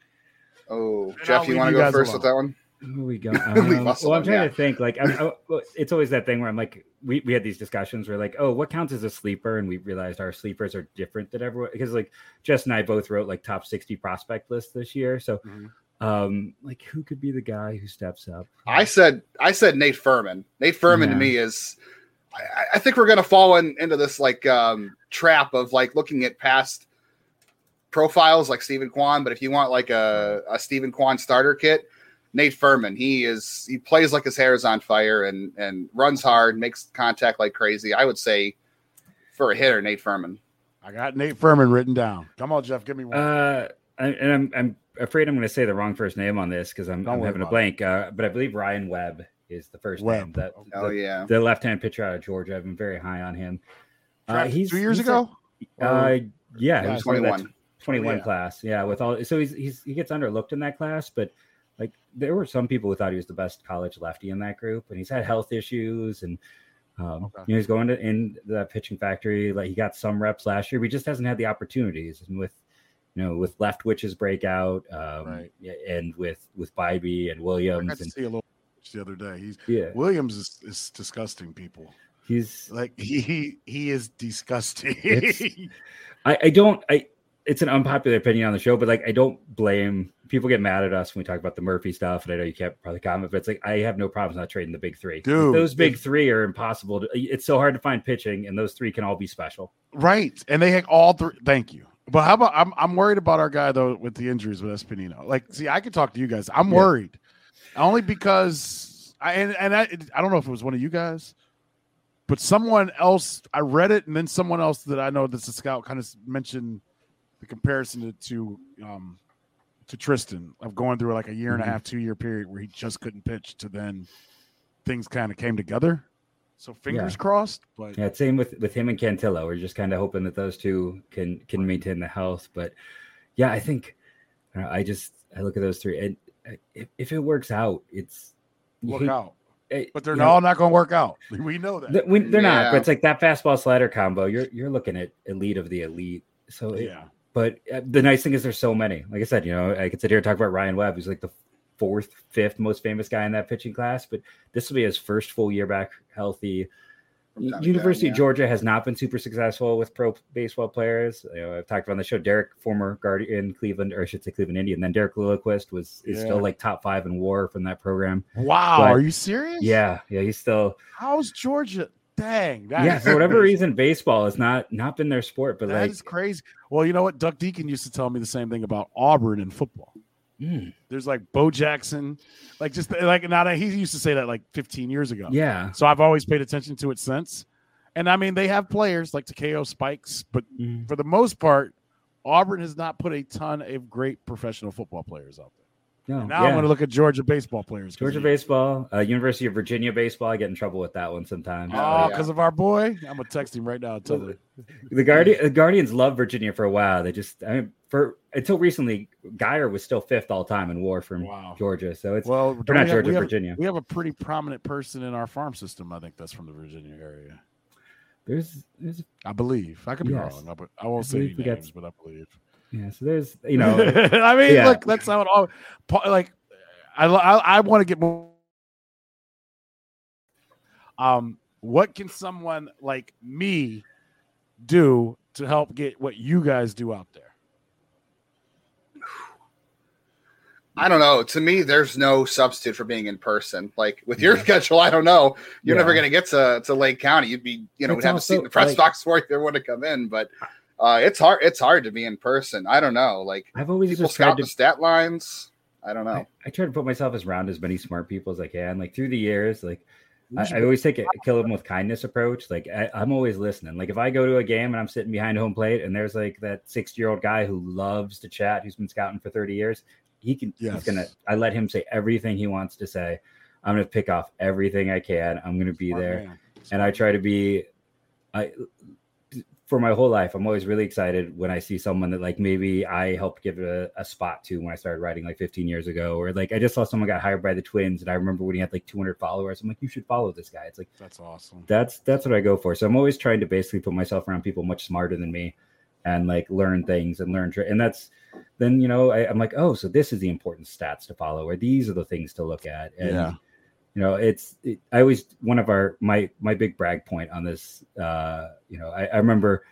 Oh, 0.69 1.11
I'll 1.19 1.25
Jeff, 1.25 1.47
you 1.47 1.57
want 1.57 1.69
to 1.75 1.81
go 1.81 1.91
first 1.91 2.09
alone. 2.09 2.13
with 2.13 2.23
that 2.23 2.35
one? 2.35 2.55
Who 2.95 3.03
we 3.05 3.17
go? 3.17 3.31
Leave 3.55 3.79
Um, 3.79 3.87
us 3.87 4.03
well, 4.03 4.13
I'm 4.13 4.23
trying 4.23 4.37
yeah. 4.43 4.47
to 4.47 4.53
think. 4.53 4.79
Like, 4.79 4.97
I'm, 5.01 5.11
I, 5.11 5.31
it's 5.75 5.91
always 5.91 6.09
that 6.11 6.25
thing 6.25 6.39
where 6.39 6.47
I'm 6.47 6.55
like, 6.55 6.85
we, 7.05 7.21
we 7.25 7.33
had 7.33 7.43
these 7.43 7.57
discussions 7.57 8.07
where 8.07 8.17
like, 8.17 8.35
oh, 8.39 8.51
what 8.53 8.69
counts 8.69 8.93
as 8.93 9.03
a 9.03 9.09
sleeper, 9.09 9.57
and 9.57 9.67
we 9.67 9.77
realized 9.77 10.21
our 10.21 10.31
sleepers 10.31 10.75
are 10.75 10.87
different 10.95 11.29
than 11.31 11.41
everyone 11.41 11.69
because 11.73 11.91
like 11.93 12.11
Jess 12.43 12.63
and 12.63 12.73
I 12.73 12.81
both 12.83 13.09
wrote 13.09 13.27
like 13.27 13.43
top 13.43 13.65
60 13.65 13.97
prospect 13.97 14.49
lists 14.49 14.71
this 14.71 14.95
year. 14.95 15.19
So, 15.19 15.39
Mhm. 15.45 15.71
um, 15.99 16.53
like, 16.61 16.81
who 16.83 17.03
could 17.03 17.19
be 17.19 17.31
the 17.31 17.41
guy 17.41 17.75
who 17.75 17.85
steps 17.87 18.29
up? 18.29 18.47
I 18.65 18.85
said 18.85 19.23
I 19.41 19.51
said 19.51 19.75
Nate 19.75 19.97
Furman. 19.97 20.45
Nate 20.61 20.75
Furman 20.77 21.09
Yeah. 21.09 21.15
to 21.15 21.19
me 21.19 21.35
is 21.37 21.75
I, 22.33 22.75
I 22.75 22.79
think 22.79 22.95
we're 22.95 23.07
gonna 23.07 23.23
fall 23.23 23.57
in, 23.57 23.75
into 23.79 23.97
this 23.97 24.19
like 24.21 24.45
um, 24.45 24.95
trap 25.09 25.53
of 25.53 25.73
like 25.73 25.95
looking 25.95 26.23
at 26.23 26.37
past 26.37 26.85
profiles 27.91 28.49
like 28.49 28.61
Steven 28.61 28.89
Kwan, 28.89 29.23
but 29.23 29.33
if 29.33 29.41
you 29.41 29.51
want 29.51 29.71
like 29.71 29.89
a, 29.89 30.41
a 30.49 30.59
Steven 30.59 30.91
Kwan 30.91 31.17
starter 31.17 31.55
kit, 31.55 31.89
Nate 32.33 32.53
Furman, 32.53 32.95
he 32.95 33.25
is 33.25 33.65
he 33.67 33.77
plays 33.77 34.13
like 34.13 34.23
his 34.23 34.37
hair 34.37 34.53
is 34.53 34.65
on 34.65 34.79
fire 34.79 35.23
and 35.23 35.51
and 35.57 35.89
runs 35.93 36.21
hard, 36.21 36.59
makes 36.59 36.85
contact 36.93 37.39
like 37.39 37.53
crazy. 37.53 37.93
I 37.93 38.05
would 38.05 38.17
say 38.17 38.55
for 39.33 39.51
a 39.51 39.55
hitter, 39.55 39.81
Nate 39.81 40.01
Furman. 40.01 40.39
I 40.83 40.91
got 40.91 41.17
Nate 41.17 41.37
Furman 41.37 41.71
written 41.71 41.93
down. 41.93 42.29
Come 42.37 42.51
on, 42.51 42.63
Jeff, 42.63 42.85
give 42.85 42.97
me 42.97 43.05
one. 43.05 43.17
Uh, 43.17 43.67
I, 43.97 44.07
and 44.07 44.31
I'm 44.31 44.51
I'm 44.55 44.75
afraid 44.99 45.27
I'm 45.27 45.35
going 45.35 45.47
to 45.47 45.53
say 45.53 45.65
the 45.65 45.73
wrong 45.73 45.95
first 45.95 46.17
name 46.17 46.37
on 46.37 46.49
this 46.49 46.69
because 46.69 46.89
I'm, 46.89 47.07
I'm 47.07 47.21
having 47.21 47.41
a 47.41 47.47
blank. 47.47 47.81
Uh, 47.81 48.11
but 48.11 48.25
I 48.25 48.29
believe 48.29 48.53
Ryan 48.53 48.87
Webb 48.87 49.25
is 49.49 49.69
the 49.69 49.79
first 49.79 50.03
Webb. 50.03 50.25
name. 50.25 50.33
That 50.33 50.53
Oh 50.75 50.89
the, 50.89 50.95
yeah, 50.95 51.25
the 51.27 51.39
left-hand 51.39 51.81
pitcher 51.81 52.03
out 52.03 52.15
of 52.15 52.21
Georgia. 52.21 52.55
I've 52.55 52.63
been 52.63 52.77
very 52.77 52.99
high 52.99 53.21
on 53.21 53.33
him. 53.33 53.59
Uh, 54.27 54.45
he's 54.45 54.69
two 54.69 54.77
years 54.77 54.97
he's 54.97 55.07
ago. 55.07 55.29
A, 55.81 55.85
uh, 55.85 56.19
yeah, 56.57 56.81
he 56.81 56.87
Yeah, 56.87 56.93
was 56.93 57.05
one 57.05 57.15
of 57.15 57.23
that 57.23 57.45
21. 57.79 58.03
21 58.03 58.17
Yeah. 58.17 58.23
class. 58.23 58.63
Yeah, 58.63 58.83
with 58.83 59.01
all 59.01 59.23
so 59.23 59.39
he's 59.39 59.53
he's 59.53 59.83
he 59.83 59.93
gets 59.93 60.11
underlooked 60.11 60.51
in 60.53 60.59
that 60.59 60.77
class, 60.77 61.09
but 61.09 61.31
like 61.77 61.93
there 62.13 62.35
were 62.35 62.45
some 62.45 62.67
people 62.67 62.89
who 62.89 62.95
thought 62.95 63.11
he 63.11 63.15
was 63.17 63.25
the 63.25 63.33
best 63.33 63.65
college 63.65 63.97
lefty 63.99 64.29
in 64.31 64.39
that 64.39 64.57
group, 64.57 64.85
and 64.89 64.97
he's 64.97 65.09
had 65.09 65.25
health 65.25 65.51
issues 65.51 66.23
and. 66.23 66.37
Um, 66.97 67.23
Okay. 67.33 67.43
You 67.47 67.53
know, 67.53 67.57
he's 67.59 67.67
going 67.67 67.87
to 67.87 67.97
in 67.97 68.35
the 68.45 68.65
pitching 68.65 68.97
factory. 68.97 69.53
Like 69.53 69.69
he 69.69 69.73
got 69.73 69.95
some 69.95 70.21
reps 70.21 70.45
last 70.45 70.69
year, 70.69 70.81
but 70.81 70.83
he 70.85 70.89
just 70.89 71.05
hasn't 71.05 71.25
had 71.25 71.37
the 71.37 71.45
opportunities. 71.45 72.21
And 72.27 72.37
with, 72.37 72.53
you 73.15 73.23
know, 73.23 73.37
with 73.37 73.55
Left 73.57 73.85
Witch's 73.85 74.13
breakout, 74.15 74.83
um, 74.91 75.25
Right. 75.25 75.51
and 75.87 76.13
with 76.17 76.45
with 76.57 76.75
Bibee 76.75 77.31
and 77.31 77.39
I 77.39 77.43
Williams, 77.43 77.87
got 77.87 77.97
to 77.99 78.03
and 78.03 78.11
see 78.11 78.21
a 78.23 78.25
little 78.25 78.43
the 78.91 78.99
other 78.99 79.15
day. 79.15 79.39
He's 79.39 79.57
yeah, 79.65 79.91
Williams 79.95 80.35
is, 80.35 80.59
is 80.63 80.89
disgusting. 80.89 81.53
People 81.53 81.93
he's 82.27 82.69
like 82.69 82.91
he 82.99 83.21
he, 83.21 83.57
he 83.65 83.91
is 83.91 84.09
disgusting. 84.09 84.97
I, 86.25 86.37
I 86.43 86.49
don't 86.49 86.83
I 86.89 87.05
it's 87.49 87.63
an 87.63 87.69
unpopular 87.69 88.15
opinion 88.15 88.45
on 88.45 88.53
the 88.53 88.59
show, 88.59 88.77
but 88.77 88.87
like 88.87 89.01
I 89.07 89.11
don't 89.11 89.39
blame 89.55 90.13
people 90.27 90.47
get 90.47 90.61
mad 90.61 90.83
at 90.83 90.93
us 90.93 91.15
when 91.15 91.21
we 91.21 91.25
talk 91.25 91.39
about 91.39 91.55
the 91.55 91.61
Murphy 91.63 91.91
stuff, 91.91 92.23
and 92.25 92.33
I 92.33 92.37
know 92.37 92.43
you 92.43 92.53
can't 92.53 92.79
probably 92.83 92.99
comment, 92.99 93.31
but 93.31 93.37
it's 93.37 93.47
like 93.47 93.59
I 93.65 93.79
have 93.79 93.97
no 93.97 94.07
problems 94.07 94.37
not 94.37 94.49
trading 94.49 94.71
the 94.71 94.77
big 94.77 94.97
three. 94.99 95.21
Dude, 95.21 95.55
those 95.55 95.73
big 95.73 95.97
three 95.97 96.29
are 96.29 96.43
impossible. 96.43 97.01
To, 97.01 97.09
it's 97.13 97.45
so 97.45 97.57
hard 97.57 97.73
to 97.73 97.79
find 97.79 98.05
pitching, 98.05 98.45
and 98.47 98.57
those 98.57 98.73
three 98.73 98.91
can 98.91 99.03
all 99.03 99.15
be 99.15 99.25
special. 99.27 99.73
right, 99.93 100.41
and 100.47 100.61
they 100.61 100.69
had 100.71 100.85
all 100.85 101.13
three. 101.13 101.33
Thank 101.43 101.73
you. 101.73 101.87
But 102.11 102.23
how 102.23 102.35
about 102.35 102.51
I'm 102.55 102.71
I'm 102.77 102.95
worried 102.95 103.17
about 103.17 103.39
our 103.39 103.49
guy 103.49 103.71
though 103.71 103.95
with 103.95 104.13
the 104.15 104.29
injuries 104.29 104.61
with 104.61 104.71
Espino. 104.71 105.25
Like, 105.27 105.45
see, 105.51 105.67
I 105.67 105.79
could 105.79 105.93
talk 105.93 106.13
to 106.13 106.19
you 106.19 106.27
guys. 106.27 106.49
I'm 106.53 106.69
Yeah. 106.69 106.75
worried 106.77 107.19
only 107.75 108.01
because 108.01 109.15
I 109.19 109.33
and, 109.33 109.55
and 109.59 109.75
I 109.75 109.87
I 110.15 110.21
don't 110.21 110.29
know 110.31 110.37
if 110.37 110.47
it 110.47 110.51
was 110.51 110.63
one 110.63 110.73
of 110.75 110.81
you 110.81 110.89
guys, 110.89 111.33
but 112.27 112.39
someone 112.39 112.91
else 112.99 113.41
I 113.53 113.59
read 113.61 113.91
it, 113.91 114.05
and 114.05 114.15
then 114.15 114.27
someone 114.27 114.61
else 114.61 114.83
that 114.83 114.99
I 114.99 115.09
know 115.09 115.25
that's 115.27 115.47
a 115.47 115.53
scout 115.53 115.85
kind 115.85 115.97
of 115.99 116.07
mentioned 116.27 116.81
the 117.39 117.45
comparison 117.45 118.01
to, 118.01 118.11
to 118.29 118.59
um 118.83 119.19
to 119.87 119.97
Triston 119.97 120.51
of 120.61 120.75
going 120.75 120.99
through 120.99 121.13
like 121.13 121.29
a 121.29 121.33
year 121.33 121.53
and 121.53 121.63
a 121.63 121.65
Mhm. 121.65 121.69
half, 121.69 121.83
two 121.83 121.97
year 121.99 122.13
period 122.15 122.47
where 122.47 122.61
he 122.61 122.67
just 122.67 122.99
couldn't 123.01 123.25
pitch 123.25 123.55
to 123.57 123.69
then 123.69 124.07
things 124.85 125.07
kind 125.07 125.31
of 125.31 125.37
came 125.37 125.57
together. 125.57 126.03
So 126.57 126.73
fingers 126.73 127.15
crossed, 127.15 127.61
but 127.77 127.97
Yeah, 127.97 128.11
same 128.11 128.35
with 128.37 128.53
with 128.59 128.73
him 128.73 128.89
and 128.89 128.97
Cantillo. 128.99 129.45
We're 129.45 129.55
just 129.55 129.75
kind 129.75 129.93
of 129.93 129.99
hoping 129.99 130.23
that 130.25 130.35
those 130.35 130.57
two 130.57 131.01
can 131.09 131.39
can 131.47 131.65
maintain 131.65 131.99
the 131.99 132.07
health. 132.07 132.49
But 132.53 132.73
yeah, 133.35 133.49
I 133.51 133.59
think 133.59 133.95
I, 134.55 134.59
know, 134.61 134.69
I 134.69 134.83
just 134.83 135.13
I 135.35 135.41
look 135.41 135.55
at 135.57 135.61
those 135.61 135.79
three, 135.79 135.99
and 135.99 136.17
uh, 136.47 136.55
if, 136.73 136.87
if 136.97 137.11
it 137.13 137.19
works 137.19 137.49
out, 137.51 137.83
it's 137.91 138.33
you 138.81 138.91
look 138.91 139.01
hate- 139.01 139.09
out. 139.09 139.33
eh, 139.71 139.85
But 139.93 140.03
they're 140.03 140.15
you 140.15 140.19
know, 140.19 140.27
all 140.27 140.41
not 140.41 140.57
going 140.57 140.71
to 140.71 140.73
work 140.73 140.91
out. 140.91 141.17
We 141.31 141.57
know 141.59 141.79
that. 141.79 141.93
Th- 141.93 142.05
we- 142.05 142.19
they're 142.19 142.41
not, 142.41 142.71
but 142.73 142.77
it's 142.79 142.87
like 142.89 143.01
that 143.03 143.19
fastball 143.21 143.57
slider 143.57 143.87
combo. 143.87 144.25
You're 144.25 144.47
you're 144.51 144.69
looking 144.69 144.97
at 144.97 145.11
elite 145.27 145.57
of 145.57 145.69
the 145.69 145.83
elite. 145.83 146.25
So 146.49 146.73
it- 146.73 146.85
yeah. 146.85 147.05
But 147.39 147.59
uh, 147.73 147.81
the 147.89 148.01
nice 148.01 148.21
thing 148.21 148.33
is 148.33 148.43
there's 148.43 148.57
so 148.59 148.75
many. 148.75 149.05
Like 149.09 149.21
I 149.21 149.25
said, 149.25 149.45
you 149.45 149.53
know, 149.53 149.73
I 149.73 149.87
could 149.87 150.01
sit 150.01 150.11
here 150.11 150.17
and 150.17 150.23
talk 150.25 150.35
about 150.35 150.51
Ryan 150.51 150.75
Webb, 150.75 150.95
who's 150.95 151.07
like 151.07 151.21
the 151.21 151.29
fourth, 151.77 152.09
fifth 152.29 152.59
most 152.59 152.83
famous 152.83 153.07
guy 153.07 153.25
in 153.25 153.31
that 153.31 153.47
pitching 153.47 153.73
class. 153.73 154.05
But 154.05 154.19
this 154.51 154.69
will 154.69 154.75
be 154.75 154.83
his 154.83 154.97
first 154.97 155.31
full 155.31 155.49
year 155.49 155.65
back 155.65 155.91
healthy. 156.13 156.67
From 157.35 157.49
time 157.51 157.61
to 157.61 157.67
University 157.67 158.09
of. 158.09 158.15
Georgia 158.15 158.45
has 158.45 158.61
not 158.63 158.83
been 158.83 158.95
super 158.95 159.17
successful 159.17 159.77
with 159.77 159.93
pro 159.93 160.13
baseball 160.33 160.67
players. 160.67 161.25
You 161.33 161.41
know, 161.41 161.57
I've 161.59 161.67
talked 161.67 161.87
about 161.87 161.93
on 161.93 161.97
the 161.99 162.03
show. 162.03 162.17
Derek, 162.17 162.49
former 162.59 162.95
guard 163.01 163.21
in 163.21 163.53
Cleveland, 163.53 163.93
or 163.93 164.01
I 164.01 164.05
should 164.05 164.23
say 164.23 164.31
Cleveland 164.31 164.57
Indian. 164.57 164.81
Then 164.81 164.91
Derek 164.91 165.15
Lilliquist 165.15 165.71
was 165.71 166.03
is 166.05 166.17
Yeah. 166.17 166.23
still 166.25 166.41
like 166.41 166.59
top 166.59 166.83
five 166.83 167.05
in 167.05 167.19
WAR 167.19 167.47
from 167.47 167.63
that 167.63 167.79
program. 167.81 168.25
Wow. 168.35 168.79
But- 168.79 168.89
are 168.89 168.99
you 168.99 169.11
serious? 169.11 169.61
Yeah, 169.61 169.99
yeah, 170.09 170.21
he's 170.21 170.37
still 170.37 170.75
How's 170.97 171.31
Georgia? 171.31 171.87
Dang. 172.19 172.67
that 172.67 172.83
yeah. 172.85 172.99
For 172.99 173.13
whatever 173.13 173.39
reason, 173.39 173.73
baseball 173.73 174.25
has 174.25 174.37
not 174.37 174.71
not 174.71 174.97
been 174.97 175.09
their 175.09 175.21
sport. 175.21 175.57
But 175.59 175.69
That 175.69 175.81
like, 175.81 175.91
is 175.91 176.01
crazy. 176.01 176.41
Well, 176.69 176.85
you 176.85 176.93
know 176.93 177.03
what? 177.03 177.17
Duck 177.17 177.37
Deacon 177.37 177.67
used 177.67 177.83
to 177.83 177.91
tell 177.91 178.09
me 178.09 178.19
the 178.19 178.25
same 178.25 178.49
thing 178.49 178.63
about 178.63 178.89
Auburn 178.95 179.39
in 179.39 179.49
football. 179.49 179.93
mm, 180.39 180.73
There's 180.89 181.07
like 181.07 181.21
Bo 181.31 181.49
Jackson, 181.51 182.17
like 182.59 182.73
just 182.73 182.91
like 182.91 183.27
not. 183.29 183.51
He 183.55 183.65
used 183.67 183.93
to 183.93 183.99
say 183.99 184.13
that 184.15 184.27
like 184.27 184.41
15 184.53 184.89
years 184.89 185.11
ago. 185.11 185.29
yeah, 185.31 185.71
So 185.71 185.85
I've 185.87 185.99
always 186.01 186.25
paid 186.25 186.41
attention 186.41 186.75
to 186.77 186.91
it 186.91 186.99
since. 186.99 187.45
And 187.95 188.09
I 188.09 188.15
mean, 188.17 188.33
they 188.35 188.47
have 188.47 188.69
players 188.69 189.13
like 189.13 189.25
Takeo 189.25 189.63
Spikes, 189.63 190.23
but 190.31 190.43
Mm. 190.59 190.87
for 190.87 190.95
the 190.95 191.03
most 191.03 191.39
part, 191.39 191.73
Auburn 192.25 192.59
has 192.61 192.77
not 192.77 192.99
put 192.99 193.13
a 193.13 193.23
ton 193.23 193.61
of 193.61 193.89
great 193.89 194.23
professional 194.25 194.71
football 194.71 195.03
players 195.03 195.39
out 195.39 195.51
there. 195.57 195.58
No, 196.09 196.25
now 196.25 196.41
yeah. 196.41 196.47
I'm 196.47 196.53
going 196.53 196.63
to 196.63 196.67
look 196.67 196.81
at 196.81 196.89
Georgia 196.89 197.23
baseball 197.23 197.63
players. 197.63 197.95
Georgia 197.95 198.19
baseball, 198.19 198.89
uh, 198.91 198.99
University 198.99 199.45
of 199.45 199.53
Virginia 199.53 199.93
baseball. 199.93 200.29
I 200.29 200.37
get 200.37 200.49
in 200.49 200.55
trouble 200.55 200.79
with 200.79 200.91
that 200.93 201.11
one 201.13 201.25
sometimes. 201.25 201.71
Oh, 201.75 201.77
Oh, 201.77 201.81
yeah. 201.81 202.07
because 202.09 202.29
of 202.29 202.39
our 202.39 202.51
boy. 202.51 202.97
I'm 203.07 203.15
gonna 203.17 203.23
text 203.29 203.55
him 203.55 203.65
right 203.67 203.79
now. 203.79 203.99
Tell 203.99 204.17
him. 204.17 204.37
The 204.91 205.03
Guardian, 205.05 205.41
the 205.41 205.49
Guardians 205.49 205.93
love 205.93 206.17
Virginia 206.17 206.51
for 206.51 206.65
a 206.65 206.69
while. 206.69 207.01
They 207.03 207.13
just, 207.13 207.41
I 207.43 207.53
mean, 207.53 207.71
for 207.87 208.17
until 208.33 208.57
recently, 208.57 209.07
Geyer 209.37 209.69
was 209.69 209.83
still 209.83 210.01
fifth 210.01 210.29
all 210.31 210.43
time 210.43 210.69
in 210.69 210.81
WAR 210.81 211.01
from 211.01 211.23
Wow. 211.25 211.55
Georgia. 211.57 211.95
So 211.95 212.15
it's 212.15 212.27
Well, 212.27 212.49
or 212.49 212.63
don't 212.63 212.75
we 212.75 212.79
have- 212.79 212.87
Georgia, 212.89 213.07
we 213.07 213.13
have, 213.13 213.23
Virginia. 213.23 213.55
We 213.57 213.65
have 213.65 213.77
a 213.77 213.81
pretty 213.81 214.11
prominent 214.11 214.61
person 214.63 215.03
in 215.03 215.13
our 215.13 215.27
farm 215.27 215.53
system. 215.53 215.93
I 215.93 215.99
think 215.99 216.17
that's 216.17 216.33
from 216.33 216.47
the 216.47 216.51
Virginia 216.51 216.97
area. 217.01 217.39
There's, 218.25 218.65
there's, 218.79 219.01
I 219.25 219.31
believe. 219.31 219.81
I 219.87 219.95
could 219.95 220.07
be 220.07 220.13
Yes. 220.13 220.33
wrong. 220.33 220.49
I, 220.49 220.53
but 220.55 220.69
I 220.77 220.87
won't 220.87 221.05
I 221.05 221.07
say 221.07 221.19
we 221.19 221.43
got- 221.43 221.45
names, 221.55 221.71
but 221.71 221.85
I 221.85 221.89
believe. 222.03 222.27
Yeah. 222.71 222.89
So 222.91 223.05
there's, 223.05 223.37
you 223.47 223.57
know, 223.59 223.73
I 223.77 224.35
mean, 224.35 224.53
yeah. 224.55 224.67
look, 224.67 224.83
that's 224.85 225.05
how 225.05 225.21
it 225.21 225.27
all. 225.33 225.49
pa- 225.87 226.09
Like, 226.09 226.31
I 226.97 227.05
I, 227.05 227.37
I 227.37 227.59
want 227.61 227.81
to 227.81 227.85
get 227.85 227.99
more. 227.99 228.29
Um, 230.97 231.37
what 231.61 231.95
can 231.95 232.09
someone 232.09 232.69
like 232.81 233.13
me 233.23 233.83
do 234.65 235.17
to 235.35 235.45
help 235.47 235.73
get 235.73 235.99
what 236.01 236.17
you 236.17 236.43
guys 236.43 236.73
do 236.73 236.93
out 236.93 237.07
there? 237.13 237.23
I 240.77 240.87
don't 240.87 240.99
know. 240.99 241.23
To 241.23 241.41
me, 241.41 241.61
there's 241.61 241.97
no 241.97 242.23
substitute 242.23 242.75
for 242.75 242.85
being 242.85 243.07
in 243.07 243.17
person. 243.17 243.71
Like 243.75 244.01
with 244.05 244.21
your 244.21 244.37
schedule, 244.37 244.79
I 244.79 244.89
don't 244.89 245.03
know. 245.03 245.35
You're 245.61 245.75
Yeah. 245.75 245.81
never 245.81 245.93
going 245.93 246.03
to 246.05 246.09
get 246.09 246.27
to, 246.27 246.61
to 246.65 246.73
Lake 246.73 246.99
County. 246.99 247.27
You'd 247.27 247.43
be, 247.43 247.65
you 247.77 247.87
know, 247.87 247.93
It's 247.95 248.03
we'd 248.03 248.07
have 248.07 248.15
a 248.15 248.21
seat 248.21 248.37
in 248.37 248.43
the 248.43 248.49
press 248.49 248.69
like- 248.69 248.77
box 248.77 249.03
for 249.03 249.17
you 249.17 249.23
if 249.23 249.29
you 249.29 249.39
want 249.41 249.55
to 249.55 249.61
come 249.61 249.83
in. 249.83 250.07
But 250.07 250.29
uh, 250.79 250.99
it's 251.03 251.19
hard. 251.19 251.39
It's 251.41 251.59
hard 251.59 251.83
to 251.85 251.91
be 251.91 252.05
in 252.05 252.17
person. 252.17 252.65
I 252.67 252.79
don't 252.79 252.93
know. 252.93 253.21
Like 253.21 253.47
I've 253.55 253.69
always 253.69 253.91
people 253.91 254.05
just 254.05 254.15
tried 254.15 254.37
to 254.37 254.43
the 254.43 254.47
stat 254.47 254.79
lines. 254.79 255.51
I 255.83 255.93
don't 255.93 256.05
know. 256.05 256.11
I, 256.11 256.27
I 256.45 256.49
try 256.49 256.65
to 256.65 256.71
put 256.71 256.85
myself 256.85 257.15
as 257.15 257.25
around 257.25 257.49
as 257.49 257.61
many 257.61 257.77
smart 257.77 258.09
people 258.09 258.33
as 258.33 258.39
I 258.39 258.47
can. 258.47 258.77
Like 258.77 258.93
through 258.93 259.09
the 259.09 259.17
years, 259.17 259.63
like 259.63 259.85
I, 260.37 260.57
I 260.57 260.61
always 260.61 260.81
take 260.81 260.99
a 260.99 261.05
kill 261.23 261.41
them 261.41 261.51
with 261.51 261.63
kindness 261.63 262.03
approach. 262.03 262.49
Like 262.49 262.67
I, 262.67 262.89
I'm 262.93 263.11
always 263.11 263.37
listening. 263.37 263.77
Like 263.77 263.89
if 263.89 263.97
I 263.97 264.09
go 264.09 264.25
to 264.25 264.37
a 264.37 264.43
game 264.43 264.73
and 264.73 264.77
I'm 264.77 264.87
sitting 264.87 265.11
behind 265.11 265.37
home 265.37 265.53
plate 265.53 265.83
and 265.83 265.95
there's 265.95 266.15
like 266.15 266.37
that 266.41 266.69
60 266.69 267.01
year 267.01 267.09
old 267.09 267.21
guy 267.21 267.45
who 267.45 267.59
loves 267.65 268.19
to 268.19 268.29
chat, 268.29 268.63
who's 268.63 268.75
been 268.75 268.89
scouting 268.89 269.19
for 269.19 269.29
30 269.29 269.55
years, 269.55 269.83
he 270.19 270.35
can. 270.35 270.53
Yes. 270.57 270.75
He's 270.75 270.83
gonna. 270.83 271.05
I 271.27 271.35
let 271.35 271.53
him 271.53 271.69
say 271.69 271.85
everything 271.91 272.37
he 272.37 272.47
wants 272.47 272.75
to 272.77 272.87
say. 272.87 273.19
I'm 273.63 273.75
gonna 273.75 273.85
pick 273.85 274.09
off 274.09 274.31
everything 274.39 274.89
I 274.89 274.99
can. 274.99 275.41
I'm 275.43 275.57
gonna 275.57 275.73
be 275.73 275.89
Smart 275.89 276.01
there 276.01 276.39
and 276.71 276.81
I 276.81 276.91
try 276.91 277.11
to 277.11 277.19
be 277.19 277.63
I 278.33 278.51
for 279.69 279.79
my 279.79 279.93
whole 279.93 280.09
life 280.09 280.33
I'm 280.33 280.47
always 280.47 280.65
really 280.65 280.83
excited 280.83 281.37
when 281.37 281.51
I 281.51 281.59
see 281.59 281.77
someone 281.77 282.09
that 282.09 282.21
like 282.21 282.39
maybe 282.39 282.87
I 282.87 283.15
helped 283.15 283.43
give 283.43 283.59
a, 283.59 283.91
a 283.95 284.03
spot 284.03 284.43
to 284.45 284.57
when 284.57 284.73
I 284.73 284.75
started 284.75 284.99
writing 284.99 285.23
like 285.25 285.37
15 285.37 285.67
years 285.67 285.85
ago 285.85 286.17
or 286.17 286.33
like 286.33 286.51
I 286.51 286.57
just 286.57 286.73
saw 286.73 286.83
someone 286.83 287.05
got 287.07 287.21
hired 287.21 287.43
by 287.43 287.53
the 287.53 287.61
twins 287.61 288.01
and 288.01 288.09
I 288.09 288.15
remember 288.15 288.43
when 288.43 288.55
he 288.55 288.61
had 288.61 288.73
like 288.73 288.87
200 288.87 289.19
followers 289.19 289.61
I'm 289.61 289.67
like 289.67 289.77
you 289.79 289.87
should 289.87 290.07
follow 290.07 290.31
this 290.31 290.49
guy 290.49 290.63
it's 290.65 290.79
like 290.79 290.89
That's 290.97 291.19
awesome. 291.19 291.63
that's 291.67 291.99
that's 291.99 292.25
what 292.25 292.33
I 292.33 292.41
go 292.41 292.57
for 292.57 292.73
so 292.73 292.87
I'm 292.87 292.95
always 292.95 293.15
trying 293.15 293.39
to 293.41 293.45
basically 293.45 293.81
put 293.81 293.93
myself 293.93 294.27
around 294.27 294.41
people 294.41 294.63
much 294.63 294.87
smarter 294.87 295.15
than 295.15 295.31
me 295.31 295.55
and 296.03 296.25
like 296.25 296.49
learn 296.49 296.83
things 296.83 297.19
and 297.19 297.31
learn 297.31 297.51
tra- 297.51 297.69
and 297.69 297.79
that's 297.79 298.09
then 298.57 298.81
you 298.81 298.87
know 298.87 299.11
I, 299.11 299.29
I'm 299.29 299.37
like 299.37 299.53
oh 299.55 299.75
so 299.75 299.87
this 299.87 300.11
is 300.11 300.19
the 300.19 300.29
important 300.29 300.65
stats 300.65 301.05
to 301.07 301.13
follow 301.13 301.47
or 301.47 301.55
these 301.55 301.89
are 301.89 301.93
the 301.93 302.05
things 302.05 302.33
to 302.33 302.43
look 302.43 302.65
at 302.65 302.91
and 302.97 303.11
Yeah. 303.11 303.33
You 303.95 304.01
know 304.01 304.15
it's 304.15 304.55
it, 304.63 304.79
i 304.91 305.01
always 305.01 305.25
one 305.41 305.59
of 305.59 305.69
our 305.69 305.97
my 305.99 306.29
my 306.39 306.53
big 306.53 306.77
brag 306.77 307.05
point 307.05 307.29
on 307.31 307.43
this 307.43 307.83
uh 307.99 308.49
you 308.69 308.77
know 308.77 308.89
i, 308.91 309.05
I 309.05 309.17
remember 309.17 309.65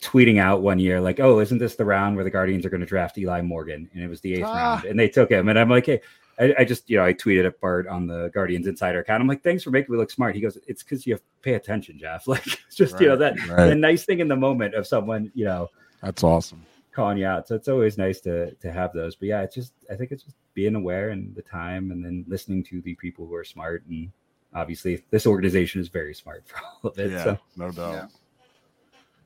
tweeting 0.00 0.38
out 0.38 0.60
one 0.60 0.78
year 0.78 1.00
like 1.00 1.20
oh 1.20 1.40
isn't 1.40 1.58
this 1.58 1.76
the 1.76 1.84
round 1.84 2.16
where 2.16 2.24
the 2.24 2.30
guardians 2.30 2.66
are 2.66 2.70
going 2.70 2.80
to 2.80 2.86
draft 2.86 3.16
eli 3.18 3.40
morgan 3.40 3.88
and 3.94 4.02
it 4.02 4.08
was 4.08 4.20
the 4.20 4.34
eighth 4.34 4.44
Ah. 4.44 4.74
round 4.74 4.84
and 4.84 4.98
they 4.98 5.08
took 5.08 5.30
him 5.30 5.48
and 5.48 5.58
i'm 5.58 5.70
like 5.70 5.86
hey 5.86 6.00
I, 6.38 6.54
I, 6.58 6.64
just, 6.66 6.90
you 6.90 6.98
know, 6.98 7.04
I 7.06 7.14
tweeted 7.14 7.46
at 7.46 7.58
Bart 7.62 7.86
on 7.88 8.06
the 8.06 8.28
Guardians 8.34 8.66
Insider 8.66 9.00
account. 9.00 9.22
I'm 9.22 9.26
like, 9.26 9.42
thanks 9.42 9.62
for 9.62 9.70
making 9.70 9.94
me 9.94 9.98
look 9.98 10.10
smart. 10.10 10.34
He 10.34 10.42
goes, 10.42 10.58
it's 10.66 10.82
because 10.82 11.06
you 11.06 11.18
pay 11.40 11.54
attention, 11.54 11.98
Jeff. 11.98 12.26
Like, 12.28 12.46
it's 12.46 12.76
just, 12.76 12.92
right, 12.92 13.00
you 13.00 13.08
know, 13.08 13.16
that 13.16 13.48
right. 13.48 13.68
the 13.68 13.74
nice 13.74 14.04
thing 14.04 14.20
in 14.20 14.28
the 14.28 14.36
moment 14.36 14.74
of 14.74 14.86
someone, 14.86 15.32
you 15.34 15.46
know, 15.46 15.70
that's 16.02 16.22
awesome 16.22 16.62
calling 16.96 17.18
you 17.18 17.26
out. 17.26 17.46
So 17.46 17.54
it's 17.54 17.68
always 17.68 17.98
nice 17.98 18.20
to 18.22 18.52
to 18.54 18.72
have 18.72 18.92
those. 18.92 19.14
But 19.14 19.28
yeah, 19.28 19.42
it's 19.42 19.54
just, 19.54 19.72
I 19.90 19.94
think 19.94 20.10
it's 20.10 20.24
just 20.24 20.36
being 20.54 20.74
aware 20.74 21.10
and 21.10 21.34
the 21.36 21.42
time, 21.42 21.92
and 21.92 22.04
then 22.04 22.24
listening 22.26 22.64
to 22.64 22.80
the 22.80 22.94
people 22.94 23.26
who 23.26 23.34
are 23.34 23.44
smart. 23.44 23.84
And 23.88 24.10
obviously, 24.54 25.04
this 25.10 25.26
organization 25.26 25.80
is 25.80 25.88
very 25.88 26.14
smart 26.14 26.44
for 26.48 26.58
all 26.58 26.90
of 26.90 26.98
it. 26.98 27.12
Yeah, 27.12 27.24
so. 27.24 27.38
no 27.56 27.70
doubt. 27.70 27.92
Yeah. 27.92 28.06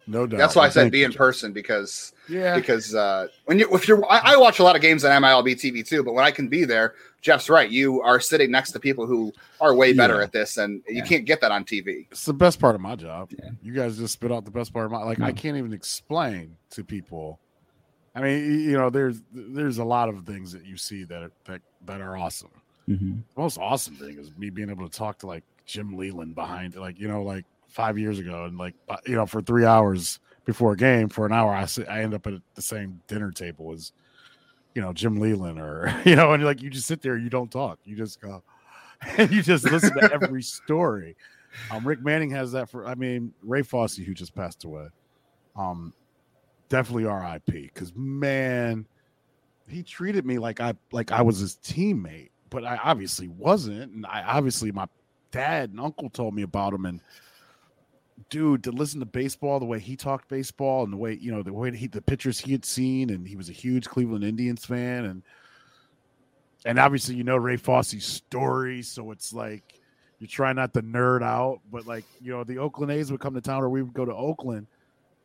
No 0.06 0.26
doubt. 0.26 0.38
That's 0.38 0.56
why 0.56 0.64
I 0.64 0.70
said 0.70 0.90
be 0.90 1.04
in 1.04 1.12
person 1.12 1.52
because 1.52 2.12
yeah, 2.28 2.56
because 2.56 2.94
uh, 2.94 3.28
when 3.44 3.60
you 3.60 3.68
if 3.72 3.86
you're 3.86 4.04
I, 4.10 4.32
I, 4.32 4.36
watch 4.36 4.58
a 4.58 4.64
lot 4.64 4.74
of 4.74 4.82
games 4.82 5.04
on 5.04 5.22
MILB 5.22 5.52
TV 5.52 5.86
too, 5.86 6.02
but 6.02 6.14
when 6.14 6.24
I 6.24 6.32
can 6.32 6.48
be 6.48 6.64
there, 6.64 6.94
Jeff's 7.20 7.48
right. 7.48 7.70
You 7.70 8.00
are 8.02 8.18
sitting 8.18 8.50
next 8.50 8.72
to 8.72 8.80
people 8.80 9.06
who 9.06 9.32
are 9.60 9.72
way 9.72 9.92
better 9.92 10.16
yeah. 10.16 10.24
at 10.24 10.32
this, 10.32 10.56
and 10.56 10.82
you 10.88 11.04
can't 11.04 11.26
get 11.26 11.40
that 11.42 11.52
on 11.52 11.64
TV. 11.64 12.08
It's 12.10 12.24
the 12.24 12.32
best 12.32 12.58
part 12.58 12.74
of 12.74 12.80
my 12.80 12.96
job. 12.96 13.30
Yeah. 13.38 13.50
You 13.62 13.72
guys 13.72 13.98
just 13.98 14.14
spit 14.14 14.32
out 14.32 14.44
the 14.44 14.50
best 14.50 14.72
part 14.72 14.86
of 14.86 14.90
my 14.90 15.04
like. 15.04 15.18
Mm-hmm. 15.18 15.26
I 15.26 15.32
can't 15.32 15.56
even 15.56 15.72
explain 15.72 16.56
to 16.70 16.82
people. 16.82 17.38
I 18.14 18.20
mean, 18.20 18.60
you 18.60 18.72
know, 18.72 18.90
there's 18.90 19.22
there's 19.32 19.78
a 19.78 19.84
lot 19.84 20.08
of 20.08 20.24
things 20.24 20.52
that 20.52 20.64
you 20.64 20.76
see 20.76 21.04
that 21.04 21.22
are, 21.22 21.32
that 21.44 21.60
that 21.86 22.00
are 22.00 22.16
awesome. 22.16 22.50
Mm-hmm. 22.88 23.12
The 23.34 23.40
most 23.40 23.58
awesome 23.58 23.94
thing 23.94 24.18
is 24.18 24.32
me 24.36 24.50
being 24.50 24.70
able 24.70 24.88
to 24.88 24.96
talk 24.96 25.18
to 25.20 25.26
like 25.26 25.44
Jim 25.64 25.96
Leyland 25.96 26.34
behind, 26.34 26.74
like 26.74 26.98
you 26.98 27.06
know, 27.06 27.22
like 27.22 27.44
five 27.68 27.98
years 27.98 28.18
ago, 28.18 28.44
and 28.46 28.58
like 28.58 28.74
uh, 28.88 28.96
you 29.06 29.14
know, 29.14 29.26
for 29.26 29.40
three 29.40 29.64
hours 29.64 30.18
before 30.44 30.72
a 30.72 30.76
game, 30.76 31.08
for 31.08 31.24
an 31.24 31.32
hour, 31.32 31.52
I 31.52 31.66
sit, 31.66 31.88
I 31.88 32.02
end 32.02 32.14
up 32.14 32.26
at 32.26 32.34
the 32.54 32.62
same 32.62 33.00
dinner 33.06 33.30
table 33.30 33.72
as 33.72 33.92
you 34.74 34.82
know 34.82 34.92
Jim 34.92 35.16
Leyland, 35.16 35.60
or 35.60 35.94
you 36.04 36.16
know, 36.16 36.32
and 36.32 36.44
like 36.44 36.62
you 36.62 36.70
just 36.70 36.88
sit 36.88 37.02
there, 37.02 37.16
you 37.16 37.30
don't 37.30 37.50
talk, 37.50 37.78
you 37.84 37.96
just 37.96 38.20
go, 38.20 38.42
and 39.18 39.30
you 39.30 39.42
just 39.42 39.70
listen 39.70 39.94
to 39.94 40.12
every 40.12 40.42
story. 40.42 41.16
Um, 41.70 41.86
Rick 41.86 42.02
Manning 42.02 42.30
has 42.30 42.52
that 42.52 42.68
for. 42.68 42.86
I 42.86 42.96
mean, 42.96 43.32
Ray 43.42 43.62
Fosse, 43.62 43.96
who 43.96 44.14
just 44.14 44.34
passed 44.34 44.64
away, 44.64 44.86
um, 45.56 45.92
definitely 46.70 47.04
R.I.P. 47.04 47.70
Because 47.74 47.92
man, 47.94 48.86
he 49.68 49.82
treated 49.82 50.24
me 50.24 50.38
like 50.38 50.60
I 50.60 50.74
like 50.90 51.12
I 51.12 51.20
was 51.20 51.38
his 51.38 51.56
teammate, 51.62 52.30
but 52.48 52.64
I 52.64 52.78
obviously 52.82 53.28
wasn't, 53.28 53.92
and 53.92 54.06
I 54.06 54.22
obviously 54.22 54.72
my 54.72 54.86
dad 55.30 55.70
and 55.70 55.80
uncle 55.80 56.08
told 56.08 56.34
me 56.34 56.42
about 56.42 56.72
him, 56.72 56.86
and 56.86 57.02
dude, 58.30 58.64
to 58.64 58.72
listen 58.72 59.00
to 59.00 59.06
baseball 59.06 59.58
the 59.60 59.66
way 59.66 59.78
he 59.78 59.96
talked 59.96 60.28
baseball 60.28 60.84
and 60.84 60.92
the 60.92 60.96
way 60.96 61.18
you 61.20 61.30
know 61.30 61.42
the 61.42 61.52
way 61.52 61.76
he 61.76 61.86
the 61.86 62.00
pictures 62.00 62.40
he 62.40 62.52
had 62.52 62.64
seen, 62.64 63.10
and 63.10 63.26
he 63.28 63.36
was 63.36 63.50
a 63.50 63.54
huge 63.54 63.86
Cleveland 63.86 64.24
Indians 64.24 64.64
fan, 64.64 65.04
and 65.04 65.22
and 66.64 66.78
obviously 66.78 67.16
you 67.16 67.24
know 67.24 67.36
Ray 67.36 67.56
Fosse's 67.56 68.04
story, 68.04 68.82
so 68.82 69.10
it's 69.10 69.32
like 69.32 69.74
you 70.18 70.26
try 70.26 70.52
not 70.52 70.74
to 70.74 70.82
nerd 70.82 71.22
out, 71.22 71.60
but 71.70 71.86
like 71.86 72.04
you 72.20 72.32
know 72.32 72.44
the 72.44 72.58
Oakland 72.58 72.92
A's 72.92 73.10
would 73.10 73.20
come 73.20 73.34
to 73.34 73.40
town, 73.40 73.62
or 73.62 73.68
we 73.68 73.82
would 73.82 73.94
go 73.94 74.04
to 74.04 74.14
Oakland, 74.14 74.66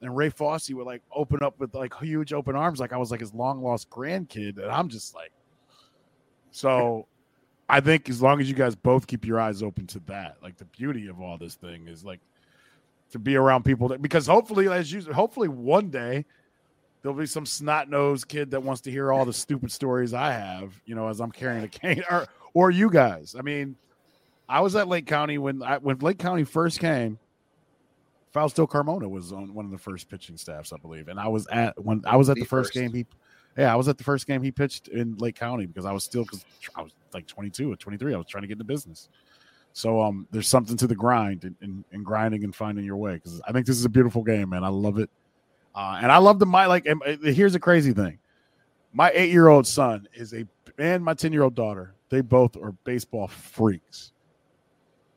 and 0.05 0.15
Ray 0.15 0.29
Fosse 0.29 0.69
would 0.69 0.85
like 0.85 1.01
open 1.11 1.43
up 1.43 1.59
with 1.59 1.73
like 1.73 1.93
huge 1.99 2.31
open 2.31 2.55
arms, 2.55 2.79
like 2.79 2.93
I 2.93 2.97
was 2.97 3.11
like 3.11 3.19
his 3.19 3.33
long 3.33 3.61
lost 3.63 3.89
grandkid, 3.89 4.57
and 4.61 4.71
I'm 4.71 4.89
just 4.89 5.15
like, 5.15 5.31
so. 6.51 7.07
I 7.67 7.79
think 7.79 8.09
as 8.09 8.21
long 8.21 8.39
as 8.39 8.47
you 8.47 8.53
guys 8.53 8.75
both 8.75 9.07
keep 9.07 9.25
your 9.25 9.39
eyes 9.39 9.63
open 9.63 9.87
to 9.87 9.99
that, 10.05 10.37
like 10.43 10.55
the 10.57 10.65
beauty 10.65 11.07
of 11.07 11.19
all 11.19 11.35
this 11.35 11.55
thing 11.55 11.87
is 11.87 12.05
like 12.05 12.19
to 13.09 13.17
be 13.17 13.35
around 13.35 13.65
people 13.65 13.87
that 13.87 14.03
because 14.03 14.27
hopefully, 14.27 14.67
as 14.67 14.91
you 14.91 15.01
hopefully 15.11 15.47
one 15.47 15.89
day 15.89 16.25
there'll 17.01 17.17
be 17.17 17.25
some 17.25 17.45
snot 17.45 17.89
nosed 17.89 18.27
kid 18.27 18.51
that 18.51 18.61
wants 18.61 18.81
to 18.81 18.91
hear 18.91 19.11
all 19.11 19.25
the 19.25 19.33
stupid 19.33 19.71
stories 19.71 20.13
I 20.13 20.31
have, 20.31 20.79
you 20.85 20.95
know, 20.95 21.07
as 21.07 21.19
I'm 21.19 21.31
carrying 21.31 21.63
a 21.63 21.67
cane, 21.67 22.03
or 22.11 22.27
or 22.53 22.71
you 22.71 22.89
guys. 22.89 23.35
I 23.37 23.41
mean, 23.41 23.75
I 24.47 24.61
was 24.61 24.75
at 24.75 24.87
Lake 24.87 25.07
County 25.07 25.37
when 25.37 25.63
I 25.63 25.77
when 25.77 25.97
Lake 25.99 26.19
County 26.19 26.43
first 26.43 26.79
came. 26.79 27.17
Fausto 28.35 28.67
Carmona 28.67 29.09
was 29.09 29.31
on 29.31 29.53
one 29.53 29.63
of 29.63 29.71
the 29.71 29.77
first 29.77 30.09
pitching 30.09 30.35
staffs, 30.35 30.73
I 30.73 30.77
believe, 30.77 31.07
and 31.07 31.17
I 31.17 31.29
was 31.29 31.47
at 31.47 31.81
when 31.81 32.03
I 32.05 32.17
was 32.17 32.29
at 32.29 32.35
the, 32.35 32.41
the 32.41 32.45
first, 32.45 32.73
first 32.73 32.73
game 32.73 32.91
he. 32.91 33.05
Yeah, 33.57 33.71
I 33.71 33.77
was 33.77 33.87
at 33.87 33.97
the 33.97 34.03
first 34.03 34.27
game 34.27 34.43
he 34.43 34.51
pitched 34.51 34.89
in 34.89 35.15
Lake 35.15 35.37
County 35.37 35.65
because 35.65 35.85
I 35.85 35.93
was 35.93 36.03
still 36.03 36.23
because 36.23 36.43
I 36.75 36.81
was 36.81 36.91
like 37.13 37.27
22 37.27 37.71
or 37.71 37.77
23. 37.77 38.13
I 38.13 38.17
was 38.17 38.27
trying 38.27 38.41
to 38.41 38.47
get 38.47 38.55
into 38.55 38.65
business. 38.65 39.07
So 39.71 40.01
um, 40.01 40.27
there's 40.31 40.49
something 40.49 40.75
to 40.75 40.85
the 40.85 40.95
grind 40.95 41.45
and, 41.45 41.55
and, 41.61 41.85
and 41.93 42.03
grinding 42.03 42.43
and 42.43 42.53
finding 42.53 42.83
your 42.83 42.97
way 42.97 43.13
because 43.13 43.39
I 43.47 43.53
think 43.53 43.67
this 43.67 43.77
is 43.77 43.85
a 43.85 43.89
beautiful 43.89 44.21
game, 44.21 44.49
man. 44.49 44.65
I 44.65 44.67
love 44.67 44.99
it, 44.99 45.09
uh, 45.73 45.99
and 46.01 46.11
I 46.11 46.17
love 46.17 46.39
the 46.39 46.45
my 46.45 46.65
like. 46.65 46.85
Here's 47.23 47.55
a 47.55 47.59
crazy 47.61 47.93
thing: 47.93 48.19
my 48.91 49.11
eight 49.13 49.31
year 49.31 49.47
old 49.47 49.65
son 49.65 50.09
is 50.13 50.33
a 50.33 50.45
and 50.77 51.01
my 51.01 51.13
ten 51.13 51.31
year 51.31 51.43
old 51.43 51.55
daughter. 51.55 51.93
They 52.09 52.19
both 52.19 52.57
are 52.57 52.73
baseball 52.83 53.29
freaks. 53.29 54.11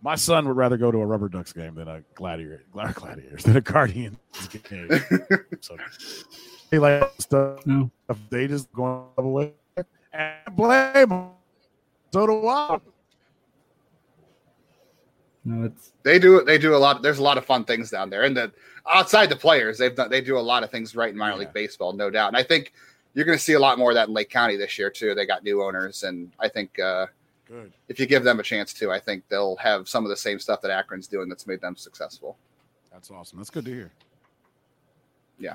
My 0.01 0.15
son 0.15 0.47
would 0.47 0.57
rather 0.57 0.77
go 0.77 0.93
to 0.93 0.99
a 0.99 1.07
Rubber 1.07 1.29
Ducks 1.29 1.53
game 1.53 1.75
than 1.75 1.89
a 1.89 2.03
Gladiator, 2.15 2.65
Gladiators 2.73 3.43
than 3.43 3.57
a 3.57 3.61
Guardians 3.61 4.17
game. 4.69 4.89
so 5.61 5.77
he 6.71 6.79
likes 6.79 7.25
stuff. 7.25 7.67
No. 7.67 7.91
They 8.31 8.47
just 8.47 8.73
go 8.73 9.09
away 9.17 9.55
and 10.13 10.57
blame 10.57 11.09
them. 11.09 11.31
So 12.13 12.27
do 12.27 12.47
I. 12.47 12.79
No, 15.45 15.65
it's 15.65 15.93
they 16.03 16.19
do 16.19 16.45
they 16.45 16.59
do 16.59 16.75
a 16.75 16.79
lot. 16.79 17.03
There's 17.03 17.19
a 17.19 17.23
lot 17.23 17.39
of 17.39 17.45
fun 17.45 17.65
things 17.65 17.91
down 17.91 18.11
there, 18.11 18.23
and 18.23 18.37
the 18.37 18.53
outside 18.93 19.31
the 19.31 19.37
players, 19.37 19.79
they've 19.79 19.95
done 19.95 20.11
they 20.11 20.21
do 20.21 20.39
a 20.39 20.41
lot 20.41 20.63
of 20.63 20.71
things 20.71 20.95
right 20.95 21.11
in 21.11 21.17
minor 21.17 21.33
yeah. 21.35 21.41
league 21.41 21.53
baseball, 21.53 21.93
no 21.93 22.11
doubt. 22.11 22.29
And 22.29 22.37
I 22.37 22.43
think 22.43 22.73
you're 23.15 23.25
going 23.25 23.39
to 23.39 23.43
see 23.43 23.55
a 23.55 23.59
lot 23.59 23.79
more 23.79 23.91
of 23.91 23.95
that 23.95 24.09
in 24.09 24.15
Lake 24.15 24.31
County 24.31 24.57
this 24.57 24.79
year 24.79 24.91
too. 24.91 25.15
They 25.15 25.27
got 25.27 25.45
new 25.45 25.63
owners, 25.63 26.03
and 26.03 26.31
I 26.39 26.49
think 26.49 26.79
uh, 26.79 27.07
Good. 27.49 27.73
if 27.89 27.99
you 27.99 28.07
give 28.07 28.25
them 28.25 28.41
a 28.41 28.43
chance 28.43 28.73
too, 28.73 28.93
I 28.93 29.01
think 29.01 29.25
they'll 29.29 29.57
have 29.57 29.89
some 29.89 30.05
of 30.05 30.11
the 30.11 30.17
same 30.17 30.39
stuff 30.39 30.61
that 30.63 30.71
Akron's 30.71 31.07
doing 31.09 31.29
that's 31.29 31.47
made 31.47 31.61
them 31.61 31.77
successful. 31.77 32.37
That's 32.93 33.11
awesome. 33.11 33.39
That's 33.39 33.51
good 33.51 33.65
to 33.65 33.71
hear. 33.73 33.91
Yeah. 35.39 35.55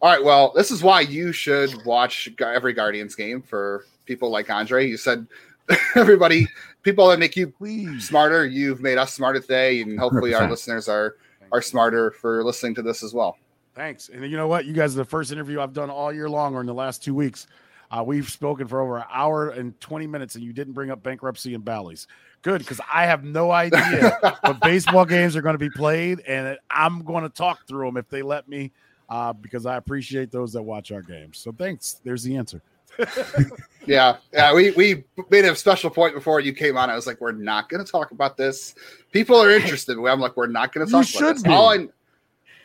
All 0.00 0.10
right. 0.10 0.22
Well, 0.22 0.52
this 0.54 0.70
is 0.70 0.82
why 0.82 1.00
you 1.00 1.32
should 1.32 1.84
watch 1.84 2.28
every 2.40 2.72
Guardians 2.72 3.14
game 3.14 3.42
for 3.42 3.84
people 4.04 4.30
like 4.30 4.48
Andre. 4.50 4.86
You 4.88 4.96
said 4.96 5.26
everybody, 5.94 6.46
people 6.82 7.08
that 7.08 7.18
make 7.18 7.36
you 7.36 7.48
Please. 7.48 8.06
smarter. 8.08 8.46
You've 8.46 8.80
made 8.80 8.98
us 8.98 9.12
smarter 9.14 9.40
today, 9.40 9.82
and 9.82 9.98
hopefully 9.98 10.30
100%. 10.32 10.40
our 10.40 10.50
listeners 10.50 10.88
are 10.88 11.16
are 11.52 11.62
smarter 11.62 12.10
for 12.10 12.42
listening 12.44 12.74
to 12.74 12.82
this 12.82 13.02
as 13.02 13.14
well. 13.14 13.38
Thanks. 13.74 14.08
And 14.08 14.28
you 14.30 14.36
know 14.36 14.48
what? 14.48 14.64
You 14.64 14.72
guys 14.72 14.94
are 14.94 14.98
the 14.98 15.04
first 15.04 15.32
interview 15.32 15.60
I've 15.60 15.72
done 15.72 15.90
all 15.90 16.12
year 16.12 16.28
long 16.28 16.54
or 16.54 16.60
in 16.60 16.66
the 16.66 16.74
last 16.74 17.04
two 17.04 17.14
weeks. 17.14 17.46
Uh, 17.90 18.02
we've 18.04 18.28
spoken 18.28 18.66
for 18.66 18.80
over 18.80 18.98
an 18.98 19.04
hour 19.10 19.50
and 19.50 19.78
20 19.80 20.06
minutes, 20.06 20.34
and 20.34 20.44
you 20.44 20.52
didn't 20.52 20.72
bring 20.72 20.90
up 20.90 21.02
bankruptcy 21.02 21.54
and 21.54 21.64
Bally's. 21.64 22.06
Good, 22.42 22.58
because 22.58 22.80
I 22.92 23.06
have 23.06 23.24
no 23.24 23.50
idea 23.50 24.18
but 24.42 24.60
baseball 24.60 25.04
games 25.04 25.36
are 25.36 25.42
going 25.42 25.54
to 25.54 25.58
be 25.58 25.70
played, 25.70 26.20
and 26.20 26.58
I'm 26.70 27.02
going 27.02 27.22
to 27.22 27.28
talk 27.28 27.66
through 27.66 27.86
them 27.86 27.96
if 27.96 28.08
they 28.08 28.22
let 28.22 28.48
me, 28.48 28.72
uh, 29.08 29.32
because 29.32 29.66
I 29.66 29.76
appreciate 29.76 30.30
those 30.30 30.52
that 30.52 30.62
watch 30.62 30.92
our 30.92 31.02
games. 31.02 31.38
So 31.38 31.52
thanks. 31.52 32.00
There's 32.04 32.22
the 32.22 32.36
answer. 32.36 32.62
yeah, 33.86 34.16
yeah. 34.32 34.54
We 34.54 34.70
we 34.72 35.04
made 35.30 35.44
a 35.44 35.54
special 35.54 35.90
point 35.90 36.14
before 36.14 36.40
you 36.40 36.52
came 36.52 36.76
on. 36.76 36.90
I 36.90 36.94
was 36.94 37.06
like, 37.06 37.20
we're 37.20 37.32
not 37.32 37.68
going 37.68 37.84
to 37.84 37.90
talk 37.90 38.10
about 38.10 38.36
this. 38.36 38.74
People 39.12 39.36
are 39.36 39.50
interested. 39.56 39.98
I'm 39.98 40.20
like, 40.20 40.36
we're 40.36 40.46
not 40.46 40.72
going 40.72 40.86
to 40.86 40.90
talk 40.90 41.12
you 41.12 41.20
about 41.20 41.34
this. 41.34 41.42
Be. 41.42 41.50
All 41.50 41.70
I, 41.70 41.88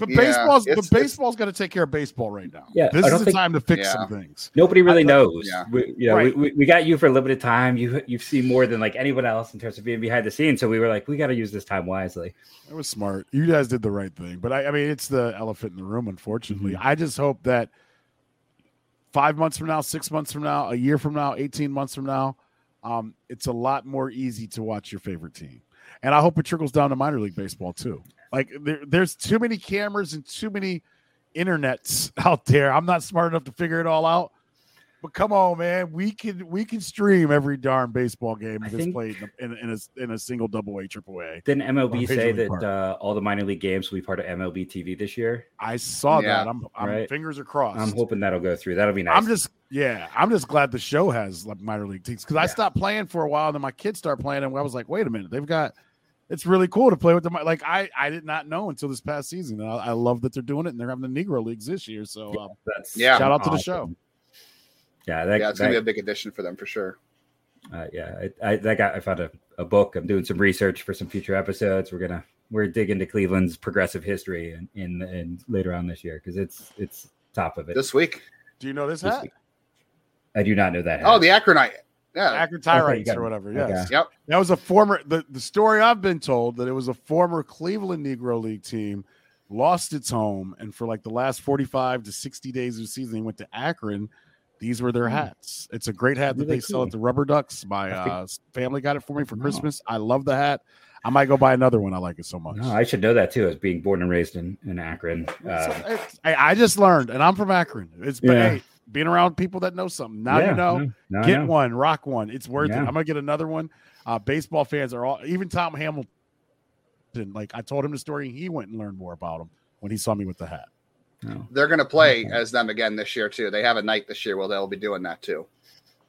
but 0.01 0.09
yeah, 0.09 0.17
baseball's 0.17 0.65
but 0.65 0.89
baseball's 0.89 1.35
going 1.35 1.51
to 1.51 1.55
take 1.55 1.69
care 1.69 1.83
of 1.83 1.91
baseball 1.91 2.31
right 2.31 2.51
now. 2.51 2.65
Yeah, 2.73 2.89
this 2.91 3.05
is 3.05 3.19
the 3.19 3.25
think, 3.25 3.35
time 3.37 3.53
to 3.53 3.61
fix 3.61 3.83
yeah. 3.83 3.93
some 3.93 4.09
things. 4.09 4.49
Nobody 4.55 4.81
really 4.81 5.03
knows. 5.03 5.47
Yeah, 5.47 5.65
we, 5.71 5.93
you 5.95 6.07
know, 6.07 6.15
right. 6.15 6.35
we, 6.35 6.51
we, 6.53 6.65
got 6.65 6.87
you 6.87 6.97
for 6.97 7.05
a 7.05 7.11
limited 7.11 7.39
time. 7.39 7.77
You 7.77 8.01
you've 8.07 8.23
seen 8.23 8.47
more 8.47 8.65
than 8.65 8.79
like 8.79 8.95
anyone 8.95 9.25
else 9.25 9.53
in 9.53 9.59
terms 9.59 9.77
of 9.77 9.83
being 9.83 10.01
behind 10.01 10.25
the 10.25 10.31
scenes. 10.31 10.59
So 10.59 10.67
we 10.67 10.79
were 10.79 10.87
like, 10.87 11.07
we 11.07 11.17
got 11.17 11.27
to 11.27 11.35
use 11.35 11.51
this 11.51 11.63
time 11.63 11.85
wisely. 11.85 12.33
That 12.67 12.75
was 12.75 12.89
smart. 12.89 13.27
You 13.31 13.45
guys 13.45 13.67
did 13.67 13.83
the 13.83 13.91
right 13.91 14.13
thing. 14.15 14.39
But 14.39 14.51
I, 14.51 14.65
I 14.65 14.71
mean, 14.71 14.89
it's 14.89 15.07
the 15.07 15.35
elephant 15.37 15.73
in 15.73 15.77
the 15.77 15.85
room. 15.85 16.07
Unfortunately, 16.07 16.73
mm-hmm. 16.73 16.87
I 16.87 16.95
just 16.95 17.17
hope 17.17 17.43
that 17.43 17.69
five 19.13 19.37
months 19.37 19.57
from 19.57 19.67
now, 19.67 19.81
six 19.81 20.09
months 20.09 20.31
from 20.31 20.43
now, 20.43 20.71
a 20.71 20.75
year 20.75 20.97
from 20.97 21.13
now, 21.13 21.35
18 21.35 21.71
months 21.71 21.93
from 21.93 22.05
now, 22.05 22.37
um, 22.83 23.13
it's 23.29 23.45
a 23.45 23.51
lot 23.51 23.85
more 23.85 24.09
easy 24.09 24.47
to 24.47 24.63
watch 24.63 24.91
your 24.91 24.99
favorite 24.99 25.35
team. 25.35 25.61
And 26.03 26.15
I 26.15 26.21
hope 26.21 26.39
it 26.39 26.45
trickles 26.45 26.71
down 26.71 26.89
to 26.89 26.95
minor 26.95 27.19
league 27.19 27.35
baseball 27.35 27.73
too. 27.73 28.01
Like 28.31 28.49
there, 28.61 28.79
there's 28.85 29.15
too 29.15 29.39
many 29.39 29.57
cameras 29.57 30.13
and 30.13 30.25
too 30.25 30.49
many 30.49 30.83
internets 31.35 32.11
out 32.25 32.45
there. 32.45 32.71
I'm 32.71 32.85
not 32.85 33.03
smart 33.03 33.31
enough 33.31 33.43
to 33.45 33.51
figure 33.51 33.79
it 33.79 33.87
all 33.87 34.05
out. 34.05 34.31
But 35.01 35.13
come 35.13 35.33
on, 35.33 35.57
man, 35.57 35.91
we 35.91 36.11
can 36.11 36.47
we 36.47 36.63
can 36.63 36.79
stream 36.79 37.31
every 37.31 37.57
darn 37.57 37.91
baseball 37.91 38.35
game 38.35 38.59
that's 38.61 38.85
played 38.91 39.17
in, 39.39 39.57
in, 39.57 39.71
a 39.71 40.03
in 40.03 40.11
a 40.11 40.19
single 40.19 40.47
double 40.47 40.77
A 40.77 40.87
triple 40.87 41.19
A. 41.21 41.41
Didn't 41.43 41.63
MLB 41.63 42.07
say 42.07 42.31
that 42.31 42.51
uh, 42.63 42.97
all 43.01 43.15
the 43.15 43.21
minor 43.21 43.43
league 43.43 43.61
games 43.61 43.89
will 43.89 43.97
be 43.97 44.03
part 44.03 44.19
of 44.19 44.27
MLB 44.27 44.69
TV 44.69 44.97
this 44.97 45.17
year? 45.17 45.47
I 45.59 45.77
saw 45.77 46.19
yeah. 46.19 46.43
that. 46.43 46.47
I'm, 46.47 46.67
I'm 46.75 46.87
right. 46.87 47.09
fingers 47.09 47.39
are 47.39 47.43
crossed. 47.43 47.79
I'm 47.79 47.93
hoping 47.93 48.19
that'll 48.19 48.39
go 48.39 48.55
through. 48.55 48.75
That'll 48.75 48.93
be 48.93 49.01
nice. 49.01 49.17
I'm 49.17 49.25
just 49.25 49.49
yeah, 49.71 50.07
I'm 50.15 50.29
just 50.29 50.47
glad 50.47 50.71
the 50.71 50.77
show 50.77 51.09
has 51.09 51.47
like 51.47 51.59
minor 51.61 51.87
league 51.87 52.03
teams 52.03 52.23
because 52.23 52.35
yeah. 52.35 52.41
I 52.41 52.45
stopped 52.45 52.77
playing 52.77 53.07
for 53.07 53.23
a 53.23 53.27
while, 53.27 53.47
and 53.47 53.55
then 53.55 53.61
my 53.63 53.71
kids 53.71 53.97
start 53.97 54.19
playing, 54.19 54.43
and 54.43 54.55
I 54.55 54.61
was 54.61 54.75
like, 54.75 54.87
wait 54.87 55.07
a 55.07 55.09
minute, 55.09 55.31
they've 55.31 55.45
got. 55.45 55.73
It's 56.31 56.45
really 56.45 56.69
cool 56.69 56.89
to 56.89 56.95
play 56.95 57.13
with 57.13 57.23
them. 57.23 57.33
Like 57.43 57.61
I, 57.63 57.89
I 57.95 58.09
did 58.09 58.23
not 58.23 58.47
know 58.47 58.69
until 58.69 58.87
this 58.87 59.01
past 59.01 59.29
season. 59.29 59.61
I, 59.61 59.75
I 59.75 59.91
love 59.91 60.21
that 60.21 60.33
they're 60.33 60.41
doing 60.41 60.65
it, 60.65 60.69
and 60.69 60.79
they're 60.79 60.87
having 60.87 61.13
the 61.13 61.23
Negro 61.23 61.43
leagues 61.43 61.65
this 61.65 61.89
year. 61.89 62.05
So 62.05 62.33
um, 62.39 62.49
yeah, 62.95 63.17
shout 63.17 63.33
out 63.33 63.43
to 63.43 63.49
the 63.49 63.59
show. 63.59 63.93
Yeah, 65.05 65.25
that, 65.25 65.41
yeah, 65.41 65.49
it's 65.49 65.59
that, 65.59 65.65
gonna 65.65 65.73
be 65.73 65.79
a 65.79 65.81
big 65.81 65.97
addition 65.97 66.31
for 66.31 66.41
them 66.41 66.55
for 66.55 66.65
sure. 66.65 66.99
uh, 67.73 67.87
yeah, 67.91 68.27
I, 68.41 68.51
I 68.51 68.55
that 68.55 68.77
got 68.77 68.95
I 68.95 69.01
found 69.01 69.19
a, 69.19 69.29
a 69.57 69.65
book. 69.65 69.97
I'm 69.97 70.07
doing 70.07 70.23
some 70.23 70.37
research 70.37 70.83
for 70.83 70.93
some 70.93 71.07
future 71.07 71.35
episodes. 71.35 71.91
We're 71.91 71.99
gonna 71.99 72.23
we're 72.49 72.67
dig 72.67 72.89
into 72.89 73.05
Cleveland's 73.05 73.57
progressive 73.57 74.03
history 74.03 74.53
in 74.53 74.69
in, 74.75 75.01
in 75.01 75.39
later 75.49 75.73
on 75.73 75.85
this 75.85 76.01
year 76.01 76.21
because 76.23 76.37
it's 76.37 76.71
it's 76.77 77.09
top 77.33 77.57
of 77.57 77.69
it 77.69 77.75
this 77.75 77.93
week. 77.93 78.21
Do 78.59 78.67
you 78.67 78.73
know 78.73 78.87
this 78.87 79.01
this 79.01 79.13
hat? 79.13 79.23
week. 79.23 79.31
I 80.33 80.43
do 80.43 80.55
not 80.55 80.71
know 80.71 80.81
that. 80.81 81.01
Oh, 81.03 81.19
the 81.19 81.27
Akronite. 81.27 81.73
Yeah. 82.15 82.31
Akron 82.33 82.61
Okay, 82.65 82.77
you 82.77 82.81
Tyrites 83.03 83.05
got 83.05 83.17
or 83.17 83.21
it. 83.21 83.23
whatever. 83.23 83.49
Okay. 83.51 83.69
Yes. 83.73 83.89
Yep. 83.91 84.07
That 84.27 84.37
was 84.37 84.49
a 84.49 84.57
former 84.57 85.01
the, 85.05 85.23
the 85.29 85.39
story 85.39 85.79
I've 85.81 86.01
been 86.01 86.19
told 86.19 86.57
that 86.57 86.67
it 86.67 86.73
was 86.73 86.87
a 86.89 86.93
former 86.93 87.41
Cleveland 87.43 88.05
Negro 88.05 88.41
League 88.41 88.63
team 88.63 89.05
lost 89.49 89.93
its 89.93 90.09
home 90.09 90.55
and 90.59 90.73
for 90.73 90.87
like 90.87 91.03
the 91.03 91.09
last 91.09 91.41
45 91.41 92.03
to 92.03 92.11
60 92.11 92.51
days 92.51 92.77
of 92.77 92.83
the 92.83 92.87
season 92.87 93.13
they 93.13 93.21
went 93.21 93.37
to 93.37 93.47
Akron. 93.53 94.09
These 94.59 94.81
were 94.81 94.91
their 94.91 95.09
hats. 95.09 95.67
It's 95.73 95.87
a 95.87 95.93
great 95.93 96.17
hat 96.17 96.37
that 96.37 96.43
Hmm. 96.43 96.49
They 96.49 96.59
sell 96.59 96.83
at 96.83 96.91
the 96.91 96.99
Rubber 96.99 97.25
Ducks. 97.25 97.65
My 97.65 97.89
uh, 97.91 98.27
family 98.53 98.79
got 98.81 98.95
it 98.95 99.01
for 99.03 99.17
me 99.17 99.23
for 99.25 99.35
Wow. 99.35 99.41
Christmas. 99.41 99.81
I 99.87 99.97
love 99.97 100.23
the 100.23 100.35
hat. 100.35 100.61
I 101.03 101.09
might 101.09 101.25
go 101.25 101.35
buy 101.35 101.53
another 101.55 101.79
one. 101.81 101.95
I 101.95 101.97
like 101.97 102.19
it 102.19 102.25
so 102.27 102.39
much. 102.39 102.57
No, 102.57 102.71
I 102.71 102.83
should 102.83 103.01
know 103.01 103.15
that 103.15 103.31
too, 103.31 103.47
as 103.47 103.55
being 103.55 103.81
born 103.81 104.03
and 104.03 104.11
raised 104.11 104.35
in, 104.35 104.55
in 104.67 104.77
Akron. 104.77 105.25
Uh, 105.43 105.49
it's- 105.87 106.19
I, 106.23 106.35
I 106.35 106.53
just 106.55 106.77
learned, 106.77 107.09
and 107.09 107.23
I'm 107.23 107.35
from 107.35 107.49
Akron. 107.49 107.89
It's 108.01 108.19
but 108.19 108.33
Yeah. 108.33 108.49
hey, 108.49 108.61
being 108.91 109.07
around 109.07 109.35
people 109.37 109.59
that 109.61 109.75
know 109.75 109.87
something. 109.87 110.21
Now 110.23 110.39
yeah, 110.39 110.49
you 110.51 110.55
know. 110.55 110.77
no, 110.79 110.91
no, 111.09 111.23
get 111.23 111.39
know. 111.39 111.45
one, 111.45 111.73
rock 111.73 112.05
one. 112.05 112.29
It's 112.29 112.47
worth 112.47 112.71
it. 112.71 112.75
I'm 112.75 112.85
gonna 112.85 113.03
get 113.03 113.17
another 113.17 113.47
one. 113.47 113.69
Uh, 114.05 114.19
baseball 114.19 114.65
fans 114.65 114.93
are 114.93 115.05
all 115.05 115.19
even 115.25 115.47
Tom 115.49 115.73
Hamilton. 115.73 116.07
Like 117.33 117.51
I 117.53 117.61
told 117.61 117.85
him 117.85 117.91
the 117.91 117.97
story, 117.97 118.27
and 118.29 118.37
he 118.37 118.49
went 118.49 118.69
and 118.69 118.79
learned 118.79 118.97
more 118.97 119.13
about 119.13 119.41
him 119.41 119.49
when 119.79 119.91
he 119.91 119.97
saw 119.97 120.13
me 120.15 120.25
with 120.25 120.37
the 120.37 120.47
hat. 120.47 120.65
No. 121.23 121.45
They're 121.51 121.67
going 121.67 121.79
to 121.79 121.85
play 121.85 122.25
Okay. 122.25 122.33
as 122.33 122.49
them 122.51 122.69
again 122.69 122.95
this 122.95 123.15
year 123.15 123.29
too. 123.29 123.51
They 123.51 123.61
have 123.61 123.77
a 123.77 123.81
night 123.81 124.07
this 124.07 124.25
year 124.25 124.37
where 124.37 124.47
they'll 124.47 124.65
be 124.67 124.75
doing 124.77 125.03
that 125.03 125.21
too. 125.21 125.45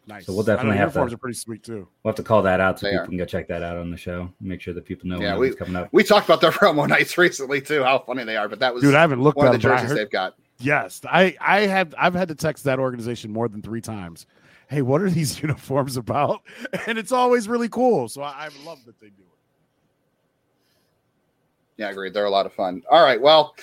Nice. 0.06 0.24
So 0.26 0.32
we'll 0.32 0.42
definitely 0.42 0.78
have 0.78 0.88
uniforms 0.88 1.10
to- 1.10 1.14
are 1.16 1.18
pretty 1.18 1.36
sweet 1.38 1.62
too. 1.62 1.86
We'll 2.02 2.10
have 2.12 2.16
to 2.16 2.22
call 2.22 2.42
that 2.42 2.60
out 2.60 2.80
so 2.80 2.86
They 2.86 2.92
people 2.92 3.04
are. 3.04 3.08
can 3.08 3.16
go 3.18 3.24
check 3.26 3.46
that 3.48 3.62
out 3.62 3.76
on 3.76 3.90
the 3.90 3.96
show. 3.98 4.32
Make 4.40 4.60
sure 4.62 4.72
that 4.74 4.84
people 4.86 5.08
know 5.10 5.20
Yeah, 5.20 5.32
when 5.36 5.50
we- 5.50 5.54
coming 5.54 5.76
up. 5.76 5.90
We 5.92 6.02
talked 6.02 6.26
about 6.26 6.40
their 6.40 6.50
promo 6.52 6.88
nights 6.88 7.18
recently 7.18 7.60
too, 7.60 7.82
how 7.84 7.98
funny 7.98 8.24
they 8.24 8.36
are. 8.38 8.48
But 8.48 8.60
that 8.60 8.72
was 8.72 8.82
Dude, 8.82 8.94
I 8.94 9.00
haven't 9.02 9.20
looked 9.22 9.36
one 9.36 9.48
of 9.48 9.54
at 9.54 9.60
the 9.60 9.68
them. 9.68 9.70
but 9.70 9.74
I 9.74 9.82
jerseys 9.82 9.90
heard- 9.90 9.98
they've 10.06 10.10
got. 10.10 10.34
Yes, 10.62 11.00
I 11.04 11.36
I 11.40 11.60
have 11.62 11.94
I've 11.98 12.14
had 12.14 12.28
to 12.28 12.34
text 12.34 12.64
that 12.64 12.78
organization 12.78 13.32
more 13.32 13.48
than 13.48 13.62
three 13.62 13.80
times. 13.80 14.26
Hey, 14.68 14.82
what 14.82 15.02
are 15.02 15.10
these 15.10 15.40
uniforms 15.42 15.96
about? 15.96 16.42
And 16.86 16.98
it's 16.98 17.12
always 17.12 17.48
really 17.48 17.68
cool. 17.68 18.08
So 18.08 18.22
I, 18.22 18.46
I 18.46 18.64
love 18.64 18.78
that 18.86 18.98
they 19.00 19.08
do 19.08 19.22
it. 19.22 19.28
Yeah, 21.76 21.90
agreed. 21.90 22.14
They're 22.14 22.24
a 22.26 22.30
lot 22.30 22.46
of 22.46 22.52
fun. 22.52 22.82
All 22.90 23.02
right, 23.04 23.20
well, 23.20 23.54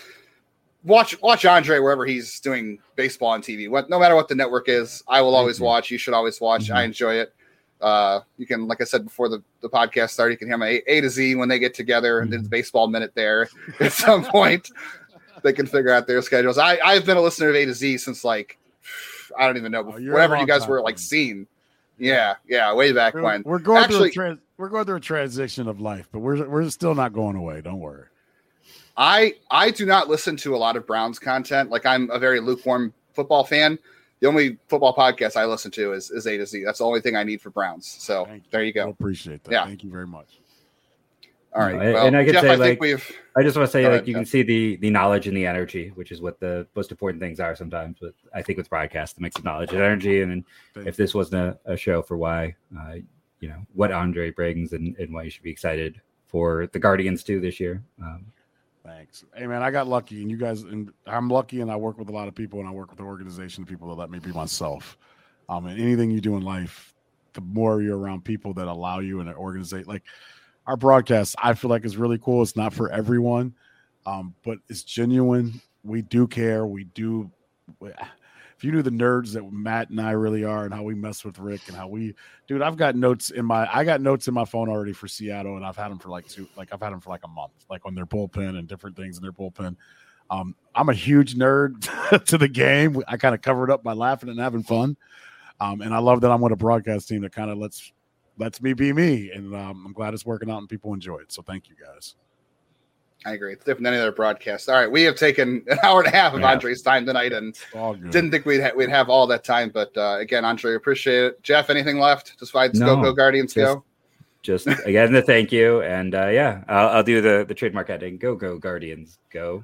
watch 0.83 1.19
watch 1.21 1.45
Andre 1.45 1.79
wherever 1.79 2.05
he's 2.05 2.39
doing 2.39 2.79
baseball 2.95 3.29
on 3.29 3.41
TV. 3.41 3.69
What 3.69 3.89
no 3.89 3.99
matter 3.99 4.15
what 4.15 4.27
the 4.27 4.35
network 4.35 4.67
is, 4.69 5.03
I 5.07 5.21
will 5.21 5.35
always 5.35 5.59
watch. 5.59 5.91
You 5.91 5.97
should 5.97 6.13
always 6.13 6.39
watch. 6.41 6.69
I 6.71 6.81
Mhm. 6.81 6.85
enjoy 6.85 7.13
it. 7.15 7.33
Uh, 7.81 8.19
you 8.37 8.45
can, 8.45 8.67
like 8.67 8.81
I 8.81 8.83
said 8.83 9.05
before 9.05 9.29
the, 9.29 9.41
the 9.61 9.69
podcast 9.69 10.09
started, 10.09 10.33
you 10.33 10.37
can 10.37 10.49
hear 10.49 10.57
my 10.57 10.67
A, 10.67 10.81
A 10.87 11.01
to 11.01 11.09
Z 11.09 11.35
when 11.35 11.47
they 11.47 11.59
get 11.59 11.73
together 11.73 12.19
and 12.19 12.29
Mhm. 12.31 12.39
it's 12.39 12.47
baseball 12.49 12.87
minute 12.89 13.13
there 13.15 13.47
at 13.79 13.93
some 13.93 14.25
point. 14.25 14.69
They 15.43 15.53
can 15.53 15.65
figure 15.65 15.91
out 15.91 16.07
their 16.07 16.21
schedules. 16.21 16.57
I, 16.57 16.77
I've 16.83 17.05
been 17.05 17.17
a 17.17 17.21
listener 17.21 17.49
of 17.49 17.55
A 17.55 17.65
to 17.65 17.73
Z 17.73 17.97
since 17.99 18.23
like 18.23 18.57
I 19.37 19.45
don't 19.47 19.57
even 19.57 19.71
know 19.71 19.81
Oh, 19.81 19.91
whenever 19.91 20.37
you 20.37 20.45
guys 20.47 20.67
were 20.67 20.81
like 20.81 20.97
seen. 20.99 21.47
Yeah, 21.97 22.35
yeah, 22.47 22.73
way 22.73 22.93
back 22.93 23.13
We're, 23.13 23.21
when. 23.23 23.43
we're 23.43 23.59
going 23.59 23.83
Actually- 23.83 24.11
through 24.11 24.23
a 24.23 24.27
trans, 24.27 24.39
we're 24.57 24.69
going 24.69 24.85
through 24.85 24.95
a 24.95 25.01
transition 25.01 25.67
of 25.67 25.81
life, 25.81 26.07
but 26.11 26.19
we're 26.19 26.47
we're 26.47 26.69
still 26.69 26.95
not 26.95 27.11
going 27.13 27.35
away. 27.35 27.61
Don't 27.61 27.79
worry. 27.79 28.05
I 28.97 29.35
I 29.51 29.71
do 29.71 29.85
not 29.85 30.07
listen 30.09 30.35
to 30.37 30.55
a 30.55 30.57
lot 30.57 30.75
of 30.75 30.85
Browns 30.87 31.19
content. 31.19 31.69
Like 31.69 31.85
I'm 31.85 32.09
a 32.11 32.19
very 32.19 32.39
lukewarm 32.39 32.93
football 33.13 33.43
fan. 33.43 33.79
The 34.21 34.27
only 34.27 34.57
football 34.67 34.93
podcast 34.93 35.37
I 35.37 35.45
listen 35.45 35.71
to 35.71 35.93
is, 35.93 36.11
is 36.11 36.25
A 36.27 36.37
to 36.37 36.45
Z. 36.45 36.63
That's 36.65 36.79
the 36.79 36.85
only 36.85 36.99
thing 36.99 37.15
I 37.15 37.23
need 37.23 37.39
for 37.41 37.49
Browns. 37.51 37.87
So 37.87 38.27
you. 38.33 38.41
there 38.51 38.63
you 38.63 38.69
I 38.71 38.85
go. 38.85 38.89
appreciate 38.89 39.43
that. 39.45 39.51
Yeah. 39.51 39.65
Thank 39.65 39.83
you 39.83 39.89
very 39.89 40.07
much. 40.07 40.39
All 41.53 41.61
right. 41.61 41.73
And- 41.73 41.93
Well, 41.93 42.07
and 42.07 42.17
I 42.17 42.25
could 42.25 42.33
Jeff, 42.33 42.41
say, 42.43 42.49
I 42.49 42.57
think 42.57 42.61
like- 42.61 42.81
we've 42.81 43.11
I 43.37 43.43
just 43.43 43.55
want 43.55 43.67
to 43.67 43.71
say, 43.71 43.83
Go 43.83 43.89
like, 43.89 43.95
ahead, 43.97 44.07
you 44.07 44.13
can 44.13 44.25
see 44.25 44.43
the 44.43 44.75
the 44.77 44.89
knowledge 44.89 45.27
and 45.27 45.35
the 45.35 45.45
energy, 45.45 45.91
which 45.95 46.11
is 46.11 46.21
what 46.21 46.39
the 46.39 46.67
most 46.75 46.91
important 46.91 47.21
things 47.21 47.39
are 47.39 47.55
sometimes. 47.55 47.97
But 48.01 48.13
I 48.33 48.41
think 48.41 48.57
with 48.57 48.69
broadcast, 48.69 49.15
the 49.15 49.21
mix 49.21 49.37
of 49.37 49.45
knowledge 49.45 49.71
and 49.71 49.81
energy, 49.81 50.21
and 50.21 50.43
Thank 50.73 50.87
if 50.87 50.95
this 50.97 51.13
wasn't 51.13 51.57
a, 51.65 51.71
a 51.73 51.77
show 51.77 52.01
for 52.01 52.17
why, 52.17 52.55
uh, 52.77 52.95
you 53.39 53.47
know, 53.47 53.65
what 53.73 53.91
Andre 53.91 54.31
brings 54.31 54.73
and, 54.73 54.95
and 54.97 55.13
why 55.13 55.23
you 55.23 55.29
should 55.29 55.43
be 55.43 55.51
excited 55.51 56.01
for 56.27 56.67
the 56.73 56.79
Guardians 56.79 57.23
too 57.23 57.39
this 57.39 57.59
year. 57.59 57.81
Um, 58.01 58.25
Thanks. 58.85 59.25
Hey 59.35 59.45
man, 59.45 59.61
I 59.61 59.71
got 59.71 59.87
lucky, 59.87 60.21
and 60.21 60.31
you 60.31 60.37
guys, 60.37 60.63
and 60.63 60.91
I'm 61.05 61.29
lucky, 61.29 61.61
and 61.61 61.71
I 61.71 61.75
work 61.75 61.97
with 61.97 62.09
a 62.09 62.11
lot 62.13 62.27
of 62.27 62.35
people, 62.35 62.59
and 62.59 62.67
I 62.67 62.71
work 62.71 62.89
with 62.89 62.99
an 62.99 63.05
organization 63.05 63.63
of 63.63 63.69
people 63.69 63.87
that 63.89 63.95
let 63.95 64.09
me 64.09 64.19
be 64.19 64.31
myself. 64.31 64.97
Um, 65.47 65.65
and 65.67 65.79
anything 65.79 66.11
you 66.11 66.21
do 66.21 66.35
in 66.37 66.43
life, 66.43 66.93
the 67.33 67.41
more 67.41 67.81
you're 67.81 67.97
around 67.97 68.23
people 68.23 68.53
that 68.53 68.67
allow 68.67 68.99
you 68.99 69.19
and 69.19 69.31
organize, 69.33 69.73
like 69.85 70.03
our 70.67 70.77
broadcast, 70.77 71.35
I 71.41 71.53
feel 71.53 71.69
like 71.69 71.85
is 71.85 71.97
really 71.97 72.17
cool. 72.19 72.41
It's 72.41 72.55
not 72.55 72.73
for 72.73 72.91
everyone, 72.91 73.55
um, 74.05 74.35
but 74.43 74.59
it's 74.69 74.83
genuine. 74.83 75.61
We 75.83 76.01
do 76.01 76.27
care. 76.27 76.65
We 76.65 76.83
do. 76.85 77.31
If 77.81 78.63
you 78.63 78.71
knew 78.71 78.81
the 78.81 78.89
nerds 78.89 79.33
that 79.33 79.51
Matt 79.51 79.89
and 79.89 80.01
I 80.01 80.11
really 80.11 80.43
are, 80.43 80.65
and 80.65 80.73
how 80.73 80.83
we 80.83 80.93
mess 80.93 81.23
with 81.23 81.39
Rick, 81.39 81.61
and 81.67 81.77
how 81.77 81.87
we, 81.87 82.13
dude, 82.47 82.61
I've 82.61 82.75
got 82.75 82.95
notes 82.95 83.29
in 83.29 83.45
my, 83.45 83.73
I 83.73 83.83
got 83.83 84.01
notes 84.01 84.27
in 84.27 84.33
my 84.33 84.43
phone 84.43 84.67
already 84.69 84.91
for 84.91 85.07
Seattle, 85.07 85.55
and 85.55 85.65
I've 85.65 85.77
had 85.77 85.89
them 85.89 85.99
for 85.99 86.09
like 86.09 86.27
two, 86.27 86.47
like 86.57 86.73
I've 86.73 86.81
had 86.81 86.91
them 86.91 86.99
for 86.99 87.09
like 87.09 87.23
a 87.23 87.29
month, 87.29 87.53
like 87.69 87.85
on 87.85 87.95
their 87.95 88.05
bullpen 88.05 88.57
and 88.57 88.67
different 88.67 88.97
things 88.97 89.17
in 89.17 89.23
their 89.23 89.31
bullpen. 89.31 89.75
Um, 90.29 90.55
I'm 90.75 90.89
a 90.89 90.93
huge 90.93 91.35
nerd 91.35 92.25
to 92.25 92.37
the 92.37 92.47
game. 92.47 93.01
I 93.07 93.17
kind 93.17 93.33
of 93.33 93.41
cover 93.41 93.63
it 93.63 93.71
up 93.71 93.83
by 93.83 93.93
laughing 93.93 94.29
and 94.29 94.39
having 94.39 94.63
fun. 94.63 94.97
Um, 95.59 95.81
and 95.81 95.93
I 95.93 95.99
love 95.99 96.21
that 96.21 96.31
I'm 96.31 96.41
with 96.41 96.53
a 96.53 96.57
broadcast 96.57 97.07
team 97.07 97.21
that 97.21 97.33
kind 97.33 97.49
of 97.49 97.57
lets 97.57 97.91
lets 98.39 98.61
me 98.61 98.73
be 98.73 98.93
me, 98.93 99.29
and 99.31 99.53
um, 99.53 99.83
I'm 99.85 99.93
glad 99.93 100.13
it's 100.13 100.25
working 100.25 100.49
out 100.49 100.57
and 100.59 100.69
people 100.69 100.93
enjoy 100.93 101.17
it. 101.19 101.31
So 101.31 101.41
thank 101.41 101.69
you 101.69 101.75
guys. 101.75 102.15
I 103.25 103.33
agree. 103.33 103.51
It's 103.51 103.65
different 103.65 103.83
than 103.83 103.93
any 103.93 104.01
other 104.01 104.13
broadcast. 104.13 104.69
All 104.69 104.75
right, 104.75 104.89
we 104.89 105.03
have 105.03 105.17
taken 105.17 105.61
an 105.69 105.77
hour 105.83 105.99
and 105.99 106.07
a 106.07 106.15
half 106.15 106.33
of 106.33 106.39
Yeah. 106.39 106.51
Andre's 106.51 106.81
time 106.81 107.05
tonight, 107.05 107.33
and 107.33 107.53
didn't 108.11 108.31
think 108.31 108.45
we'd 108.45 108.61
ha- 108.61 108.71
we'd 108.75 108.89
have 108.89 109.09
all 109.09 109.27
that 109.27 109.43
time. 109.43 109.71
But 109.73 109.95
uh, 109.97 110.17
again, 110.19 110.45
Andre, 110.45 110.75
appreciate 110.75 111.23
it. 111.25 111.43
Jeff, 111.43 111.69
anything 111.69 111.99
left? 111.99 112.39
Just 112.39 112.53
fight 112.53 112.73
No, 112.75 112.95
go 112.95 113.01
go 113.03 113.13
Guardians 113.13 113.53
just- 113.53 113.65
go. 113.75 113.83
just 114.41 114.67
again, 114.85 115.11
the 115.11 115.21
thank 115.21 115.51
you, 115.51 115.81
and 115.81 116.15
uh, 116.15 116.27
yeah, 116.27 116.63
I'll, 116.69 116.87
I'll 116.89 117.03
do 117.03 117.19
the 117.21 117.43
the 117.45 117.53
trademark 117.53 117.89
ending. 117.89 118.17
Go 118.17 118.35
go 118.35 118.57
Guardians, 118.57 119.19
go. 119.31 119.63